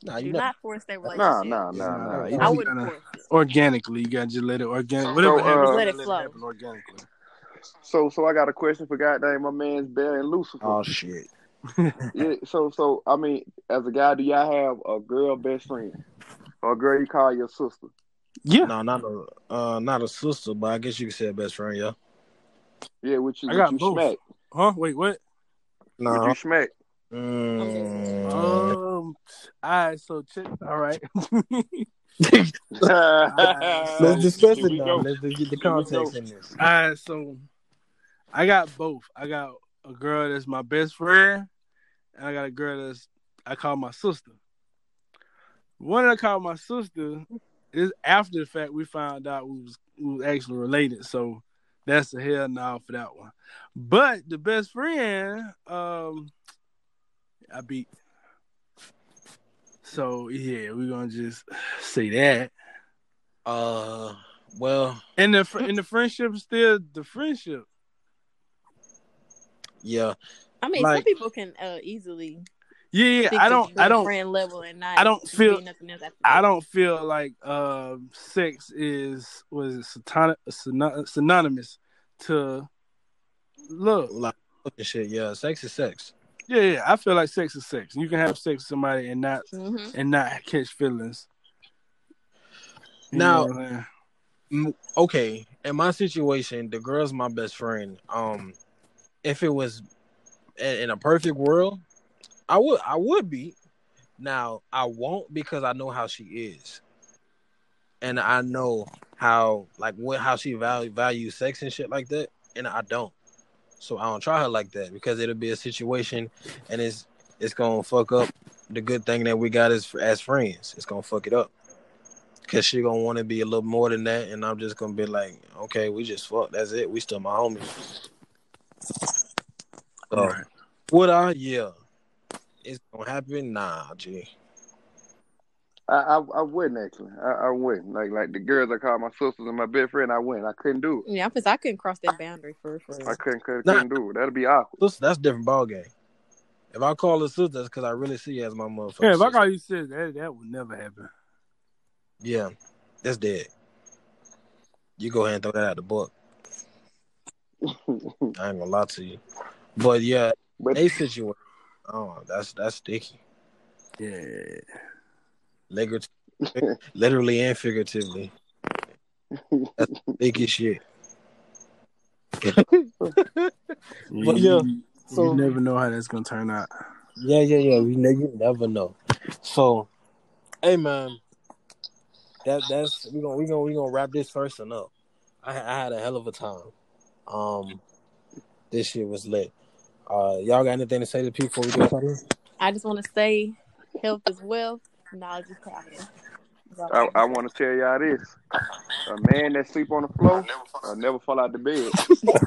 nah, 0.04 0.18
Do 0.20 0.26
you 0.26 0.32
know. 0.32 0.38
not 0.38 0.56
force 0.62 0.84
that 0.86 1.00
relationship. 1.00 1.46
Nah, 1.46 1.70
nah, 1.70 1.72
Yeah, 1.72 1.78
nah, 1.86 1.96
nah, 1.96 2.16
nah. 2.20 2.26
you 2.26 2.38
I 2.38 2.48
wouldn't 2.50 2.76
gotta- 2.78 2.90
force 2.90 3.02
it. 3.14 3.20
Organically, 3.32 4.00
you 4.00 4.06
gotta 4.06 4.26
just 4.28 4.44
let 4.44 4.60
it 4.60 4.66
organic. 4.66 5.06
So, 5.08 5.14
Whatever 5.14 5.40
uh, 5.40 5.44
happens, 5.44 5.76
Let 5.76 5.88
it 5.88 5.96
let 5.96 6.04
flow. 6.04 6.18
it 6.18 6.22
happen 6.22 6.42
organically. 6.42 7.04
So, 7.82 8.08
so 8.08 8.26
I 8.26 8.32
got 8.32 8.48
a 8.48 8.52
question 8.52 8.86
for 8.86 8.96
goddamn 8.96 9.42
my 9.42 9.50
man's 9.50 9.88
Bear 9.88 10.18
and 10.20 10.28
Lucifer. 10.28 10.64
Oh 10.66 10.82
shit. 10.82 11.26
Yeah, 12.14 12.34
so 12.44 12.70
so 12.70 13.02
I 13.06 13.16
mean, 13.16 13.44
as 13.68 13.86
a 13.86 13.90
guy, 13.90 14.14
do 14.14 14.22
y'all 14.22 14.50
have 14.50 14.78
a 14.86 14.98
girl 15.00 15.36
best 15.36 15.66
friend 15.66 15.92
or 16.62 16.72
a 16.72 16.76
girl 16.76 17.00
you 17.00 17.06
call 17.06 17.34
your 17.34 17.48
sister? 17.48 17.88
Yeah, 18.42 18.64
No, 18.64 18.82
not 18.82 19.02
a 19.04 19.24
uh, 19.50 19.80
not 19.80 20.02
a 20.02 20.08
sister, 20.08 20.54
but 20.54 20.72
I 20.72 20.78
guess 20.78 20.98
you 20.98 21.06
could 21.08 21.16
say 21.16 21.26
a 21.26 21.32
best 21.32 21.54
friend, 21.56 21.76
yeah. 21.76 21.92
Yeah, 23.02 23.18
which 23.18 23.42
you, 23.42 23.50
I 23.50 23.54
got 23.54 23.72
you 23.72 23.78
both. 23.78 23.94
smack, 23.94 24.16
huh? 24.52 24.72
Wait, 24.76 24.96
what? 24.96 25.12
which 25.12 25.18
No. 25.98 26.26
you 26.26 26.34
smack. 26.34 26.68
Mm, 27.12 28.32
Um, 28.32 29.14
all 29.62 29.70
right. 29.70 30.00
So 30.00 30.22
check. 30.22 30.46
All 30.66 30.78
right. 30.78 31.02
let's 32.80 34.22
discuss 34.22 34.58
it 34.58 34.72
now. 34.72 34.96
Let's 34.96 35.20
just 35.20 35.36
get 35.36 35.50
the 35.50 35.56
Here 35.56 35.72
context 35.72 36.14
in 36.14 36.24
this. 36.26 36.56
All 36.58 36.66
right, 36.66 36.98
so 36.98 37.36
I 38.32 38.46
got 38.46 38.76
both. 38.76 39.02
I 39.16 39.26
got 39.26 39.52
a 39.84 39.92
girl 39.92 40.32
that's 40.32 40.46
my 40.46 40.62
best 40.62 40.94
friend, 40.94 41.48
and 42.14 42.26
I 42.26 42.32
got 42.32 42.44
a 42.44 42.50
girl 42.50 42.86
that's 42.86 43.08
I 43.46 43.54
call 43.54 43.76
my 43.76 43.90
sister. 43.90 44.32
One 45.78 46.04
that 46.04 46.12
I 46.12 46.16
call 46.16 46.40
my 46.40 46.56
sister 46.56 47.24
is 47.72 47.92
after 48.04 48.38
the 48.38 48.46
fact 48.46 48.72
we 48.72 48.84
found 48.84 49.26
out 49.26 49.48
we 49.48 49.60
was 49.62 49.78
we 49.98 50.14
was 50.14 50.22
actually 50.26 50.56
related. 50.56 51.04
So 51.04 51.42
that's 51.86 52.14
a 52.14 52.20
hell 52.20 52.48
no 52.48 52.80
for 52.84 52.92
that 52.92 53.16
one. 53.16 53.32
But 53.74 54.28
the 54.28 54.38
best 54.38 54.72
friend, 54.72 55.52
um, 55.66 56.28
I 57.52 57.60
beat. 57.66 57.88
So 59.82 60.28
yeah, 60.28 60.70
we're 60.72 60.88
gonna 60.88 61.08
just 61.08 61.44
say 61.80 62.10
that. 62.10 62.52
Uh, 63.44 64.14
well, 64.58 65.02
And 65.16 65.34
the 65.34 65.46
and 65.58 65.78
the 65.78 65.82
friendship 65.82 66.34
is 66.34 66.42
still 66.42 66.78
the 66.92 67.04
friendship. 67.04 67.64
yeah. 69.82 70.14
I 70.62 70.68
mean, 70.68 70.82
some 70.84 71.02
people 71.02 71.30
can 71.30 71.54
uh, 71.60 71.78
easily. 71.82 72.44
Yeah, 72.92 73.30
yeah. 73.32 73.38
I 73.40 73.48
don't, 73.48 73.78
I 73.78 73.88
don't, 73.88 74.04
friend 74.04 74.32
level 74.32 74.62
and 74.62 74.80
not. 74.80 74.98
I 74.98 75.04
don't 75.04 75.26
feel- 75.28 75.60
nothing 75.60 75.90
else 75.90 76.02
I 76.24 76.40
don't 76.40 76.64
feel 76.64 77.04
like 77.04 77.34
uh, 77.42 77.96
sex 78.12 78.70
is 78.70 79.44
was 79.50 79.76
it 79.76 79.84
synony- 80.04 80.36
syno- 80.50 81.08
synonymous 81.08 81.78
to 82.20 82.68
love. 83.68 84.10
Like 84.10 84.34
fucking 84.64 84.84
shit. 84.84 85.08
Yeah, 85.08 85.34
sex 85.34 85.62
is 85.62 85.72
sex. 85.72 86.12
Yeah, 86.48 86.62
yeah. 86.62 86.82
I 86.84 86.96
feel 86.96 87.14
like 87.14 87.28
sex 87.28 87.54
is 87.54 87.64
sex. 87.64 87.94
You 87.94 88.08
can 88.08 88.18
have 88.18 88.36
sex 88.36 88.62
with 88.62 88.66
somebody 88.66 89.08
and 89.08 89.20
not 89.20 89.42
Mhm. 89.52 89.94
and 89.94 90.10
not 90.10 90.44
catch 90.44 90.68
feelings. 90.70 91.28
You 93.12 93.18
Now- 93.18 93.46
know 93.46 93.52
what 93.52 93.56
I'm 93.62 93.68
saying? 94.50 94.74
Okay, 94.96 95.46
in 95.64 95.76
my 95.76 95.92
situation, 95.92 96.70
the 96.70 96.80
girl's 96.80 97.12
my 97.12 97.28
best 97.28 97.54
friend. 97.54 98.00
Um, 98.08 98.52
if 99.22 99.44
it 99.44 99.48
was 99.54 99.80
in, 100.56 100.76
in 100.80 100.90
a 100.90 100.96
perfect 100.96 101.36
world, 101.36 101.78
I 102.50 102.58
would, 102.58 102.80
I 102.84 102.96
would 102.96 103.30
be. 103.30 103.54
Now 104.18 104.62
I 104.72 104.84
won't 104.84 105.32
because 105.32 105.62
I 105.64 105.72
know 105.72 105.88
how 105.88 106.06
she 106.08 106.24
is, 106.24 106.82
and 108.02 108.20
I 108.20 108.42
know 108.42 108.86
how 109.16 109.68
like 109.78 109.94
what 109.94 110.20
how 110.20 110.36
she 110.36 110.52
value 110.54 110.90
values 110.90 111.36
sex 111.36 111.62
and 111.62 111.72
shit 111.72 111.88
like 111.88 112.08
that, 112.08 112.28
and 112.56 112.66
I 112.68 112.82
don't. 112.82 113.12
So 113.78 113.96
I 113.96 114.04
don't 114.04 114.20
try 114.20 114.42
her 114.42 114.48
like 114.48 114.72
that 114.72 114.92
because 114.92 115.20
it'll 115.20 115.34
be 115.36 115.50
a 115.50 115.56
situation, 115.56 116.28
and 116.68 116.80
it's 116.82 117.06
it's 117.38 117.54
gonna 117.54 117.82
fuck 117.82 118.12
up 118.12 118.28
the 118.68 118.82
good 118.82 119.06
thing 119.06 119.24
that 119.24 119.38
we 119.38 119.48
got 119.48 119.70
as 119.72 119.94
as 119.94 120.20
friends. 120.20 120.74
It's 120.76 120.84
gonna 120.84 121.02
fuck 121.02 121.26
it 121.26 121.32
up. 121.32 121.50
Cause 122.46 122.66
she 122.66 122.82
gonna 122.82 123.00
want 123.00 123.16
to 123.16 123.24
be 123.24 123.42
a 123.42 123.44
little 123.44 123.62
more 123.62 123.88
than 123.90 124.02
that, 124.04 124.28
and 124.28 124.44
I'm 124.44 124.58
just 124.58 124.76
gonna 124.76 124.92
be 124.92 125.06
like, 125.06 125.40
okay, 125.60 125.88
we 125.88 126.02
just 126.02 126.26
fuck. 126.28 126.50
That's 126.50 126.72
it. 126.72 126.90
We 126.90 126.98
still 126.98 127.20
my 127.20 127.30
homies. 127.30 128.08
So, 130.10 130.18
uh, 130.18 130.26
Right. 130.26 130.44
would 130.90 131.10
I? 131.10 131.30
Yeah. 131.30 131.70
It's 132.70 132.78
gonna 132.94 133.10
happen? 133.10 133.52
Nah, 133.52 133.92
G. 133.96 134.28
I, 135.88 135.94
I 135.96 136.16
I 136.36 136.42
wouldn't 136.42 136.78
actually. 136.78 137.10
I, 137.20 137.48
I 137.48 137.50
wouldn't. 137.50 137.92
Like 137.92 138.12
like 138.12 138.30
the 138.30 138.38
girls 138.38 138.70
I 138.72 138.78
call 138.78 138.96
my 139.00 139.08
sisters 139.10 139.34
and 139.40 139.56
my 139.56 139.66
best 139.66 139.90
friend, 139.90 140.12
I 140.12 140.20
wouldn't. 140.20 140.46
I 140.46 140.52
couldn't 140.52 140.82
do 140.82 141.02
it. 141.04 141.12
Yeah, 141.12 141.28
because 141.28 141.46
I 141.46 141.56
couldn't 141.56 141.78
cross 141.78 141.98
that 142.04 142.16
boundary 142.16 142.54
for 142.62 142.78
for. 142.86 142.94
I 143.10 143.16
couldn't 143.16 143.42
couldn't, 143.42 143.66
Nah. 143.66 143.72
couldn't 143.72 143.88
do 143.88 144.10
it. 144.10 144.14
That'd 144.14 144.34
be 144.34 144.46
awkward. 144.46 144.88
Sister, 144.88 145.04
that's 145.04 145.18
a 145.18 145.20
different 145.20 145.46
ball 145.46 145.66
game. 145.66 145.82
If 146.72 146.80
I 146.80 146.94
call 146.94 147.22
her 147.22 147.26
sister, 147.26 147.48
that's 147.48 147.68
because 147.68 147.82
I 147.82 147.90
really 147.90 148.16
see 148.18 148.38
her 148.38 148.46
as 148.46 148.54
my 148.54 148.66
motherfucker. 148.66 149.02
Yeah, 149.02 149.14
if 149.14 149.20
I 149.20 149.24
sister. 149.24 149.30
call 149.32 149.48
you 149.50 149.58
sis, 149.58 149.88
that 149.90 150.12
that 150.14 150.32
would 150.36 150.48
never 150.48 150.76
happen. 150.76 151.08
yeah, 152.20 152.50
that's 153.02 153.16
dead. 153.16 153.48
You 154.96 155.10
go 155.10 155.22
ahead 155.24 155.34
and 155.34 155.42
throw 155.42 155.52
that 155.52 155.70
out 155.70 155.74
the 155.76 155.82
book. 155.82 156.12
I 157.64 157.66
ain't 157.88 158.36
gonna 158.38 158.64
lie 158.66 158.84
to 158.84 159.02
you, 159.04 159.18
but 159.76 160.02
yeah, 160.02 160.30
But 160.60 160.78
a 160.78 160.86
situation. 160.86 161.34
Oh, 161.92 162.18
that's 162.26 162.52
that's 162.52 162.76
sticky. 162.76 163.18
Yeah. 163.98 164.60
Lig- 165.70 166.04
literally 166.94 167.40
and 167.40 167.56
figuratively. 167.58 168.30
That's 169.76 170.00
sticky 170.14 170.46
shit. 170.46 170.82
But 172.62 173.52
You- 174.10 174.34
yeah, 174.36 174.60
you, 174.62 174.82
so- 175.06 175.24
you 175.24 175.34
never 175.34 175.60
know 175.60 175.76
how 175.78 175.88
that's 175.90 176.08
gonna 176.08 176.24
turn 176.24 176.50
out. 176.50 176.68
Yeah, 177.16 177.40
yeah, 177.40 177.58
yeah. 177.58 177.80
We 177.80 177.96
ne- 177.96 178.10
you 178.14 178.32
never 178.34 178.66
know. 178.68 178.94
So, 179.42 179.88
hey 180.62 180.76
man, 180.76 181.18
that 182.46 182.62
that's 182.68 183.06
we 183.12 183.20
gonna 183.20 183.36
we 183.36 183.46
gonna 183.46 183.60
we 183.60 183.74
gonna 183.74 183.90
wrap 183.90 184.10
this 184.12 184.30
first 184.30 184.58
one 184.58 184.72
up. 184.72 184.90
I, 185.42 185.52
I 185.60 185.78
had 185.84 185.92
a 185.92 185.98
hell 186.00 186.16
of 186.16 186.26
a 186.26 186.32
time. 186.32 186.60
Um, 187.28 187.80
this 188.70 188.86
shit 188.88 189.06
was 189.06 189.26
lit. 189.26 189.52
Uh, 190.10 190.38
y'all 190.38 190.64
got 190.64 190.70
anything 190.70 191.00
to 191.00 191.06
say 191.06 191.22
to 191.22 191.30
people 191.30 191.62
before 191.62 191.64
we 191.64 191.72
get 191.72 191.88
started? 191.88 192.18
I 192.58 192.72
just 192.72 192.84
want 192.84 193.02
to 193.02 193.10
say, 193.14 193.52
health 194.02 194.22
is 194.28 194.40
wealth, 194.42 194.80
knowledge 195.12 195.46
is 195.48 195.56
power. 195.62 195.84
I, 196.92 197.08
I 197.14 197.24
want 197.24 197.48
to 197.48 197.54
tell 197.56 197.72
y'all 197.72 197.98
this: 197.98 198.36
a 198.52 199.32
man 199.32 199.52
that 199.52 199.68
sleep 199.68 199.92
on 199.92 200.02
the 200.02 200.08
floor 200.08 200.44
will 200.82 200.96
never 200.96 201.18
fall 201.20 201.38
out 201.38 201.52
the 201.52 201.58
bed. 201.58 201.90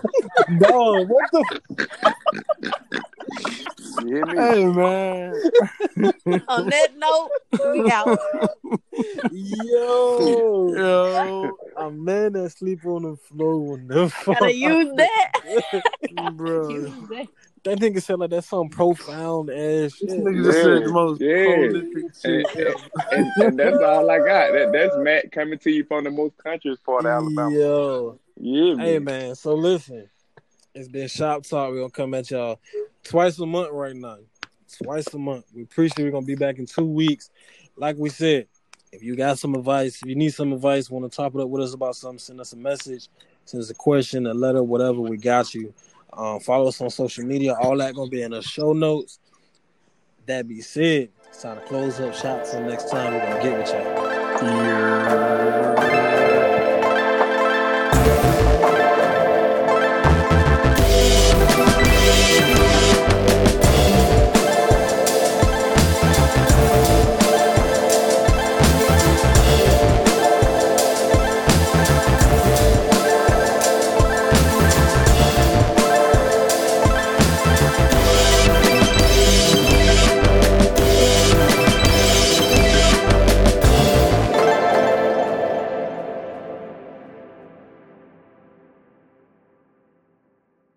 No, 0.49 1.06
what 1.06 1.31
the? 1.31 1.61
You 4.02 4.07
hear 4.07 4.26
me? 4.26 4.38
Hey 4.38 4.65
man. 4.65 5.41
On 6.48 6.69
that 6.69 6.98
note, 6.98 7.30
we 7.72 7.90
out. 7.90 8.19
Yo, 9.31 10.73
Yo, 10.76 11.57
a 11.77 11.91
man 11.91 12.34
that 12.34 12.52
sleep 12.52 12.85
on 12.85 13.03
the 13.03 13.15
floor 13.15 13.60
will 13.60 13.77
never 13.77 14.10
fall 14.10 14.34
Gotta 14.34 14.45
out. 14.48 14.56
use 14.56 14.94
that. 14.98 15.31
bro. 16.11 16.69
use 16.69 16.94
that. 17.10 17.27
That 17.64 17.80
nigga 17.80 18.02
said 18.02 18.19
like 18.19 18.30
that's 18.30 18.48
some 18.48 18.68
profound 18.68 19.49
ass 19.49 19.94
shit. 19.95 20.10
This 20.10 20.18
nigga 20.18 20.44
just 20.44 20.61
said 20.61 20.84
the 20.84 20.90
most 20.90 21.22
Yeah. 21.22 21.44
prolific 21.45 22.03
And, 22.03 22.15
shit 22.22 22.56
ever. 22.57 22.76
and, 23.11 23.31
and 23.38 23.60
that's 23.60 23.81
all 23.81 24.10
I 24.10 24.18
got. 24.19 24.52
That, 24.52 24.72
that's 24.73 24.95
Matt 24.98 25.31
coming 25.31 25.60
to 25.60 25.72
you 25.72 25.85
from 25.85 26.03
the 26.03 26.11
most 26.11 26.38
country's 26.38 26.77
part 26.80 27.06
of 27.06 27.11
Alabama. 27.11 27.56
Yo. 27.56 28.19
Yeah, 28.38 28.76
Hey 28.76 28.99
man. 28.99 29.03
man, 29.06 29.35
so 29.35 29.53
listen, 29.53 30.10
it's 30.76 30.90
been 30.90 31.07
Shop 31.07 31.44
Talk. 31.44 31.69
We're 31.72 31.77
gonna 31.77 31.90
come 31.91 32.14
at 32.15 32.31
y'all 32.31 32.60
twice 33.03 33.40
a 33.40 33.45
month 33.45 33.69
right 33.72 33.95
now. 33.95 34.18
Twice 34.84 35.14
a 35.14 35.18
month. 35.19 35.45
We 35.56 35.64
appreciate 35.64 36.03
we're 36.03 36.11
gonna 36.11 36.26
be 36.26 36.35
back 36.35 36.57
in 36.57 36.65
two 36.65 36.85
weeks. 36.85 37.30
Like 37.77 37.95
we 37.98 38.10
said, 38.10 38.48
if 38.91 39.03
you 39.03 39.15
got 39.15 39.40
some 39.40 39.56
advice, 39.56 40.02
if 40.02 40.10
you 40.10 40.15
need 40.15 40.34
some 40.34 40.52
advice, 40.52 40.90
want 40.90 41.10
to 41.10 41.15
top 41.15 41.34
it 41.35 41.41
up 41.41 41.48
with 41.48 41.61
us 41.61 41.73
about 41.73 41.95
something, 41.95 42.19
send 42.19 42.41
us 42.41 42.53
a 42.53 42.57
message, 42.57 43.07
send 43.45 43.61
us 43.64 43.69
a 43.69 43.73
question, 43.76 44.26
a 44.27 44.34
letter, 44.34 44.64
whatever. 44.64 44.99
We 44.99 45.18
got 45.18 45.53
you. 45.53 45.73
Um, 46.18 46.40
follow 46.40 46.68
us 46.68 46.81
on 46.81 46.90
social 46.90 47.26
media. 47.26 47.56
All 47.61 47.77
that 47.77 47.95
gonna 47.95 48.10
be 48.10 48.22
in 48.22 48.31
the 48.31 48.41
show 48.41 48.73
notes. 48.73 49.19
That 50.26 50.48
be 50.48 50.61
said, 50.61 51.10
it's 51.27 51.41
time 51.41 51.60
to 51.60 51.65
close 51.65 51.99
up 51.99 52.14
shop. 52.14 52.45
Till 52.49 52.61
next 52.61 52.90
time, 52.90 53.14
we're 53.14 53.19
gonna 53.19 53.44
get 53.44 53.57
with 53.57 53.69
y'all. 53.69 54.48
Yeah. 54.48 55.43